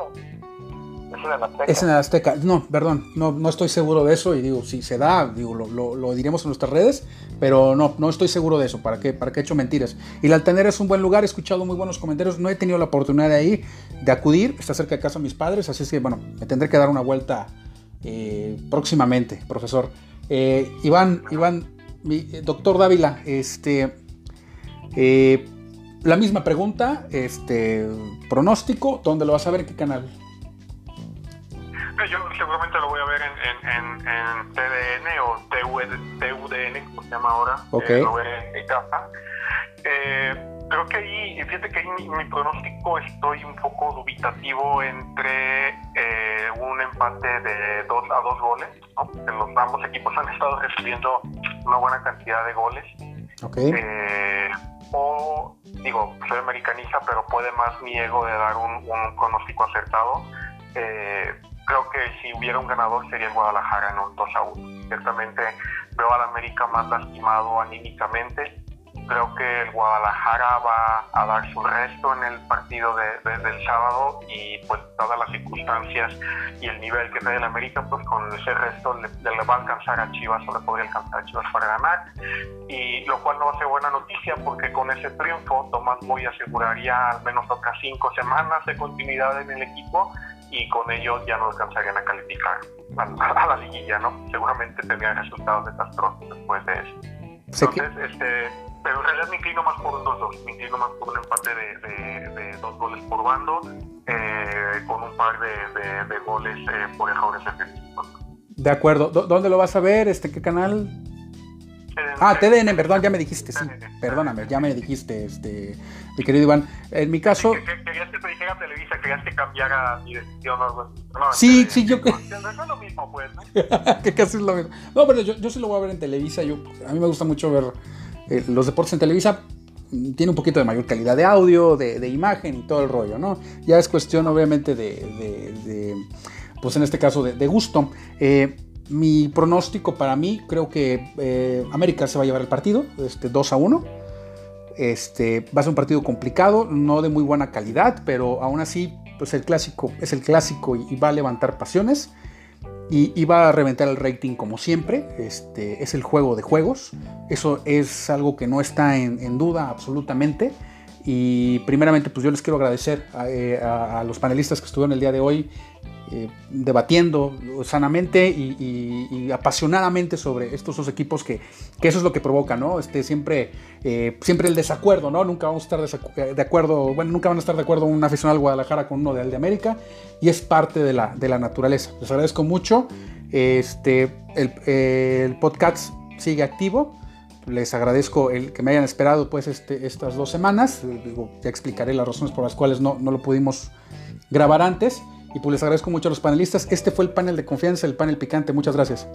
Es 1.67 1.83
en 1.83 1.89
Azteca. 1.89 2.35
No, 2.41 2.65
perdón, 2.65 3.11
no, 3.15 3.31
no 3.31 3.49
estoy 3.49 3.69
seguro 3.69 4.03
de 4.03 4.13
eso 4.13 4.35
y 4.35 4.41
digo, 4.41 4.63
si 4.63 4.81
se 4.81 4.97
da, 4.97 5.27
digo, 5.27 5.53
lo, 5.53 5.95
lo, 5.95 6.13
diremos 6.13 6.43
en 6.43 6.49
nuestras 6.49 6.71
redes, 6.71 7.03
pero 7.39 7.75
no, 7.75 7.95
no 7.97 8.09
estoy 8.09 8.27
seguro 8.27 8.57
de 8.57 8.65
eso, 8.65 8.81
¿para 8.81 8.99
qué, 8.99 9.13
para 9.13 9.31
qué 9.31 9.39
he 9.39 9.43
hecho 9.43 9.55
mentiras? 9.55 9.95
Y 10.21 10.27
la 10.27 10.35
Altanera 10.35 10.69
es 10.69 10.79
un 10.79 10.87
buen 10.87 11.01
lugar, 11.01 11.23
he 11.23 11.25
escuchado 11.25 11.65
muy 11.65 11.75
buenos 11.75 11.97
comentarios, 11.97 12.39
no 12.39 12.49
he 12.49 12.55
tenido 12.55 12.77
la 12.77 12.85
oportunidad 12.85 13.29
de 13.29 13.43
ir, 13.43 13.65
de 14.01 14.11
acudir, 14.11 14.55
está 14.59 14.73
cerca 14.73 14.95
de 14.95 15.01
casa 15.01 15.19
de 15.19 15.23
mis 15.23 15.33
padres, 15.33 15.69
así 15.69 15.83
es 15.83 15.89
que, 15.89 15.99
bueno, 15.99 16.19
me 16.39 16.45
tendré 16.45 16.69
que 16.69 16.77
dar 16.77 16.89
una 16.89 17.01
vuelta 17.01 17.47
eh, 18.03 18.57
próximamente, 18.69 19.41
profesor. 19.47 19.89
Eh, 20.29 20.71
Iván, 20.83 21.23
Iván, 21.31 21.65
eh, 22.09 22.41
doctor 22.43 22.77
Dávila, 22.77 23.21
este, 23.25 23.95
la 26.03 26.17
misma 26.17 26.43
pregunta, 26.43 27.07
este, 27.11 27.87
pronóstico, 28.29 29.01
¿dónde 29.03 29.25
lo 29.25 29.33
vas 29.33 29.47
a 29.47 29.51
ver? 29.51 29.61
¿En 29.61 29.67
qué 29.67 29.75
canal? 29.75 30.22
Yo 32.09 32.19
seguramente 32.37 32.77
lo 32.79 32.89
voy 32.89 32.99
a 32.99 33.05
ver 33.05 33.21
en, 33.21 33.69
en, 33.69 34.07
en, 34.07 34.53
TDN 34.53 35.19
o 35.21 35.35
TUDN, 36.19 36.85
como 36.85 37.03
se 37.03 37.09
llama 37.09 37.29
ahora. 37.29 37.55
Okay. 37.71 37.99
Eh, 37.99 38.03
lo 38.03 38.13
veré 38.13 38.59
en 38.59 38.67
casa. 38.67 39.07
Eh, 39.85 40.65
creo 40.69 40.85
que 40.87 40.97
ahí, 40.97 41.43
fíjate 41.43 41.69
que 41.69 41.79
ahí 41.79 41.87
mi, 41.97 42.09
mi, 42.09 42.25
pronóstico 42.25 42.97
estoy 42.99 43.43
un 43.43 43.55
poco 43.55 43.93
dubitativo 43.93 44.81
entre 44.83 45.69
eh, 45.69 46.51
un 46.59 46.81
empate 46.81 47.27
de 47.41 47.83
dos 47.83 48.03
a 48.11 48.21
dos 48.21 48.39
goles, 48.39 48.69
¿no? 48.95 49.31
los 49.31 49.57
ambos 49.57 49.85
equipos 49.85 50.13
han 50.17 50.29
estado 50.29 50.59
recibiendo 50.59 51.21
una 51.65 51.77
buena 51.77 52.03
cantidad 52.03 52.45
de 52.45 52.53
goles. 52.53 52.85
Okay. 53.41 53.71
Eh, 53.75 54.49
o, 54.91 55.57
digo, 55.63 56.15
soy 56.27 56.37
americanista, 56.37 56.99
pero 57.05 57.25
puede 57.27 57.51
más 57.53 57.81
mi 57.81 57.97
ego 57.97 58.25
de 58.25 58.33
dar 58.33 58.55
un, 58.55 58.75
un 58.75 59.15
pronóstico 59.15 59.63
acertado. 59.65 60.23
Eh, 60.75 61.33
creo 61.65 61.89
que 61.89 61.99
si 62.21 62.33
hubiera 62.37 62.59
un 62.59 62.67
ganador 62.67 63.09
sería 63.09 63.27
el 63.27 63.33
Guadalajara 63.33 64.01
un 64.01 64.15
2 64.15 64.29
a 64.35 64.41
1. 64.41 64.87
Ciertamente 64.87 65.41
veo 65.95 66.13
al 66.13 66.29
América 66.29 66.67
más 66.67 66.87
lastimado 66.87 67.61
anímicamente. 67.61 68.59
Creo 69.07 69.35
que 69.35 69.61
el 69.63 69.71
Guadalajara 69.71 70.59
va 70.59 71.05
a 71.11 71.25
dar 71.25 71.51
su 71.51 71.61
resto 71.61 72.13
en 72.15 72.33
el 72.33 72.47
partido 72.47 72.95
de, 72.95 73.37
del 73.37 73.65
sábado 73.65 74.21
y 74.29 74.59
pues 74.65 74.79
todas 74.97 75.19
las 75.19 75.29
circunstancias 75.29 76.13
y 76.61 76.67
el 76.67 76.79
nivel 76.79 77.11
que 77.11 77.19
trae 77.19 77.35
el 77.35 77.43
América, 77.43 77.85
pues 77.89 78.05
con 78.05 78.31
ese 78.33 78.53
resto 78.53 78.93
le, 78.93 79.09
le, 79.09 79.43
va 79.43 79.55
a 79.55 79.57
alcanzar 79.57 79.99
a 79.99 80.09
Chivas 80.13 80.41
o 80.47 80.57
le 80.57 80.65
podría 80.65 80.87
alcanzar 80.87 81.19
a 81.19 81.25
Chivas 81.25 81.45
para 81.51 81.67
ganar. 81.67 82.05
Y 82.69 83.03
lo 83.05 83.21
cual 83.23 83.39
no 83.39 83.47
va 83.47 83.51
a 83.51 83.57
ser 83.57 83.67
buena 83.67 83.89
noticia 83.89 84.35
porque 84.45 84.71
con 84.71 84.89
ese 84.89 85.09
triunfo 85.11 85.67
Tomás 85.71 85.99
Boy 86.03 86.25
aseguraría 86.25 87.09
al 87.09 87.23
menos 87.23 87.45
otras 87.49 87.77
cinco 87.81 88.09
semanas 88.13 88.65
de 88.65 88.77
continuidad 88.77 89.41
en 89.41 89.51
el 89.51 89.63
equipo 89.63 90.13
y 90.53 90.69
con 90.69 90.89
ello 90.91 91.25
ya 91.25 91.35
no 91.37 91.47
alcanzarían 91.47 91.97
a 91.97 92.03
calificar 92.03 92.59
a, 92.97 93.47
la 93.47 93.57
liguilla, 93.57 93.97
¿no? 93.99 94.13
Seguramente 94.31 94.87
tendrían 94.87 95.17
resultados 95.17 95.65
desastrosos 95.65 96.29
después 96.29 96.65
de 96.65 96.73
eso. 96.73 97.01
Entonces, 97.47 98.11
este, 98.11 98.49
pero 98.83 98.99
en 98.99 99.05
realidad 99.05 99.29
me 99.29 99.35
inclino 99.37 99.63
más 99.63 99.81
por 99.81 99.95
un 99.95 100.05
2-2, 100.05 100.45
me 100.45 100.51
inclino 100.51 100.77
más 100.77 100.89
por 100.99 101.09
un 101.09 101.17
empate 101.17 101.49
de, 101.55 102.29
de, 102.29 102.57
dos 102.57 102.77
goles 102.77 103.03
por 103.05 103.23
bando, 103.23 103.61
eh, 104.07 104.83
con 104.87 105.03
un 105.03 105.17
par 105.17 105.39
de, 105.39 106.13
de 106.13 106.19
goles 106.19 106.57
eh, 106.57 106.87
por 106.97 107.09
errores. 107.09 107.41
De 108.49 108.69
acuerdo. 108.69 109.09
¿Dónde 109.09 109.49
lo 109.49 109.57
vas 109.57 109.75
a 109.75 109.79
ver? 109.79 110.07
Este, 110.07 110.31
¿Qué 110.31 110.41
canal? 110.41 110.87
Ah, 112.19 112.37
TDN, 112.39 112.75
perdón, 112.75 113.01
ya 113.01 113.09
me 113.09 113.17
dijiste, 113.17 113.51
sí. 113.51 113.65
Perdóname, 113.99 114.47
ya 114.47 114.59
me 114.59 114.73
dijiste, 114.75 115.25
este, 115.25 115.75
mi 116.17 116.23
querido 116.23 116.43
Iván. 116.43 116.67
En 116.91 117.11
mi 117.11 117.19
caso. 117.19 117.53
Dijera 117.53 117.83
Televisa, 117.83 117.92
querías 119.03 119.23
que 119.23 119.35
cambiara 119.35 119.99
mi 120.03 120.15
decisión 120.15 120.59
o 120.59 120.63
algo 120.63 120.91
No, 121.13 121.33
sí, 121.33 121.67
sí, 121.69 121.85
yo. 121.85 121.97
No 121.97 122.49
es 122.49 122.67
lo 122.67 122.77
mismo, 122.77 123.11
pues, 123.11 123.29
¿no? 123.35 123.43
que 124.03 124.13
casi 124.13 124.37
es 124.37 124.43
lo 124.43 124.55
mismo. 124.55 124.71
No, 124.95 125.05
pero 125.05 125.21
yo, 125.21 125.35
yo 125.35 125.49
sí 125.49 125.59
lo 125.59 125.67
voy 125.67 125.77
a 125.77 125.81
ver 125.81 125.91
en 125.91 125.99
Televisa. 125.99 126.41
Yo, 126.43 126.57
a 126.87 126.93
mí 126.93 126.99
me 126.99 127.07
gusta 127.07 127.25
mucho 127.25 127.51
ver 127.51 127.65
eh, 128.29 128.43
los 128.47 128.65
deportes 128.65 128.93
en 128.93 128.99
Televisa. 128.99 129.41
Tiene 130.15 130.31
un 130.31 130.35
poquito 130.35 130.59
de 130.59 130.65
mayor 130.65 130.87
calidad 130.87 131.15
de 131.15 131.25
audio, 131.25 131.77
de, 131.77 131.99
de 131.99 132.07
imagen 132.07 132.55
y 132.55 132.61
todo 132.63 132.81
el 132.81 132.89
rollo, 132.89 133.19
¿no? 133.19 133.39
Ya 133.61 133.77
es 133.77 133.87
cuestión, 133.87 134.25
obviamente, 134.25 134.73
de. 134.73 134.95
de, 134.95 135.53
de 135.65 135.95
pues 136.61 136.75
en 136.77 136.83
este 136.83 136.97
caso, 136.97 137.21
de, 137.21 137.33
de 137.33 137.45
gusto. 137.45 137.91
Eh, 138.19 138.55
mi 138.89 139.29
pronóstico 139.29 139.95
para 139.95 140.15
mí, 140.15 140.41
creo 140.47 140.69
que 140.69 141.13
eh, 141.17 141.65
América 141.71 142.07
se 142.07 142.17
va 142.17 142.23
a 142.23 142.25
llevar 142.25 142.41
el 142.41 142.47
partido, 142.47 142.85
este, 142.97 143.29
2 143.29 143.53
a 143.53 143.55
1. 143.55 144.02
Este, 144.77 145.41
va 145.55 145.61
a 145.61 145.63
ser 145.63 145.69
un 145.69 145.75
partido 145.75 146.03
complicado, 146.03 146.65
no 146.65 147.01
de 147.01 147.09
muy 147.09 147.23
buena 147.23 147.51
calidad, 147.51 148.01
pero 148.05 148.41
aún 148.41 148.59
así, 148.59 148.93
pues 149.17 149.33
el 149.33 149.43
clásico 149.43 149.91
es 150.01 150.13
el 150.13 150.21
clásico 150.21 150.75
y, 150.75 150.95
va 150.95 151.09
a 151.09 151.11
levantar 151.11 151.57
pasiones. 151.57 152.11
y 152.89 153.13
iba 153.15 153.49
a 153.49 153.51
reventar 153.51 153.87
el 153.87 153.95
rating 153.95 154.35
como 154.35 154.57
siempre. 154.57 155.07
Este 155.17 155.81
es 155.81 155.93
el 155.93 156.03
juego 156.03 156.35
de 156.35 156.41
juegos. 156.41 156.91
Eso 157.29 157.61
es 157.65 158.09
algo 158.09 158.35
que 158.35 158.45
no 158.45 158.61
está 158.61 158.97
en, 158.97 159.37
duda 159.37 159.69
absolutamente. 159.69 160.51
Y 161.05 161.59
primeramente, 161.59 162.09
pues 162.09 162.23
yo 162.23 162.31
les 162.31 162.41
quiero 162.41 162.57
agradecer 162.57 163.05
a, 163.13 163.29
eh, 163.29 163.59
los 164.05 164.19
panelistas 164.19 164.59
que 164.59 164.67
estuvieron 164.67 164.91
el 164.91 164.99
día 164.99 165.11
de 165.11 165.19
hoy 165.19 165.49
eh, 166.15 166.29
debatiendo 166.51 167.35
sanamente 167.63 168.29
y, 168.29 169.31
apasionadamente 169.31 170.15
sobre 170.15 170.53
estos 170.53 170.77
dos 170.77 170.87
equipos 170.87 171.23
que, 171.23 171.39
eso 171.81 171.97
es 171.97 172.03
lo 172.03 172.13
que 172.13 172.21
provoca, 172.21 172.55
¿no? 172.55 172.77
Este, 172.77 173.01
siempre, 173.01 173.49
eh, 173.83 174.19
siempre 174.21 174.47
el 174.47 174.53
desacuerdo, 174.53 175.09
¿no? 175.09 175.25
Nunca 175.25 175.47
vamos 175.47 175.63
a 175.63 175.65
estar 175.65 176.35
de 176.35 176.41
acuerdo, 176.41 176.93
bueno, 176.93 177.11
nunca 177.11 177.29
van 177.29 177.37
a 177.37 177.39
estar 177.39 177.55
de 177.55 177.63
acuerdo 177.63 177.85
un 177.85 178.03
aficionado 178.03 178.35
al 178.35 178.41
Guadalajara 178.41 178.87
con 178.87 178.99
uno 178.99 179.15
del 179.15 179.31
de 179.31 179.37
América 179.37 179.77
y 180.21 180.29
es 180.29 180.41
parte 180.41 180.83
de 180.83 180.93
la, 180.93 181.15
de 181.15 181.29
la 181.29 181.39
naturaleza. 181.39 181.89
Les 181.99 182.11
agradezco 182.11 182.43
mucho. 182.43 182.87
Este, 183.31 184.13
el, 184.35 185.35
podcast 185.39 185.95
sigue 186.19 186.43
activo. 186.43 186.95
Les 187.47 187.73
agradezco 187.73 188.29
el 188.29 188.53
que 188.53 188.61
me 188.61 188.69
hayan 188.69 188.83
esperado 188.83 189.31
pues 189.31 189.47
este, 189.47 189.87
estas 189.87 190.15
dos 190.15 190.29
semanas. 190.29 190.83
ya 191.41 191.49
explicaré 191.49 191.95
las 191.95 192.07
razones 192.07 192.31
por 192.35 192.43
las 192.43 192.53
cuales 192.53 192.81
no, 192.81 192.97
no 192.99 193.09
lo 193.09 193.23
pudimos 193.23 193.71
grabar 194.29 194.61
antes. 194.61 195.01
Y 195.33 195.39
pues 195.39 195.53
les 195.53 195.63
agradezco 195.63 195.89
mucho 195.89 196.09
a 196.09 196.11
los 196.11 196.19
panelistas. 196.19 196.67
Este 196.71 196.91
fue 196.91 197.05
el 197.05 197.11
panel 197.11 197.35
de 197.35 197.45
confianza, 197.45 197.87
el 197.87 197.95
panel 197.95 198.17
picante. 198.17 198.53
Muchas 198.53 198.75
gracias. 198.75 199.07